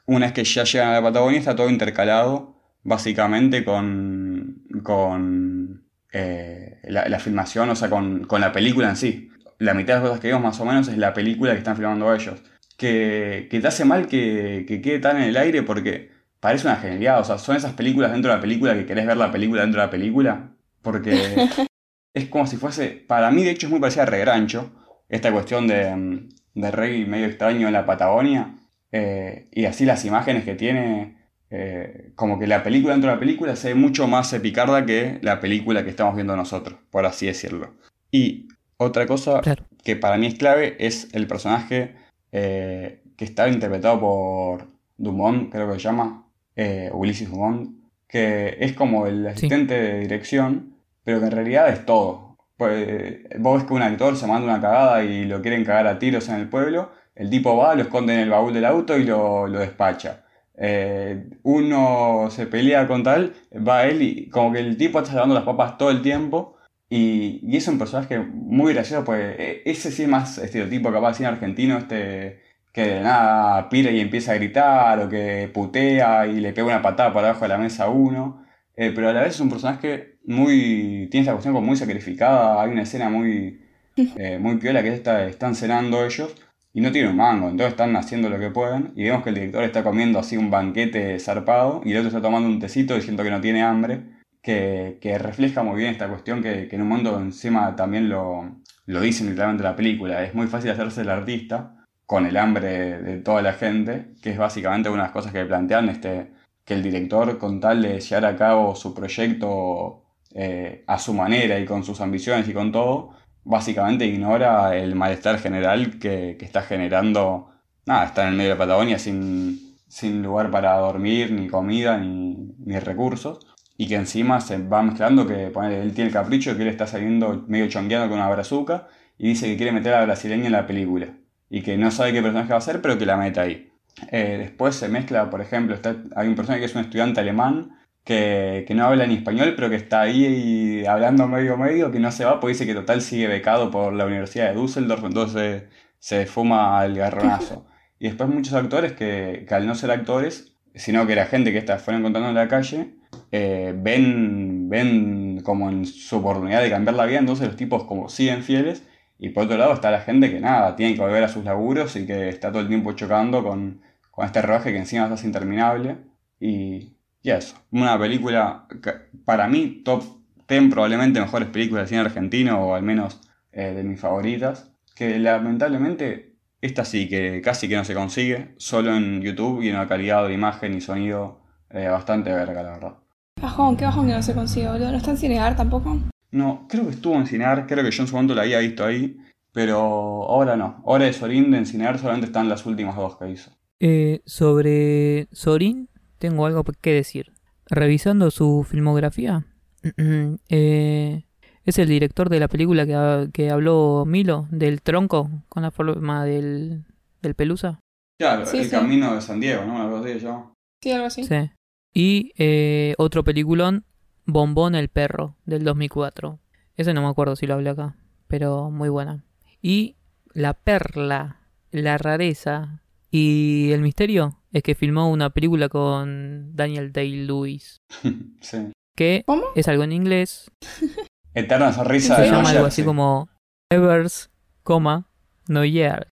[0.07, 6.81] una vez que ya llegan a la Patagonia está todo intercalado básicamente con, con eh,
[6.83, 9.29] la, la filmación, o sea, con, con la película en sí.
[9.57, 11.77] La mitad de las cosas que vemos más o menos es la película que están
[11.77, 12.43] filmando ellos.
[12.75, 16.75] Que, que te hace mal que, que quede tan en el aire porque parece una
[16.75, 17.21] genialidad.
[17.21, 19.79] O sea, son esas películas dentro de la película que querés ver la película dentro
[19.79, 20.49] de la película.
[20.81, 21.47] Porque
[22.13, 22.89] es como si fuese.
[23.07, 24.71] Para mí, de hecho, es muy parecida a Regrancho.
[25.07, 28.55] Esta cuestión de, de rey medio extraño en la Patagonia.
[28.91, 31.17] eh, y así las imágenes que tiene.
[31.49, 35.19] eh, como que la película dentro de la película se ve mucho más epicarda que
[35.21, 37.73] la película que estamos viendo nosotros, por así decirlo.
[38.09, 38.47] Y
[38.77, 39.65] otra cosa Claro.
[39.83, 41.93] que para mí es clave es el personaje
[42.31, 46.25] eh, que está interpretado por Dumont, creo que se llama,
[46.55, 47.75] eh, Ulysses Dumont,
[48.07, 52.37] que es como el asistente de dirección, pero que en realidad es todo.
[52.57, 55.97] Pues, vos ves que un actor se manda una cagada y lo quieren cagar a
[55.97, 59.03] tiros en el pueblo, el tipo va, lo esconde en el baúl del auto y
[59.03, 60.25] lo, lo despacha.
[60.57, 63.33] Eh, uno se pelea con tal,
[63.67, 66.57] va él y como que el tipo está salvando las papas todo el tiempo.
[66.89, 71.15] Y, y es un personaje muy gracioso, pues eh, ese sí es más estereotipo capaz
[71.15, 72.41] cine argentino, este
[72.71, 77.13] que nada pira y empieza a gritar, o que putea y le pega una patada
[77.13, 78.45] por abajo de la mesa a uno.
[78.75, 81.07] Eh, pero a la vez es un personaje muy.
[81.11, 82.61] tiene esta cuestión como muy sacrificada.
[82.61, 83.61] Hay una escena muy.
[83.97, 86.33] eh, muy piola que es esta, están cenando ellos
[86.73, 88.93] y no tienen un mango, entonces están haciendo lo que pueden.
[88.95, 92.21] Y vemos que el director está comiendo así un banquete zarpado y el otro está
[92.21, 94.01] tomando un tecito diciendo que no tiene hambre
[94.41, 98.61] que, que refleja muy bien esta cuestión que, que en un mundo encima también lo,
[98.85, 100.23] lo dicen literalmente en la película.
[100.23, 101.80] Es muy fácil hacerse el artista
[102.11, 105.45] con el hambre de, toda la gente, que es básicamente una de las cosas que
[105.45, 106.33] plantean, este,
[106.65, 110.03] que el director con tal de llevar a cabo su proyecto
[110.35, 113.11] eh, a su manera y con sus ambiciones y con todo,
[113.45, 117.49] básicamente ignora el malestar general que, está generando.
[117.85, 122.35] Nada, está en el medio de Patagonia sin, sin lugar para dormir, ni comida, ni,
[122.59, 123.39] ni recursos.
[123.77, 127.45] Y que encima se va mezclando que él tiene el capricho que él está saliendo
[127.47, 130.67] medio chongueando con una brazuca y dice que quiere meter a la brasileña en la
[130.67, 131.20] película.
[131.51, 133.71] Y que no sabe qué personaje va a ser, pero que la mete ahí.
[134.09, 137.77] Eh, después se mezcla, por ejemplo, está, hay un personaje que es un estudiante alemán
[138.03, 141.99] que, que no habla ni español, pero que está ahí y hablando medio medio, que
[141.99, 145.65] no se va, porque dice que total sigue becado por la Universidad de Düsseldorf, entonces
[145.99, 147.67] se fuma el garronazo.
[147.99, 151.59] Y después muchos actores que, que al no ser actores, sino que era gente que
[151.59, 152.95] está, fueron encontrando en la calle,
[153.31, 158.09] eh, ven, ven como en su oportunidad de cambiar la vida, entonces los tipos como
[158.09, 158.83] siguen fieles.
[159.23, 161.95] Y por otro lado está la gente que nada, tiene que volver a sus laburos
[161.95, 163.79] y que está todo el tiempo chocando con,
[164.09, 165.97] con este rodaje que encima hace interminable.
[166.39, 168.65] Y, y eso, una película
[169.23, 170.03] para mí top
[170.47, 173.21] 10 probablemente mejores películas del cine argentino o al menos
[173.51, 174.71] eh, de mis favoritas.
[174.95, 179.75] Que lamentablemente esta sí que casi que no se consigue, solo en YouTube y en
[179.75, 182.93] una calidad de imagen y sonido eh, bastante verga, la verdad.
[183.39, 184.89] Bajón, qué bajón que no se consigue, boludo.
[184.89, 186.10] ¿No está Cinear tampoco?
[186.31, 188.85] No, creo que estuvo en Cinear, creo que yo en su momento la había visto
[188.85, 189.17] ahí,
[189.51, 190.81] pero ahora no.
[190.85, 193.51] Ahora de Sorín en Cinear solamente están las últimas dos que hizo.
[193.79, 195.89] Eh, sobre Sorin,
[196.19, 197.33] tengo algo que decir.
[197.67, 199.45] Revisando su filmografía,
[200.49, 201.23] eh,
[201.65, 206.25] es el director de la película que, que habló Milo, del tronco con la forma
[206.25, 206.83] del,
[207.21, 207.79] del pelusa.
[208.19, 208.71] Claro, Sí, El sí.
[208.71, 209.81] Camino de San Diego, ¿no?
[209.81, 210.53] Algo así llama.
[210.81, 211.23] Sí, algo así.
[211.23, 211.51] Sí.
[211.93, 213.83] Y eh, otro peliculón,
[214.25, 216.39] Bombón el perro, del 2004.
[216.77, 217.95] Ese no me acuerdo si lo hablé acá,
[218.27, 219.23] pero muy buena.
[219.61, 219.95] Y
[220.33, 221.41] la perla,
[221.71, 227.77] la rareza y el misterio es que filmó una película con Daniel Day-Lewis,
[228.41, 228.71] sí.
[228.95, 229.43] que ¿Cómo?
[229.55, 230.51] es algo en inglés,
[231.33, 233.29] Eterna sonrisa se de llama Nueva algo así como
[233.69, 234.29] Evers,
[234.63, 235.09] coma,
[235.47, 236.07] No Year.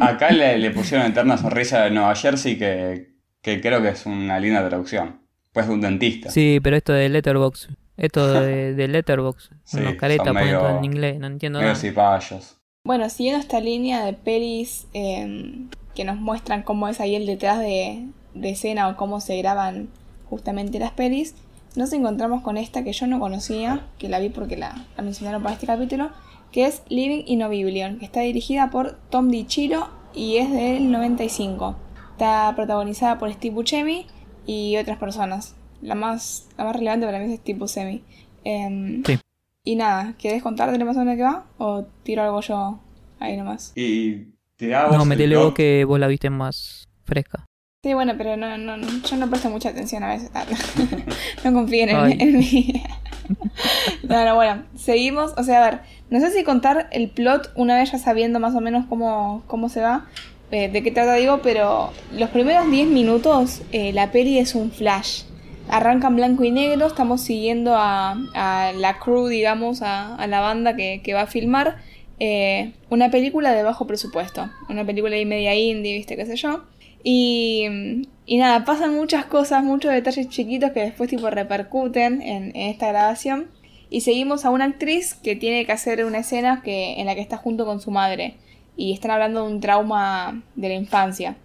[0.00, 4.40] Acá le, le pusieron Eterna sonrisa de Nueva Jersey que, que creo que es una
[4.40, 5.25] linda traducción.
[5.56, 6.30] Pues de un dentista.
[6.30, 10.84] Sí, pero esto de Letterbox, esto de, de Letterbox, Sí, unos caretas medio- todo en
[10.84, 11.80] inglés, no entiendo Medio nada.
[11.80, 12.58] cipayos.
[12.84, 15.64] Bueno, siguiendo esta línea de pelis eh,
[15.94, 18.04] que nos muestran cómo es ahí el detrás de,
[18.34, 19.88] de escena o cómo se graban
[20.28, 21.34] justamente las pelis,
[21.74, 25.42] nos encontramos con esta que yo no conocía, que la vi porque la, la mencionaron
[25.42, 26.10] para este capítulo,
[26.52, 31.76] que es Living in Oblivion, que está dirigida por Tom DiCillo y es del 95.
[32.12, 34.06] Está protagonizada por Steve Buscemi
[34.46, 35.54] y otras personas.
[35.82, 38.02] La más, la más relevante para mí es Steve Buscemi.
[38.44, 39.18] Em, Sí.
[39.64, 41.44] y nada, ¿querés contar de más o menos qué va?
[41.58, 42.78] ¿O tiro algo yo
[43.18, 43.72] ahí nomás?
[43.74, 47.44] Y tirá vos No, el metele vos que vos la viste más fresca.
[47.84, 50.30] Sí, bueno, pero no, no, yo no presto mucha atención a veces.
[51.44, 52.82] no confíen en, en mí.
[54.08, 55.34] no, no, bueno, seguimos.
[55.36, 58.54] O sea, a ver, no sé si contar el plot una vez ya sabiendo más
[58.54, 60.06] o menos cómo, cómo se va,
[60.52, 64.70] eh, de qué trata digo, pero los primeros 10 minutos eh, la peli es un
[64.70, 65.22] flash.
[65.68, 71.12] Arranca en blanco y negro, estamos siguiendo a, la crew, digamos, a, la banda que,
[71.12, 71.78] va a filmar.
[72.20, 76.62] eh, una película de bajo presupuesto, una película ahí media indie, viste, qué sé yo.
[77.02, 82.70] Y, y nada, pasan muchas cosas, muchos detalles chiquitos que después tipo repercuten en, en
[82.70, 83.48] esta grabación.
[83.90, 87.20] Y seguimos a una actriz que tiene que hacer una escena que, en la que
[87.20, 88.36] está junto con su madre.
[88.76, 91.36] Y están hablando de un trauma de la infancia.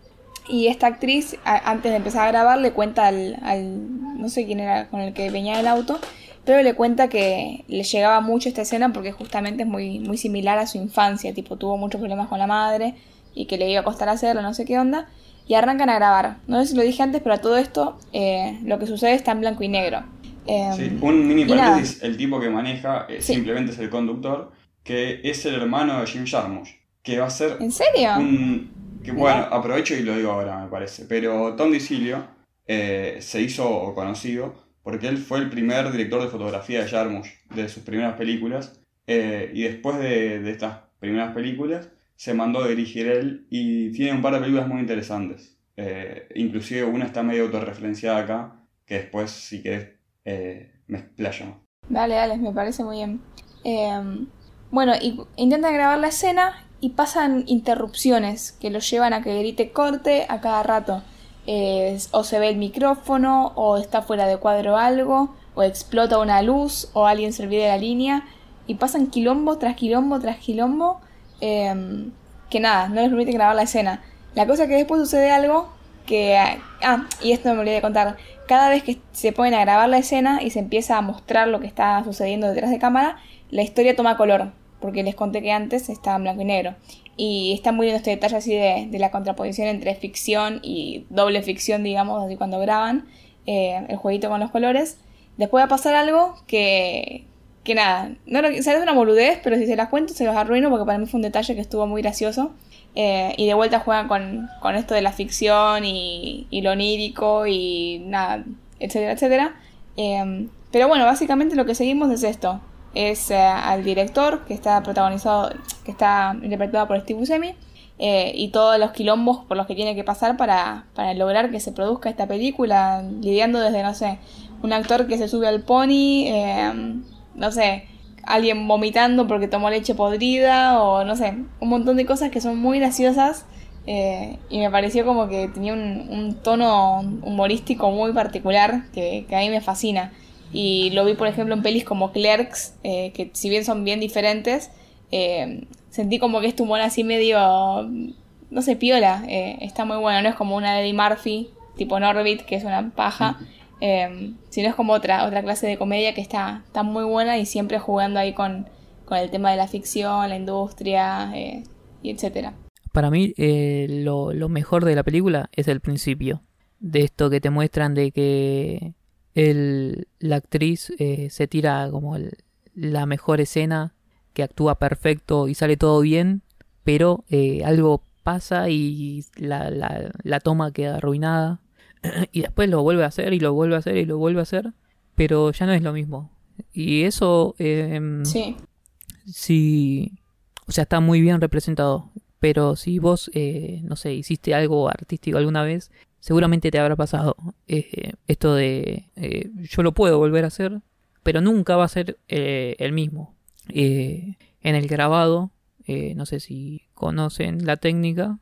[0.50, 4.46] Y esta actriz, a- antes de empezar a grabar, le cuenta al, al- no sé
[4.46, 6.00] quién era con el que venía el auto,
[6.44, 10.58] pero le cuenta que le llegaba mucho esta escena porque justamente es muy, muy similar
[10.58, 12.96] a su infancia, tipo tuvo muchos problemas con la madre
[13.34, 15.08] y que le iba a costar hacerlo, no sé qué onda,
[15.48, 16.38] y arrancan a grabar.
[16.48, 19.32] No sé si lo dije antes, pero a todo esto eh, lo que sucede está
[19.32, 20.04] en blanco y negro.
[20.48, 21.70] Em, Sí, un mini nada.
[21.70, 23.36] paréntesis, el tipo que maneja eh, Sí.
[23.36, 24.52] simplemente es el conductor,
[24.84, 26.70] que es el hermano de Jim Jarmusch,
[27.04, 28.12] que va a ser ¿En serio?
[28.16, 28.72] un...
[29.04, 31.06] Que, bueno, aprovecho y lo digo ahora, me parece.
[31.06, 32.28] Pero Tom DiCilio
[32.68, 37.70] eh, se hizo conocido porque él fue el primer director de fotografía de Jarmusch, de
[37.70, 38.80] sus primeras películas.
[39.08, 44.14] eh, y después de, de estas primeras películas, se mandó a dirigir él y tiene
[44.14, 45.58] un par de películas muy interesantes.
[45.78, 49.90] Eh, inclusive una está medio autorreferenciada acá, que después, si querés,
[50.26, 51.56] eh, me explayo más.
[51.90, 53.22] Dale, dale, me parece muy bien.
[53.64, 54.28] Em,
[54.72, 59.72] bueno, y intentan grabar la escena y pasan interrupciones que lo llevan a que grite
[59.72, 61.04] corte a cada rato.
[62.12, 66.90] O se ve el micrófono, o está fuera de cuadro algo, o explota una luz,
[66.94, 68.26] o alguien se olvida de la línea.
[68.66, 71.00] Y pasan quilombo tras quilombo tras quilombo.
[71.40, 72.12] em,
[72.50, 74.04] que nada, no les permite grabar la escena.
[74.36, 75.70] La cosa es que después sucede algo
[76.06, 76.38] que...
[76.84, 78.18] Ah, y esto me olvidé de contar.
[78.48, 81.60] Cada vez que se ponen a grabar la escena y se empieza a mostrar lo
[81.60, 83.18] que está sucediendo detrás de cámara,
[83.50, 84.52] la historia toma color,
[84.82, 86.76] porque les conté que antes estaba en blanco y negro.
[87.16, 91.42] Y está muy lindo este detalle así de, de la contraposición entre ficción y doble
[91.44, 93.06] ficción, digamos, así cuando graban
[93.46, 94.98] eh, el jueguito con los colores.
[95.38, 97.26] Después va a pasar algo que,
[97.64, 100.26] que nada, no lo, o sea, es una boludez, pero si se las cuento se
[100.26, 102.52] los arruino porque para mí fue un detalle que estuvo muy gracioso.
[102.94, 107.48] Eh, y de vuelta juegan con, con esto de la ficción y, y, lo onírico
[107.48, 108.44] y nada,
[108.80, 109.56] etcétera, etcétera.
[109.96, 112.62] Eh, pero bueno, básicamente lo que seguimos es esto.
[112.94, 115.52] Es eh, al director que está protagonizado,
[115.86, 117.56] que está interpretado por Steve Buscemi.
[118.04, 121.60] Eh, y todos los quilombos por los que tiene que pasar para, para lograr que
[121.60, 124.18] se produzca esta película, lidiando desde, no sé,
[124.64, 126.72] un actor que se sube al pony, eh,
[127.36, 127.86] no sé,
[128.24, 132.58] alguien vomitando porque tomó leche podrida o no sé, un montón de cosas que son
[132.58, 133.46] muy graciosas
[133.88, 139.36] eh, y me pareció como que tenía un, un tono humorístico muy particular que, que,
[139.36, 140.12] a mí me fascina.
[140.54, 144.00] Y lo vi, por ejemplo, en pelis como Clerks, eh, que si bien son bien
[144.00, 144.72] diferentes,
[145.12, 147.40] eh, sentí como que este humor así medio,
[148.50, 149.24] no sé, piola.
[149.28, 152.64] Eh, está muy bueno, no es como una de Eddie Murphy, tipo Norbit, que es
[152.64, 153.40] una paja.
[153.80, 157.80] Sino es como otra, otra clase de comedia que está, está muy buena y siempre
[157.80, 158.68] jugando ahí con,
[159.06, 161.34] con el tema de la ficción, la industria
[162.04, 162.54] y etcétera.
[162.92, 166.42] Para mí eh, lo, lo, mejor de la película es el principio.
[166.80, 168.94] De esto que te muestran de que
[169.36, 172.38] el, la actriz eh, se tira como el,
[172.74, 173.94] la mejor escena,
[174.34, 176.42] que actúa perfecto y sale todo bien,
[176.84, 181.60] pero eh, algo pasa y la, la, la toma queda arruinada
[182.32, 184.44] y después lo vuelve a hacer y lo vuelve a hacer y lo vuelve a
[184.44, 184.74] hacer,
[185.16, 186.32] pero ya no es lo mismo.
[186.74, 188.58] Y eso, eh, sí.
[189.26, 190.14] sí,
[190.68, 192.12] o sea, está muy bien representado.
[192.40, 195.92] Pero si vos, eh, no sé, hiciste algo artístico alguna vez,
[196.22, 197.36] seguramente te habrá pasado
[197.68, 200.80] eh, esto de eh, yo lo puedo volver a hacer,
[201.24, 203.36] pero nunca va a ser el mismo.
[203.68, 205.52] en el grabado,
[206.16, 208.40] no sé si conocen la técnica,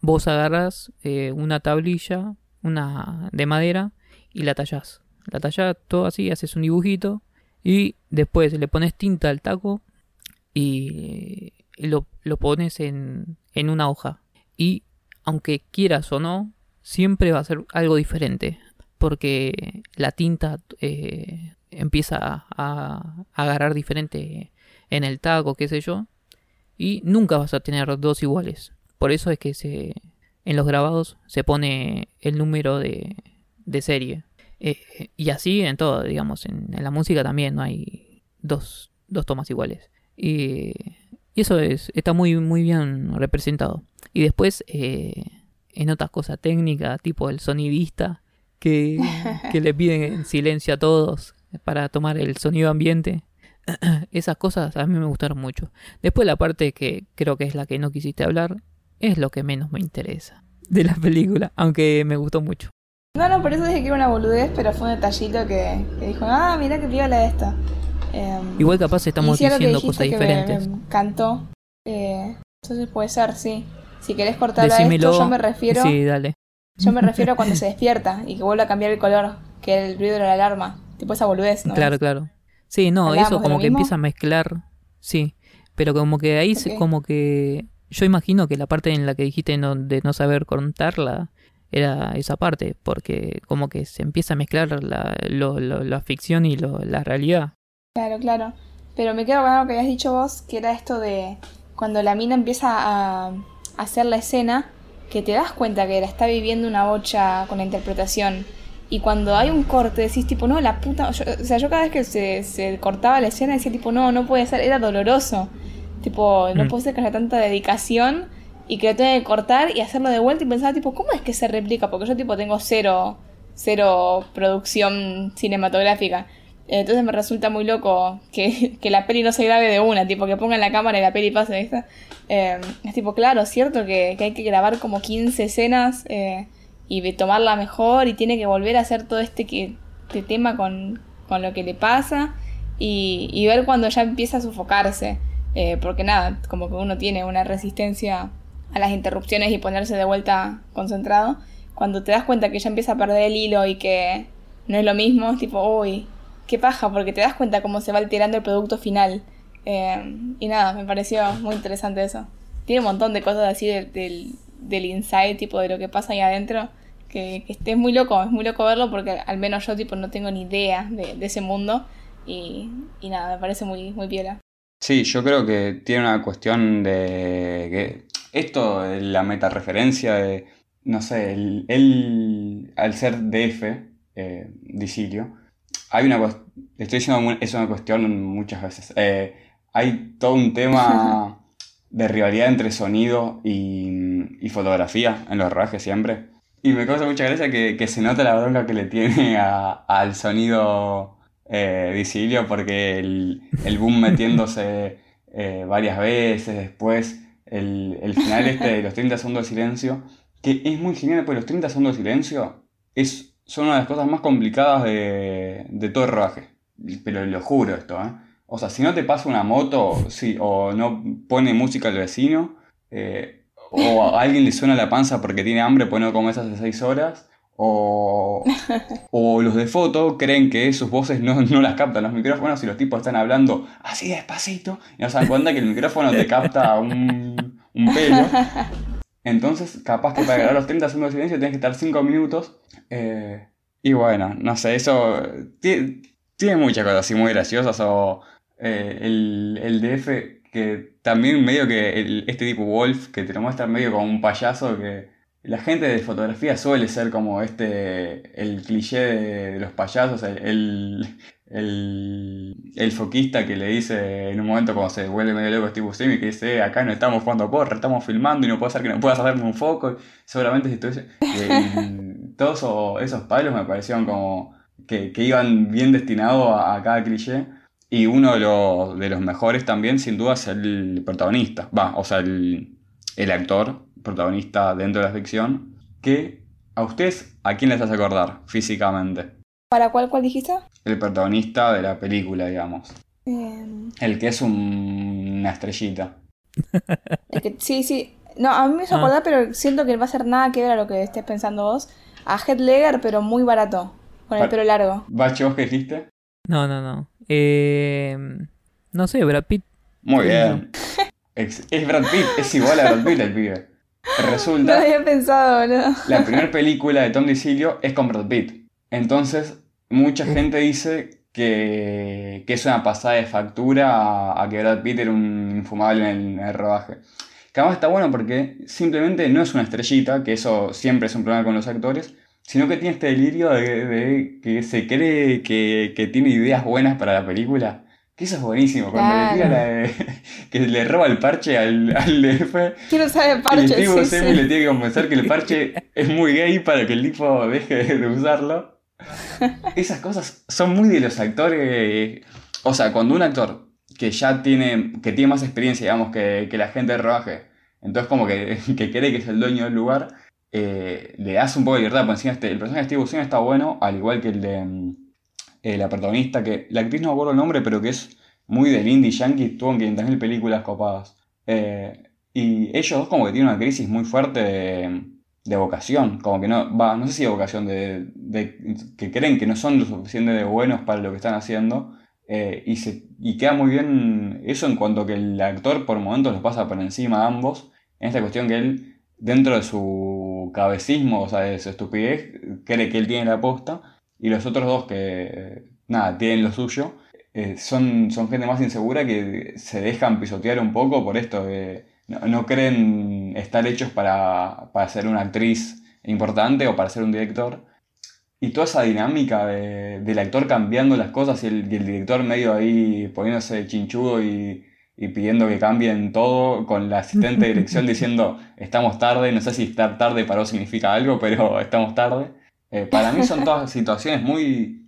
[0.00, 3.92] vos agarras eh, una tablilla, una de madera,
[4.32, 5.02] y la tallás.
[5.26, 7.22] La tallás todo así, haces un dibujito,
[7.62, 9.82] y después le pones tinta al taco
[10.54, 14.22] y lo, lo pones en, en una hoja.
[14.56, 14.84] Y
[15.24, 16.52] aunque quieras o no,
[16.82, 18.58] siempre va a ser algo diferente.
[18.98, 24.52] Porque la tinta eh, empieza a, agarrar diferente
[24.90, 26.06] en el taco, qué sé yo.
[26.76, 28.72] Y nunca vas a tener dos iguales.
[28.98, 29.94] Por eso es que se,
[30.44, 33.16] en los grabados se pone el número de,
[33.64, 34.24] de serie.
[34.58, 39.24] Eh, y así en todo, digamos, en, en, la música también no hay dos, dos
[39.24, 39.90] tomas iguales.
[40.16, 40.74] Y,
[41.40, 43.82] eso es, está muy, muy bien representado.
[44.12, 45.24] Y después, eh,
[45.72, 48.22] en otras cosas técnicas, tipo el sonidista,
[48.58, 49.00] que,
[49.50, 51.34] que le piden en silencio a todos
[51.64, 53.24] para tomar el sonido ambiente.
[54.12, 55.72] Esas cosas a mí me gustaron mucho.
[56.02, 58.62] Después la parte que creo que es la que no quisiste hablar,
[59.00, 62.70] es lo que menos me interesa de la película, aunque me gustó mucho.
[63.16, 66.06] No, no, por eso dije que era una boludez, pero fue un detallito que, que
[66.06, 67.56] dijo, ah, mira que piola esta.
[68.12, 70.68] Eh, Igual capaz estamos diciendo cosas diferentes.
[70.68, 71.46] Me, me cantó.
[71.86, 73.64] Eh, entonces puede ser, sí.
[74.00, 75.82] Si querés cortar a esto, yo me refiero.
[75.82, 76.34] Sí, dale.
[76.76, 79.90] Yo me refiero a cuando se despierta y que vuelve a cambiar el color, que
[79.90, 80.80] el ruido de la alarma.
[80.98, 81.74] Tipo esa boludez, ¿no?
[81.74, 82.28] Claro, claro.
[82.68, 84.64] Sí, no, eso como que empieza a mezclar.
[85.00, 85.34] Sí.
[85.74, 86.76] Pero como que ahí okay.
[86.76, 90.46] como que yo imagino que la parte en la que dijiste no, de no saber
[90.46, 91.30] contarla
[91.72, 96.44] era esa parte, porque como que se empieza a mezclar la, lo, lo, la ficción
[96.44, 97.54] y lo, la realidad.
[97.94, 98.52] Claro, claro.
[98.94, 101.38] Pero me quedo con algo que habías dicho vos, que era esto de
[101.74, 103.32] cuando la mina empieza a,
[103.78, 104.70] hacer la escena,
[105.10, 108.46] que te das cuenta que la está viviendo una bocha con la interpretación.
[108.90, 111.10] Y cuando hay un corte decís tipo, no, la puta...
[111.10, 114.12] Yo, o sea, yo cada vez que se, se cortaba la escena decía tipo, no,
[114.12, 115.48] no puede ser, era doloroso.
[116.00, 116.68] Tipo, no mm.
[116.68, 118.28] puede ser que haya tanta dedicación
[118.68, 121.22] y que lo tenga que cortar y hacerlo de vuelta y pensaba, tipo, ¿cómo es
[121.22, 121.90] que se replica?
[121.90, 123.18] Porque yo, tipo, tengo cero,
[123.56, 126.28] cero producción cinematográfica.
[126.72, 130.26] Entonces me resulta muy loco que, que la peli no se grabe de una, tipo,
[130.26, 131.84] que pongan la cámara y la peli pase, ¿viste?
[132.28, 136.46] Eh, es tipo, claro, cierto que, que, hay que grabar como 15 escenas eh,
[136.86, 139.74] y tomarla mejor y tiene que volver a hacer todo este, que,
[140.08, 142.34] este tema con, con lo que le pasa
[142.78, 145.18] y, y ver cuando ya empieza a sofocarse.
[145.56, 148.30] Eh, porque nada, como que uno tiene una resistencia
[148.72, 151.38] a las interrupciones y ponerse de vuelta concentrado.
[151.74, 154.26] Cuando te das cuenta que ya empieza a perder el hilo y que
[154.68, 156.06] no es lo mismo, es tipo, uy,
[156.50, 159.22] qué paja, porque te das cuenta cómo se va alterando el producto final.
[159.64, 162.26] Eh, y nada, me pareció muy interesante eso.
[162.64, 164.26] Tiene un montón de cosas así de, de,
[164.58, 166.68] del inside, tipo de lo que pasa ahí adentro,
[167.08, 170.10] que, que es muy loco, es muy loco verlo porque al menos yo tipo no
[170.10, 171.86] tengo ni idea de, ese mundo.
[172.26, 172.68] Y,
[173.00, 174.40] y nada, me parece muy, muy piola.
[174.80, 178.02] Sí, yo creo que tiene una cuestión de que
[178.32, 180.46] esto, la metareferencia de,
[180.82, 183.62] no sé, él, al ser DF,
[184.16, 185.39] eh, Dicilio,
[185.90, 186.16] hay una
[186.78, 188.92] estoy diciendo es una cuestión muchas veces.
[188.96, 189.34] Eh,
[189.72, 191.44] hay todo un tema
[191.90, 196.26] de rivalidad entre sonido y, y fotografía en los rodajes siempre.
[196.62, 200.14] Y me causa mucha gracia que, que se nota la bronca que le tiene al
[200.14, 201.16] sonido
[201.48, 204.98] eh, Dicilio porque el, el boom metiéndose
[205.32, 210.02] eh, varias veces, después el, el final este de los 30 segundos de silencio,
[210.42, 212.62] que es muy genial porque los 30 segundos de silencio
[212.94, 216.50] es, son una de las cosas más complicadas de, de todo el rodaje.
[217.04, 218.12] Pero lo juro esto, ¿eh?
[218.46, 222.54] O sea, si no te pasa una moto, sí, o no pone música el vecino,
[222.92, 226.56] eh, o a alguien le suena la panza porque tiene hambre, pues no comes hace
[226.56, 228.44] 6 horas, o,
[229.10, 232.66] o los de foto creen que sus voces no, no las captan los micrófonos y
[232.66, 236.26] los tipos están hablando así despacito y no se dan cuenta que el micrófono te
[236.26, 238.26] capta un, un pelo.
[239.24, 242.56] Entonces, capaz que para grabar los 30 segundos de silencio tienes que estar 5 minutos.
[242.88, 243.46] eh,
[243.82, 245.22] y bueno, no sé, eso
[245.60, 246.02] ti-
[246.36, 247.80] tiene muchas cosas así muy graciosas.
[247.80, 248.22] O
[248.58, 253.66] eh, el, el DF, que también medio que este tipo Wolf, que te lo muestra
[253.66, 255.08] medio como un payaso, que
[255.42, 261.06] la gente de fotografía suele ser como este, el cliché de, los payasos, el,
[261.50, 265.86] el, el foquista que le dice en un momento cuando se vuelve medio loco Steve
[265.86, 268.82] Buscemi, que dice, "Eh, acá no estamos jugando porra, estamos filmando y no puede ser
[268.82, 271.08] que no puedas hacerme un foco, seguramente si estuviese...
[271.20, 274.54] Y todos esos, esos palos me parecieron como
[274.86, 277.46] que, que iban bien destinados a, a cada cliché.
[277.90, 281.68] Y uno de los, de los mejores también, sin duda, es el protagonista.
[281.76, 282.76] Va, o sea, el,
[283.16, 285.74] el actor protagonista dentro de la ficción.
[286.00, 286.44] Que
[286.76, 289.39] a ustedes, ¿a quién les hace acordar físicamente?
[289.70, 290.52] ¿Para cuál, cuál dijiste?
[290.84, 292.90] El protagonista de la película, digamos.
[293.24, 293.64] Eh,
[294.00, 296.16] El que es un- una estrellita.
[297.40, 298.16] que, sí, sí.
[298.36, 298.98] No, a mí me hizo Ah.
[298.98, 301.22] acordar, pero siento que no va a ser nada que ver a lo que estés
[301.22, 301.88] pensando vos.
[302.26, 303.94] A Heath Ledger, pero muy barato.
[304.28, 305.04] Con el Pa- pelo largo.
[305.06, 306.08] Bache, ¿vos qué dijiste?
[306.48, 307.06] No, no, no.
[307.28, 308.18] Eh,
[308.90, 309.62] no sé, Brad Pitt.
[310.02, 310.72] Muy bien.
[311.36, 313.66] Es Brad Pitt, es igual a Brad Pitt el pibe.
[314.24, 315.94] No Resulta, había pensado, ¿no?
[316.08, 318.59] la primera película de Tom DiCilio es con Brad Pitt.
[318.90, 324.82] Entonces, mucha gente dice que, que es una pasada de factura a, a que Brad
[324.82, 326.98] Pitt era un infumable en el, en el rodaje.
[327.52, 331.24] Que además está bueno porque simplemente no es una estrellita, que eso siempre es un
[331.24, 335.92] problema con los actores, sino que tiene este delirio de, de que se cree que,
[335.96, 337.84] que tiene ideas buenas para la película.
[338.16, 340.14] Que eso es buenísimo, cuando le tira
[340.50, 342.54] que le roba el parche al, al DF
[342.90, 344.24] Quiero saber y parche, el tipo sí, sí.
[344.32, 347.84] le tiene que convencer que el parche es muy gay para que el tipo deje
[347.84, 348.79] de usarlo.
[349.76, 352.22] Esas cosas son muy de los actores.
[352.62, 353.68] O sea, cuando un actor
[353.98, 357.42] que ya tiene, que tiene más experiencia, digamos, que, que la gente de rodaje,
[357.82, 360.08] entonces como que, que cree que es el dueño del lugar,
[360.52, 362.06] eh, le das un poco de libertad.
[362.06, 364.64] Por encima este, el personaje de Steve Buscemi está bueno, al igual que el de
[364.64, 364.96] mm,
[365.62, 368.16] eh, la protagonista, que la actriz no acuerdo el nombre, pero que es
[368.46, 371.16] muy del indie yankee, estuvo en 500.000 películas copadas.
[371.46, 372.02] Eh,
[372.32, 375.02] y ellos dos como que tienen una crisis muy fuerte de,
[375.44, 379.38] de vocación, como que no, va, no sé si de vocación, de, de- que creen
[379.38, 381.96] que no son lo suficientemente buenos para lo que están haciendo,
[382.28, 386.32] eh, y, se, y queda muy bien eso en cuanto que el actor por momentos
[386.32, 391.22] los pasa por encima a ambos, en esta cuestión que él, dentro de su cabecismo,
[391.22, 392.32] o sea, de su estupidez,
[392.64, 393.82] cree que él tiene la posta,
[394.18, 396.94] y los otros dos que, nada, tienen lo suyo,
[397.32, 401.86] eh, son, son gente más insegura que se dejan pisotear un poco por esto de
[402.10, 407.12] no, no creen estar hechos para, para ser una actriz importante o para ser un
[407.12, 407.64] director.
[408.40, 412.22] Y toda esa dinámica de- del actor cambiando las cosas y el, y el director
[412.22, 414.64] medio ahí poniéndose chinchudo y,
[414.96, 419.52] y pidiendo que cambien todo, con la asistente de dirección diciendo estamos tarde, no sé
[419.52, 422.32] si estar tarde para vos significa algo, pero estamos tarde.
[422.70, 424.86] Eh, para mí son todas situaciones muy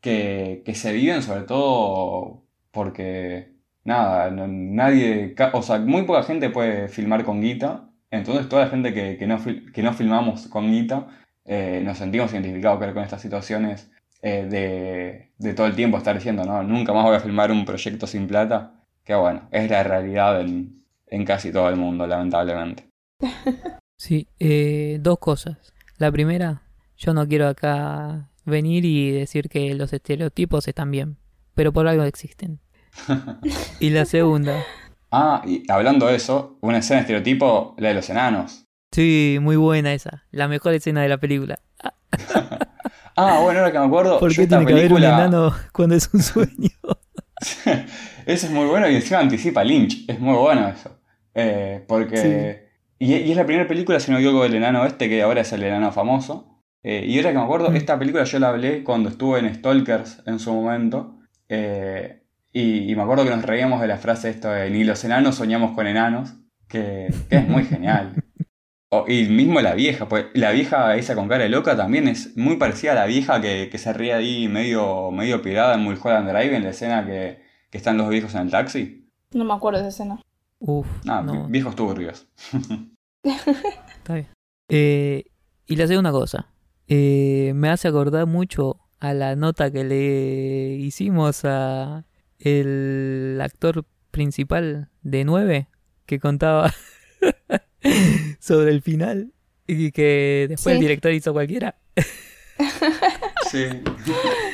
[0.00, 3.49] que, que se viven sobre todo porque
[3.84, 8.92] nada, nadie, o sea, muy poca gente puede filmar con guita, entonces toda la gente
[8.92, 9.38] que, que no,
[9.72, 11.08] que no filmamos con guita
[11.44, 13.90] eh, nos sentimos identificados creo, con estas situaciones
[14.22, 17.64] eh, de, de todo el tiempo estar diciendo, no, nunca más voy a filmar un
[17.64, 18.74] proyecto sin plata,
[19.04, 22.88] que bueno, es la realidad en, en casi todo el mundo, lamentablemente.
[23.96, 25.74] Sí, eh, dos cosas.
[25.98, 26.62] La primera,
[26.96, 31.18] yo no quiero acá venir y decir que los estereotipos están bien,
[31.54, 32.60] pero por algo existen.
[33.80, 34.64] Y la segunda,
[35.12, 38.66] Ah, y hablando de eso, una escena estereotipo, la de los enanos.
[38.92, 41.58] sí, muy buena esa, la mejor escena de la película.
[43.16, 44.18] Ah, bueno, ahora que me acuerdo.
[44.18, 46.70] ¿Por qué tiene que haber un enano cuando es un sueño?
[48.26, 50.08] eso es muy bueno y encima anticipa Lynch.
[50.08, 50.98] Es muy bueno eso.
[51.34, 52.68] Eh, porque.
[52.98, 55.42] Y, y es la primera película, si no me equivoco, del enano este, que ahora
[55.42, 56.62] es el enano famoso.
[56.82, 57.76] Eh, y ahora que me acuerdo, Mm.
[57.76, 61.18] esta película yo la hablé cuando estuve en Stalkers en su momento.
[61.48, 62.19] Eh,
[62.52, 65.36] y, y me acuerdo que nos reíamos de la frase esto de ni los enanos
[65.36, 66.34] soñamos con enanos.
[66.68, 68.22] Que, que es muy genial.
[68.90, 72.36] O- y mismo la vieja, pues la vieja esa con cara de loca también es
[72.36, 76.28] muy parecida a la vieja que, que se ríe ahí medio, medio pirada en Mulholland
[76.28, 79.10] Drive en la escena que, que están los viejos en el taxi.
[79.32, 80.22] No me acuerdo de esa escena.
[80.60, 82.28] Uf, Ah, no, viejos turbios.
[83.24, 84.28] está bien.
[84.68, 85.24] Eh,
[85.66, 86.46] y le segunda cosa.
[86.88, 92.04] Eh, me hace acordar mucho a la nota que le hicimos a
[92.40, 95.68] el actor principal de 9
[96.06, 96.74] que contaba
[98.40, 99.32] sobre el final
[99.66, 101.76] y que después el director hizo cualquiera.
[103.50, 103.64] Sí.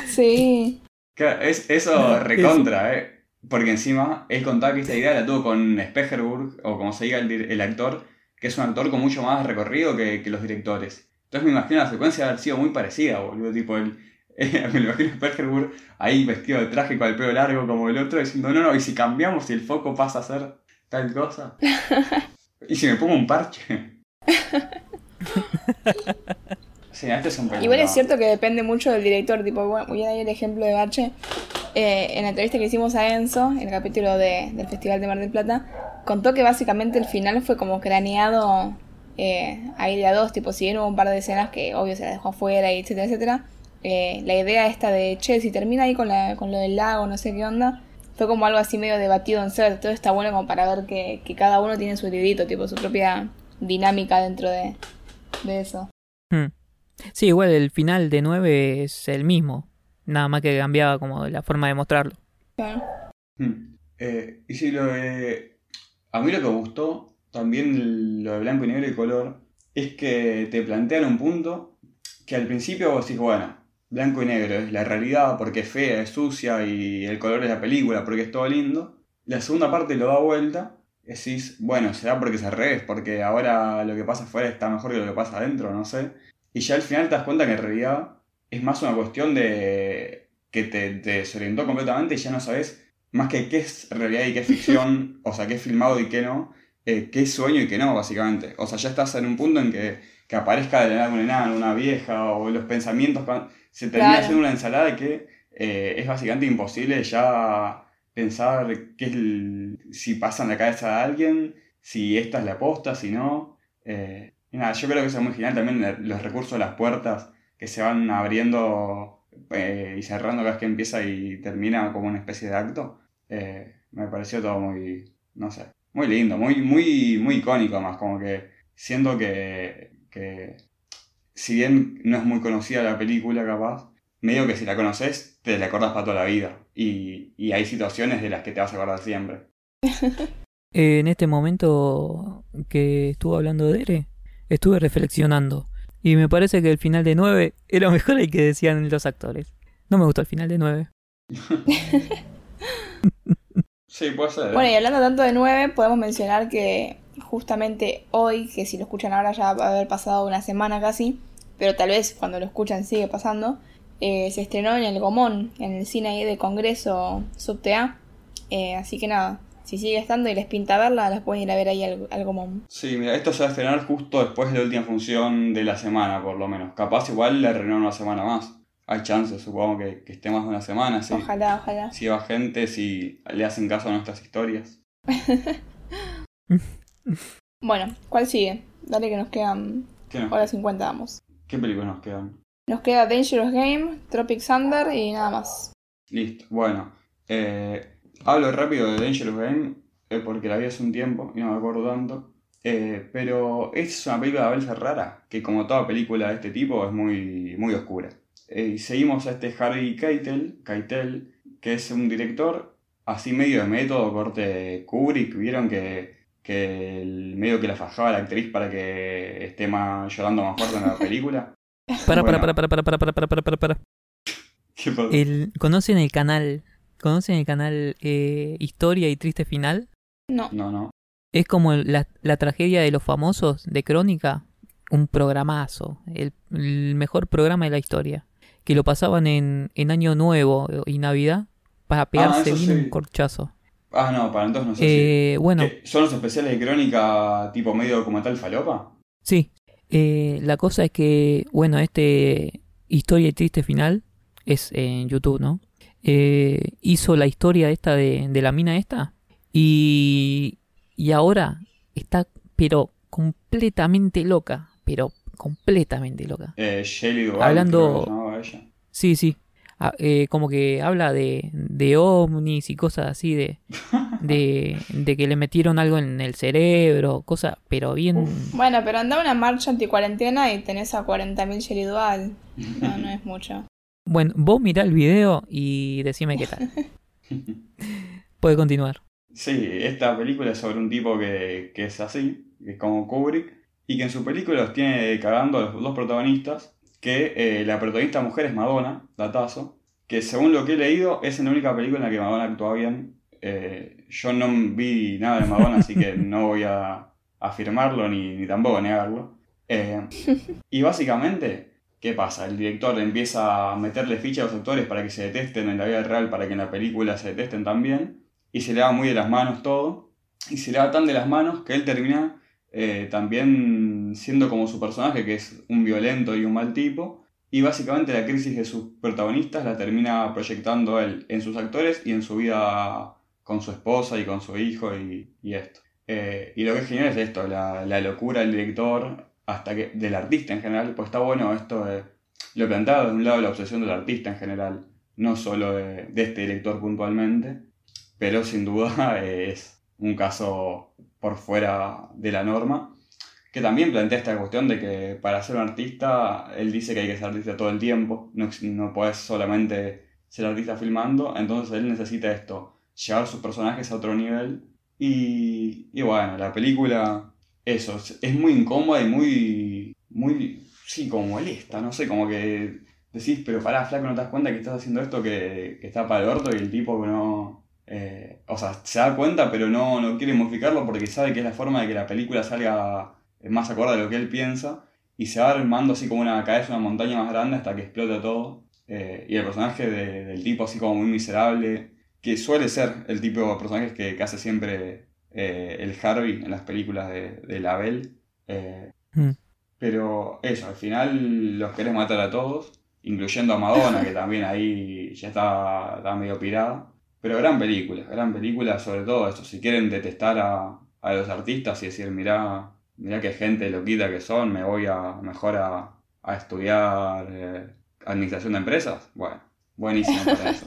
[0.07, 0.83] Sí.
[1.15, 3.25] Claro, es, eso recontra, ¿eh?
[3.47, 7.19] Porque encima él contaba que esta idea la tuvo con Specherburg, o como se diga
[7.19, 8.07] el, el actor,
[8.39, 11.11] que es un actor con mucho más recorrido que, que los directores.
[11.25, 13.53] Entonces me imagino la secuencia haber sido muy parecida, boludo.
[13.53, 13.99] Tipo, el,
[14.73, 17.99] me lo imagino a Specherburg ahí vestido de traje con el pelo largo como el
[17.99, 20.55] otro, diciendo, no, no, y si cambiamos y el foco pasa a ser
[20.89, 21.57] tal cosa.
[22.69, 23.93] y si me pongo un parche.
[26.93, 29.43] sí, este es un Igual es cierto que depende mucho del director.
[29.45, 31.13] Tipo, bueno, voy a dar el ejemplo de Bache.
[31.75, 35.07] Eh, en la entrevista que hicimos a Enzo, en el capítulo de- del Festival de
[35.07, 35.67] Mar del Plata,
[36.07, 38.75] contó que básicamente el final fue como craneado
[39.19, 40.33] eh, ahí de a dos.
[40.33, 42.81] Tipo, si bien hubo un par de escenas que obvio se las dejó afuera, y
[42.81, 43.45] etcétera, etcétera.
[43.83, 47.07] Eh, la idea esta de, che, si termina ahí con, la, con lo del lago,
[47.07, 47.83] no sé qué onda,
[48.17, 49.81] fue como algo así medio debatido en set.
[49.81, 52.75] Todo está bueno como para ver que, que cada uno tiene su librito, tipo, su
[52.75, 53.29] propia
[53.61, 54.77] dinámica dentro de,
[55.45, 55.91] de eso.
[56.31, 56.47] Hmm.
[57.13, 59.69] Sí, igual el final de 9 es el mismo.
[60.07, 62.15] Nada más que cambiaba como la forma de mostrarlo.
[62.57, 62.83] Claro.
[63.37, 63.77] Hmm.
[63.99, 65.59] Eh, y sí, lo de...
[66.13, 69.41] A mí lo que me gustó, también lo de blanco y negro y color,
[69.75, 71.79] es que te plantean un punto
[72.25, 73.57] que al principio vos decís, bueno,
[73.91, 77.51] blanco y negro es la realidad porque es fea, es sucia y el color es
[77.51, 79.03] la película porque es todo lindo.
[79.25, 83.85] La segunda parte lo da vuelta, decís, bueno, será porque es al revés, porque ahora
[83.85, 86.13] lo que pasa afuera está mejor que lo que pasa adentro, no sé.
[86.53, 88.19] Y ya al final te das cuenta que en realidad
[88.51, 93.29] es más una cuestión de que te, te desorientó completamente y ya no sabes más
[93.29, 96.23] que qué es realidad y qué es ficción, o sea, qué es filmado y qué
[96.23, 96.53] no,
[96.85, 98.55] eh, qué es sueño y qué no, básicamente.
[98.59, 101.21] O sea, ya estás en un punto en que, que aparezca de la nada un
[101.21, 103.25] enano, una vieja, o los pensamientos,
[103.71, 104.21] se termina Claro.
[104.21, 105.27] haciendo una ensalada que
[105.59, 107.85] eh, es básicamente imposible ya
[108.15, 108.67] pensar
[108.97, 112.95] qué es el- si pasa en la cabeza de alguien, si esta es la aposta,
[112.95, 113.59] si no.
[113.85, 116.75] Eh, y nada, yo creo que eso es muy genial también los recursos de las
[116.75, 122.09] puertas que se van abriendo eh, y cerrando cada vez que empieza y termina como
[122.09, 123.01] una especie de acto.
[123.29, 128.19] Eh, me pareció todo muy, no sé, muy lindo, muy, muy, muy icónico más, como
[128.19, 130.57] que siento que, que
[131.35, 133.91] si bien no es muy conocida la película capaz,
[134.23, 137.67] medio que si la conoces te la acordás para toda la vida y, y hay
[137.67, 139.43] situaciones de las que te vas a acordar siempre.
[140.73, 144.09] Eh, en este momento que estuvo hablando de Ere,
[144.51, 145.71] estuve reflexionando.
[146.03, 149.55] Y me parece que el final de 9 era mejor el que decían los actores.
[149.89, 150.89] No me gustó el final de 9.
[153.89, 154.49] Sí, puede ser.
[154.49, 154.53] ¿eh?
[154.53, 159.13] Bueno, y hablando tanto de 9, podemos mencionar que justamente hoy, que si lo escuchan
[159.13, 161.21] ahora ya va a haber pasado una semana casi,
[161.59, 163.59] pero tal vez cuando lo escuchan sigue pasando,
[164.01, 167.99] eh, se estrenó en el Gomón, en el cine ahí de Congreso Subtea.
[168.51, 171.57] Eh, así que nada, si sigue estando y les pinta verla, las pueden ir a
[171.57, 172.65] ver ahí al, al Gomón.
[172.69, 175.77] Sí, mira, esto se va a estrenar justo después de la última función de la
[175.77, 176.75] semana, por lo menos.
[176.75, 178.53] Capaz igual le renuevan una semana más.
[178.87, 181.15] Hay chances, supongo, que, que esté más de una semana, sí.
[181.15, 181.91] Ojalá, ojalá.
[181.91, 184.81] Si va gente, si le hacen caso a nuestras historias.
[187.63, 188.63] Bueno, ¿cuál sigue?
[188.83, 191.19] Dale que nos quedan ¿Qué, nos- hora 50, vamos.
[191.47, 192.37] ¿Qué películas nos quedan?
[192.69, 195.73] Nos queda Dangerous Game, Tropic Thunder y nada más.
[196.11, 196.93] Listo, bueno.
[197.29, 199.75] eh, hablo rápido de Dangerous Game
[200.11, 202.33] eh, porque la vi hace un tiempo y no me acuerdo tanto.
[202.65, 206.85] Eh, pero es una película a veces rara, que como toda película de este tipo
[206.85, 208.09] es muy, muy oscura.
[208.49, 214.13] Y seguimos a este Harry Keitel, Keitel, que es un director así medio de método,
[214.13, 215.37] corte Kubrick.
[215.37, 216.16] Vieron que,
[216.47, 220.77] que el medio que la fajaba la actriz para que esté más, llorando más fuerte
[220.77, 221.55] en la película.
[222.07, 222.41] Para, Bueno.
[222.41, 223.79] para, para, para, para, para, para, para, para, para.
[225.13, 226.63] El, ¿Conocen el canal?
[227.01, 229.89] ¿Conocen el canal eh, Historia y Triste Final?
[230.29, 230.49] No.
[230.53, 230.91] No, no.
[231.33, 234.45] Es como la, la tragedia de los famosos de Crónica.
[234.91, 236.01] Un programazo.
[236.15, 238.25] El, el mejor programa de la historia.
[238.65, 241.47] que lo pasaban en, en Año Nuevo y Navidad
[241.87, 242.85] para pegarse eso bien sí.
[242.85, 243.53] un corchazo.
[243.93, 245.37] Ah, no, para entonces no sé Eh, si...
[245.43, 245.65] bueno.
[245.85, 248.93] ¿Son los especiales de crónica tipo medio documental falopa?
[249.23, 249.51] sí.
[249.89, 254.03] Eh, la cosa es que, bueno, este historia y triste final
[254.45, 255.61] es en YouTube, ¿no?
[256.03, 259.15] Eh, hizo la historia esta de, de la mina esta
[259.53, 260.59] y,
[260.97, 261.61] y ahora
[261.95, 262.27] está,
[262.57, 266.55] pero completamente loca, pero completamente loca.
[266.57, 266.83] Eh,
[267.41, 268.69] Hablando- ella.
[268.91, 269.37] Sí, sí.
[269.79, 273.59] Ah, eh, como que habla de, de ovnis y cosas así, de,
[274.21, 278.25] de, de que le metieron algo en el cerebro, cosas, pero bien...
[278.53, 282.33] Bueno, pero anda a una marcha anticuarentena y tenés a 40.000 Sherry Dual.
[282.81, 283.67] No, no es mucho.
[284.07, 286.71] Bueno, vos mirá el video y decime qué tal.
[288.41, 289.03] Puede continuar.
[289.35, 293.53] Sí, esta película es sobre un tipo que, que es así, que es como Kubrick,
[293.87, 296.76] y que en su película los tiene cagando a los dos protagonistas,
[297.07, 299.79] que eh, la protagonista mujer es Madonna, datazo,
[300.09, 302.73] que según lo que he leído es la única película en la que Madonna actúa
[302.73, 303.21] bien.
[303.41, 307.07] Eh, yo no vi nada de Madonna, así que no voy a
[307.39, 309.39] afirmarlo ni, ni tampoco negarlo.
[309.69, 310.01] Eh,
[310.69, 312.47] y básicamente, ¿qué pasa?
[312.47, 315.87] El director empieza a meterle ficha a los actores para que se detesten en la
[315.87, 319.07] vida real, para que en la película se detesten también y se le va muy
[319.07, 320.11] de las manos todo.
[320.51, 322.43] Y se le va tan de las manos que él termina
[323.11, 327.25] también siendo como su personaje, que es un violento y un mal tipo.
[327.51, 332.13] Y básicamente la crisis de sus protagonistas la termina proyectando él en sus actores y
[332.13, 333.17] en su vida
[333.47, 335.81] con su esposa y con su hijo y, esto.
[336.09, 340.17] Eh, y lo que es genial es esto, la, locura del director, hasta que del
[340.17, 342.03] artista en general, pues está bueno esto de
[342.57, 346.41] lo planteado de un lado la obsesión del artista en general, no solo de, este
[346.41, 347.63] director puntualmente,
[348.19, 352.96] pero sin duda es un caso por fuera de la norma,
[353.57, 357.07] que también plantea esta cuestión de que para ser un artista, él dice que hay
[357.07, 361.89] que ser artista todo el tiempo, no, no puedes solamente ser artista filmando, entonces él
[361.89, 364.63] necesita esto, llevar sus personajes a otro nivel,
[364.99, 367.33] y, y bueno, la película,
[367.65, 372.81] eso, es- muy incómoda y muy, muy, sí, como molesta, no sé, como que
[373.13, 376.07] decís, pero pará, flaco, no te das cuenta que estás haciendo esto que, que está
[376.07, 377.65] para el orto y el tipo no...
[377.87, 381.45] eh, o sea, se da cuenta, pero no, no quiere modificarlo porque sabe que es
[381.45, 383.15] la forma de que la película salga
[383.51, 384.85] más acorde a lo que él piensa
[385.17, 388.21] y se va armando así como una caerse una montaña más grande hasta que explota
[388.23, 388.65] todo.
[388.89, 391.91] Eh, y el personaje de- del tipo así como muy miserable,
[392.21, 396.51] que suele ser el tipo de personajes que, que hace siempre eh, el Harvey en
[396.51, 398.19] las películas de, de Label.
[398.49, 399.31] Eh, Mm.
[399.79, 405.15] pero eso, al final los querés matar a todos, incluyendo a Madonna, que también ahí
[405.15, 406.93] ya está, está medio pirada.
[407.21, 409.45] Pero gran película, gran película sobre todo esto.
[409.45, 414.21] Si quieren detestar a, a los artistas y decir, mirá, mirá qué gente loquita que
[414.21, 415.91] son, me voy a mejor a,
[416.23, 417.67] a estudiar eh,
[418.05, 419.09] administración de empresas.
[419.15, 419.41] Bueno,
[419.77, 420.67] buenísimo para eso.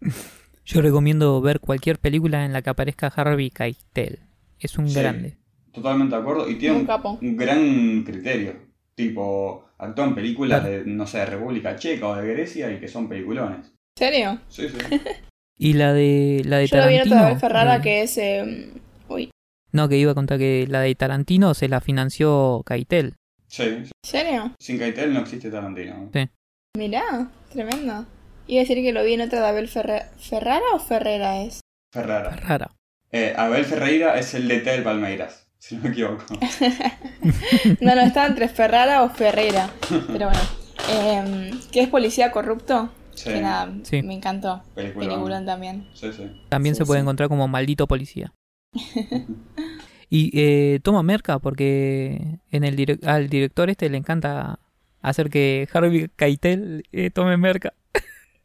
[0.64, 4.18] Yo recomiendo ver cualquier película en la que aparezca Harvey Keitel.
[4.58, 4.98] Es un Sí.
[4.98, 5.36] grande.
[5.72, 6.48] Totalmente de acuerdo.
[6.50, 7.18] Y tiene Un capo.
[7.20, 8.54] un gran criterio.
[8.94, 10.74] Tipo, actúa en películas Claro.
[10.78, 13.66] de, no sé, de República Checa o de Grecia y que son peliculones.
[13.66, 14.38] ¿En serio?
[14.48, 14.78] Sí, sí.
[15.58, 17.16] Y la de la de Yo lo vi en Tarantino.
[17.16, 18.18] otra vez Ferrara eh, que es...
[18.18, 18.80] eh, Uy,
[19.76, 23.14] No, que iba a contar que la de Tarantino se la financió Keitel.
[23.48, 23.68] Sí, sí.
[23.70, 24.52] ¿en serio?
[24.58, 26.10] Sin Keitel no existe Tarantino.
[26.76, 28.06] Mirá, tremendo.
[28.48, 31.60] Iba a decir que lo vi en otra de Abel Ferre- ¿Ferrara o Ferrera es?
[31.92, 32.30] Ferrara.
[32.36, 32.70] Rara.
[33.12, 36.24] Eh, Abel Ferreira es el DT del Palmeiras, si no me equivoco.
[37.80, 39.70] No, no, estaba entre Ferrara o Ferrera.
[39.88, 40.40] Pero bueno.
[40.90, 42.90] Eh, que es policía corrupto.
[43.14, 44.02] Sí, Que nada, Sí.
[44.02, 44.62] me encantó.
[44.74, 45.08] peliculón.
[45.08, 45.88] Peliculón también.
[45.94, 46.30] Sí, sí.
[46.50, 47.02] También Sí, se puede sí.
[47.02, 48.32] encontrar como maldito policía.
[50.08, 54.58] Y eh, toma merca porque en el direc- al director este le encanta
[55.02, 57.72] hacer que Harvey Keitel eh, tome merca.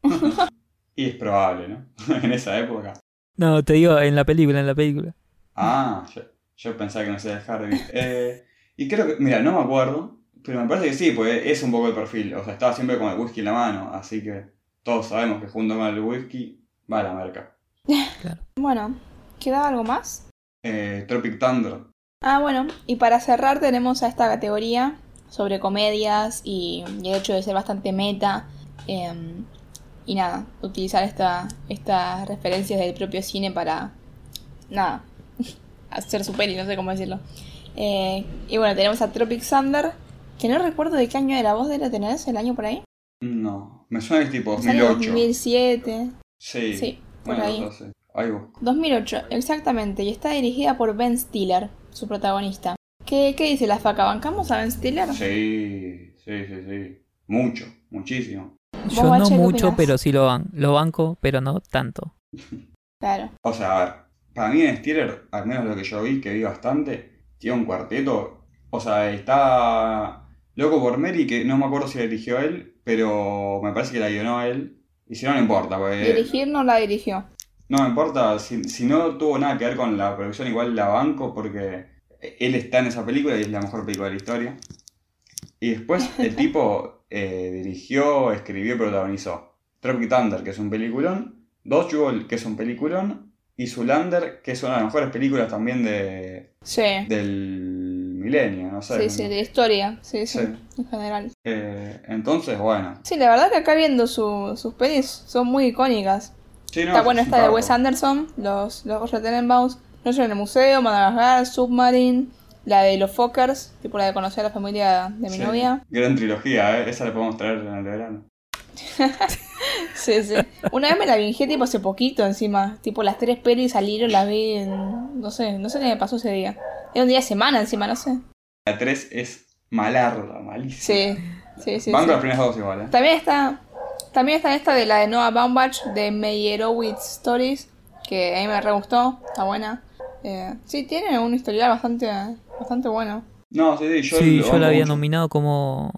[0.93, 1.85] Y es probable, ¿no?
[2.22, 2.93] en esa época.
[3.38, 5.15] No, te digo, en la película, en la película.
[5.56, 6.22] Ah, yo,
[6.57, 7.80] yo pensaba que no sea de Harvey.
[7.93, 8.45] Eh,
[8.76, 11.72] y creo que, mira, no me acuerdo, pero me parece que sí, pues es un
[11.72, 12.34] poco el perfil.
[12.35, 14.48] O sea, estaba siempre con el whisky en la mano, así que
[14.84, 16.61] todos sabemos que junto con el whisky
[16.91, 17.56] va la merca.
[18.57, 18.93] Bueno,
[19.41, 20.27] ¿queda algo más?
[20.63, 21.80] Eh, Tropic Thunder.
[22.23, 24.97] Ah, bueno, y para cerrar tenemos a esta categoría
[25.30, 28.47] sobre comedias y, y el hecho de ser bastante meta.
[28.88, 29.13] eh,
[30.05, 33.91] y nada, utilizar esta, estas referencias del propio cine para,
[34.69, 35.03] nada,
[35.91, 37.19] hacer su peli, no sé cómo decirlo.
[37.76, 39.91] Eh, y bueno, tenemos a Tropic Thunder,
[40.39, 41.53] que no recuerdo de qué año era.
[41.53, 42.84] ¿Vos de la tenés el año por ahí?
[43.22, 45.09] No, me suena que tipo Sale 2008.
[45.11, 46.09] 2007.
[46.39, 47.57] Sí, Sí, por bueno, ahí.
[47.57, 48.59] entonces, ahí busco.
[48.61, 52.75] 2008, exactamente, y está dirigida por Ben Stiller, su protagonista.
[53.05, 54.05] ¿Qué, qué dice la faca?
[54.05, 55.13] ¿Bancamos a Ben Stiller?
[55.13, 56.97] Sí, sí, sí, sí.
[57.27, 58.57] Mucho, muchísimo.
[58.85, 59.77] ¿Vos, Yo no Bache, mucho, opinás?
[59.77, 62.15] pero sí lo, ban lo banco, pero no tanto.
[62.99, 63.31] Claro.
[63.41, 63.93] O sea, a ver,
[64.33, 67.65] para mí en Steeler, al menos lo que yo vi, que vi bastante, tiene un
[67.65, 68.45] cuarteto.
[68.69, 73.59] O sea, está loco por Mary, que no me acuerdo si la dirigió él, pero
[73.63, 74.77] me parece que la guionó él.
[75.07, 77.25] Y si no, no importa, porque Dirigir no la dirigió.
[77.72, 80.88] No me importa, si, si no tuvo nada que ver con la producción, igual la
[80.89, 81.85] banco, porque
[82.19, 84.57] él está en esa película y es la mejor película de la historia.
[85.60, 91.45] Y después el tipo eh, dirigió, escribió y protagonizó Tropic Thunder, que es un peliculón,
[91.64, 95.84] Dodgeball, que es un peliculón, y Zulander, que es una de las mejores películas también
[95.85, 96.81] de, Sí.
[97.07, 99.02] del milenio, no sé.
[99.10, 99.98] Sí, sí, de historia.
[100.02, 100.45] Sí, sí, Sí.
[100.77, 101.31] en general.
[101.45, 102.95] Eh, entonces, bueno.
[103.03, 106.34] Sí, la verdad que acá viendo su- sus pelis son muy icónicas.
[106.72, 107.49] Sí, no, Está es bueno esta de.
[107.49, 112.27] Wes Anderson, los, los Tenenbaums, No en el museo, Madagascar, Submarine,
[112.65, 115.43] la de los Fockers, tipo la de conocer a la familia de mi Sí.
[115.43, 115.84] novia.
[115.89, 116.89] Gran trilogía, ¿eh?
[116.89, 118.23] esa la podemos traer en el verano.
[119.93, 120.34] Sí, sí.
[120.72, 122.77] Una vez me la vinjé tipo hace poquito encima.
[122.81, 125.22] Tipo las tres pelis salieron, las vi en...
[125.22, 126.57] No sé, no sé qué me pasó ese día.
[126.95, 128.18] Era un día de semana encima, no sé.
[128.68, 130.81] La 3 es malarda, malísima.
[130.81, 131.18] Sí,
[131.64, 131.91] sí, sí.
[131.91, 132.10] Van sí.
[132.10, 132.88] las primeras dos igual, ¿eh?
[132.89, 133.61] También está,
[134.13, 137.69] también está esta de la de Noah Baumbach de Meyerowitz Stories,
[138.07, 139.83] que a mí me re gustó, está buena.
[140.23, 142.07] Eh, sí, tiene un historial bastante,
[142.59, 143.23] bastante bueno.
[143.49, 144.93] No, sí, sí, yo, sí, lo yo la había mucho.
[144.93, 145.91] nominado como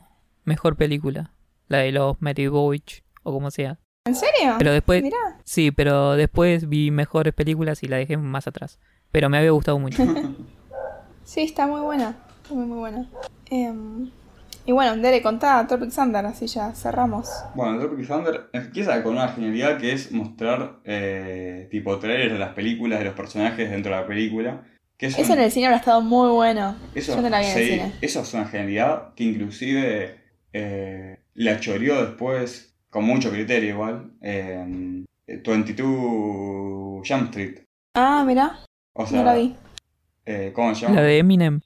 [0.44, 1.32] mejor película.
[1.68, 3.80] La de los Meribowicz o como sea.
[4.06, 4.56] ¿En serio?
[4.58, 5.40] Pero después, Mirá.
[5.44, 8.80] sí, pero después vi mejores películas y la dejé más atrás.
[9.12, 10.04] Pero me había gustado mucho.
[11.26, 13.08] Sí, está muy buena, está muy muy buena.
[13.50, 14.10] Em,
[14.66, 17.30] y bueno, Dere, contá Tropic Thunder, así ya cerramos.
[17.56, 22.54] Bueno, Tropic Thunder empieza con una genialidad que es mostrar eh, tipo trailers de las
[22.54, 24.64] películas, de los personajes dentro de la película.
[24.98, 26.76] Que Eso en el cine habrá estado muy bueno.
[26.96, 27.92] Eso, Yo no la vi en el cine.
[28.02, 30.20] eso es una genialidad que inclusive
[30.54, 37.60] eh, la choreó después, con mucho criterio igual, en 22 Jump Street.
[37.96, 38.60] Ah, mirá,
[38.94, 39.56] O sea, no la vi.
[40.26, 40.96] eh, ¿cómo se llama?
[40.96, 41.62] la de Eminem.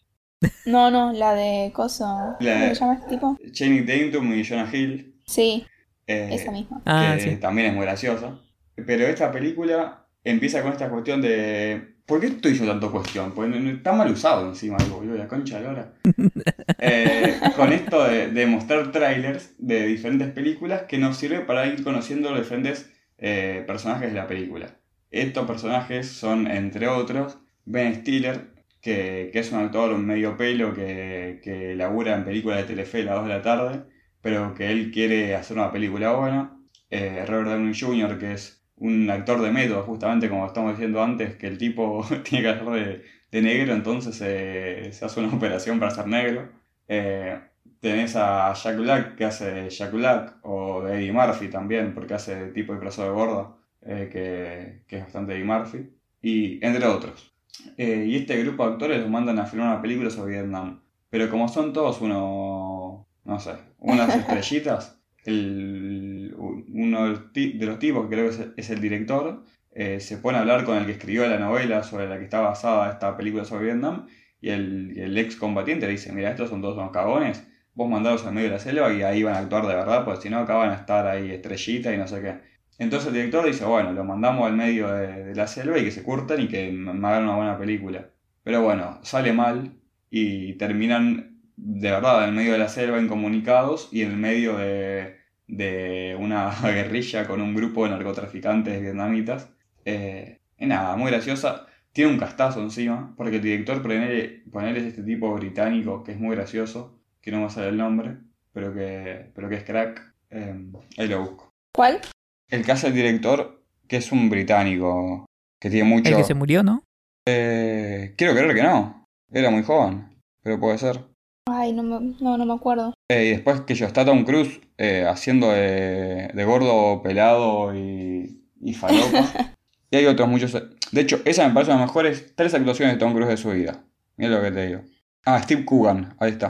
[0.65, 2.35] No, no, la de Coso.
[2.39, 3.37] La ¿Cómo se llama este tipo?
[3.51, 5.15] Channing Tatum y Jonah Hill.
[5.25, 5.65] Sí,
[6.05, 6.81] eh, esa misma.
[6.85, 7.35] Ah, que sí.
[7.37, 8.39] también es muy graciosa.
[8.75, 11.95] Pero esta película empieza con esta cuestión de.
[12.05, 13.33] ¿Por qué estoy yo tanto cuestión?
[13.35, 15.93] No- está mal usado encima, algo, boludo, la concha de la lora.
[16.79, 21.83] Eh, con esto de, de mostrar trailers de diferentes películas que nos sirve para ir
[21.83, 24.75] conociendo los diferentes eh, personajes de la película.
[25.09, 28.49] Estos personajes son, entre otros, Ben Stiller,
[28.87, 33.15] que, es un actor medio pelo que, que labura en películas de Telefe a las
[33.15, 33.83] 2 de la tarde,
[34.21, 36.57] pero que él quiere hacer una película buena.
[36.89, 41.35] Eh, Robert Downey Jr., que es un actor de método, justamente como estamos diciendo antes,
[41.35, 45.79] que el tipo tiene que hacer de, de negro, entonces eh, se hace una operación
[45.79, 46.49] para ser negro.
[46.87, 47.39] Eh,
[47.81, 52.13] tenés a Jack Black, que hace de Jack Black, o de Eddie Murphy también, porque
[52.13, 55.89] hace de tipo de gordo, eh, que, que es bastante Eddie Murphy,
[56.21, 57.36] y entre otros.
[57.77, 60.81] Eh, y este grupo de actores los mandan a filmar una película sobre Vietnam.
[61.09, 68.15] Pero como son todos unos, no sé, unas estrellitas, el, uno de los, tipos, que
[68.15, 71.27] creo que es, es el director, eh, se pone a hablar con el que escribió
[71.27, 74.07] la novela sobre la que está basada esta película sobre Vietnam,
[74.41, 77.43] y el, el ex combatiente le dice, mira, estos son todos unos cagones,
[77.73, 80.21] vos mandalos al medio de la selva y ahí van a actuar de verdad, porque
[80.23, 82.56] si no acá van a estar ahí estrellita y no sé qué.
[82.79, 86.03] Entonces el director dice, bueno, lo mandamos al medio de, la selva y que se
[86.03, 88.09] curten y que me hagan una buena película.
[88.43, 89.73] Pero bueno, sale mal
[90.09, 94.57] y terminan de verdad en el medio de la selva incomunicados y en el medio
[94.57, 95.17] de,
[95.47, 99.49] de una guerrilla con un grupo de narcotraficantes vietnamitas.
[99.85, 101.65] Eh, nada, muy graciosa.
[101.91, 104.43] Tiene un castazo encima, porque el director, ponele
[104.79, 108.17] es este tipo británico que es muy gracioso, que no me sale el nombre,
[108.53, 110.13] pero que, pero que es crack.
[110.29, 111.53] Eh, ahí lo busco.
[111.73, 112.01] ¿Cuál?
[112.49, 115.25] El que hace el director, que es un británico,
[115.59, 116.09] que tiene mucho...
[116.09, 116.83] El que se murió, ¿no?
[117.27, 119.05] Eh, quiero creer que no.
[119.31, 120.07] Era muy joven,
[120.41, 121.01] pero puede ser.
[121.49, 122.93] Ay, no me, no, no me acuerdo.
[123.09, 128.43] Eh, y después que yo está Tom Cruise eh, haciendo de, de gordo pelado y,
[128.61, 129.53] y falopa.
[129.91, 130.53] y hay otros muchos.
[130.53, 133.37] De hecho, esa me parece una de las mejores tres actuaciones de Tom Cruise de
[133.37, 133.83] su vida.
[134.15, 134.81] Mira lo que te digo.
[135.25, 136.49] Ah, Steve Coogan, ahí está.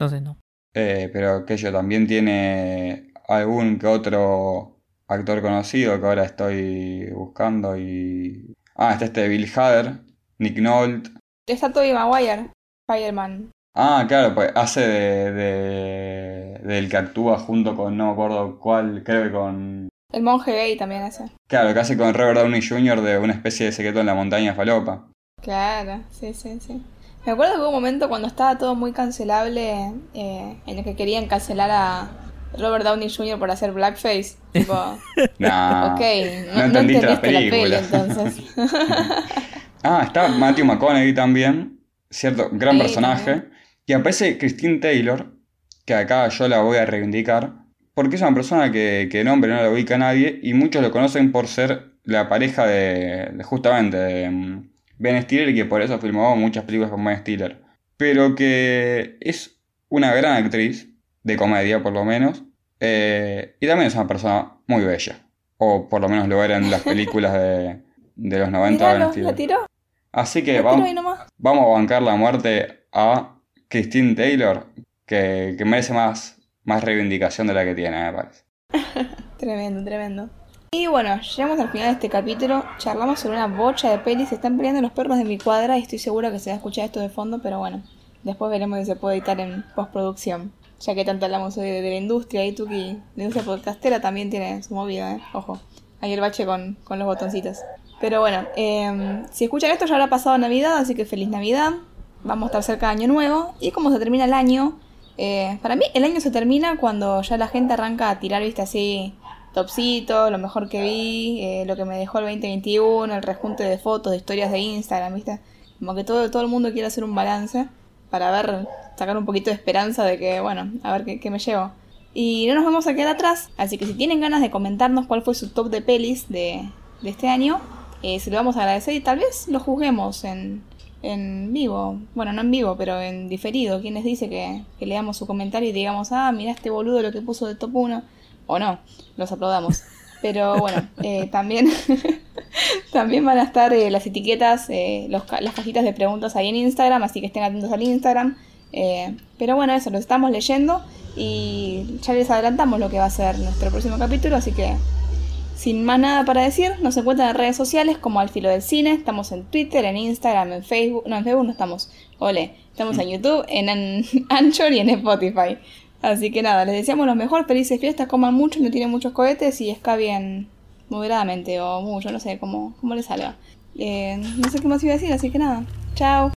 [0.00, 0.38] Entonces no.
[0.74, 4.79] Eh, pero que yo también tiene algún que otro
[5.12, 8.54] actor conocido que ahora estoy buscando y...
[8.76, 10.00] Ah, está este Bill Hader,
[10.38, 11.10] Nick Nolte.
[11.46, 12.50] Está Tobey Maguire,
[12.88, 13.50] Spider-Man.
[13.74, 19.02] Ah, claro, pues hace de, de- del que actúa junto con, no me acuerdo cuál,
[19.04, 19.88] creo que con...
[20.12, 21.24] El monje gay también hace.
[21.48, 23.00] Claro, que hace con Robert Downey Jr.
[23.00, 25.08] de una especie de secreto en la montaña falopa.
[25.42, 26.82] Claro, sí, sí, sí.
[27.24, 30.96] Me acuerdo que hubo un momento cuando estaba todo muy cancelable, eh, en el que
[30.96, 32.10] querían cancelar a,
[32.58, 33.38] Robert Downey Jr.
[33.38, 34.36] por hacer blackface.
[34.52, 34.98] Tipo,
[35.38, 35.94] Nah,
[36.46, 37.78] no, no no entendiste la entendiste la peli película.
[37.78, 38.44] entonces.
[39.82, 43.24] Ah, está Matthew McConaughey también, cierto, gran Sí, personaje.
[43.24, 43.52] también.
[43.86, 45.32] Y aparece Christine Taylor,
[45.86, 47.54] que acá yo la voy a reivindicar,
[47.94, 50.90] porque es una persona que, que nombre no la ubica a nadie y muchos lo
[50.90, 55.80] conocen por ser la pareja de, de justamente de mm, Ben Stiller y que por
[55.80, 57.62] eso filmó muchas películas con Ben Stiller.
[57.96, 60.89] Pero que es una gran actriz,
[61.22, 62.42] de comedia por lo menos,
[62.80, 65.20] eh, y también es una persona muy bella.
[65.58, 67.82] O por lo menos lo era en las películas de,
[68.16, 69.34] de los 90 de Ben Míralo, la Stiller.
[69.34, 69.66] tiró.
[70.12, 70.88] Así que vamos,
[71.38, 73.36] vamos a bancar la muerte a
[73.68, 74.66] Christine Taylor,
[75.06, 78.44] que, que merece más, más reivindicación de la que tiene, me parece.
[79.38, 80.28] Tremendo, tremendo.
[80.72, 82.64] Y bueno, llegamos al final de este capítulo.
[82.78, 84.28] Charlamos sobre una bocha de pelis.
[84.28, 86.56] Se están peleando los perros de mi cuadra y estoy segura que se va a
[86.58, 87.82] escuchar esto de fondo, pero bueno.
[88.22, 90.52] Después veremos si se puede editar en postproducción.
[90.80, 94.30] Ya que tanto hablamos hoy de, de la industria y Tuki, la industria podcastera también
[94.30, 95.20] tiene su movida, ¿eh?
[95.34, 95.60] Ojo.
[96.00, 97.58] Ahí el bache con, con los botoncitos.
[98.00, 101.72] Pero bueno, eh, si escuchan esto ya habrá pasado Navidad, así que feliz Navidad.
[102.24, 103.54] Vamos a estar cerca de Año Nuevo.
[103.60, 104.78] Y como se termina el año,
[105.18, 108.62] eh, para mí el año se termina cuando ya la gente arranca a tirar, viste,
[108.62, 109.14] así,
[109.52, 113.76] topcito, lo mejor que vi, eh, lo que me dejó el 2021, el rejunte de
[113.76, 115.40] fotos, de historias de Instagram, viste.
[115.78, 117.68] Como que todo, todo el mundo quiere hacer un balance
[118.10, 121.72] para ver, sacar un poquito de esperanza de que, bueno, a ver qué, me llevo.
[122.12, 125.22] Y no nos vamos a quedar atrás, así que si tienen ganas de comentarnos cuál
[125.22, 126.68] fue su top de pelis de,
[127.02, 127.60] de este año,
[128.02, 130.62] eh, se lo vamos a agradecer y tal vez lo juzguemos en,
[131.02, 131.98] en vivo.
[132.14, 133.80] Bueno, no en vivo, pero en diferido.
[133.80, 137.12] ¿Quién les dice que, que leamos su comentario y digamos, ah, mira este boludo lo
[137.12, 138.02] que puso de top 1?
[138.46, 138.80] O no,
[139.16, 139.82] los aplaudamos.
[140.22, 141.70] Pero bueno, eh, también,
[142.92, 146.56] también van a estar eh, las etiquetas, eh, los las cajitas de preguntas ahí en
[146.56, 148.36] Instagram, así que estén atentos al Instagram.
[148.72, 150.82] Eh, pero bueno, eso, lo estamos leyendo
[151.16, 154.76] y ya les adelantamos lo que va a ser nuestro próximo capítulo, así que
[155.56, 158.92] sin más nada para decir, nos encuentran en redes sociales como Al Filo del Cine,
[158.92, 163.08] estamos en Twitter, en Instagram, en Facebook, no, en Facebook no estamos, ole, estamos en
[163.10, 165.58] YouTube, en, An- Anchor y en Spotify.
[166.02, 169.60] Así que nada, les deseamos lo mejor, felices fiestas, coman mucho, no tienen muchos cohetes
[169.60, 170.48] y escabien
[170.88, 173.36] moderadamente o mucho, no sé cómo, cómo les salga.
[173.76, 175.64] Eh, no sé qué más iba a decir, así que nada,
[175.94, 176.32] chao.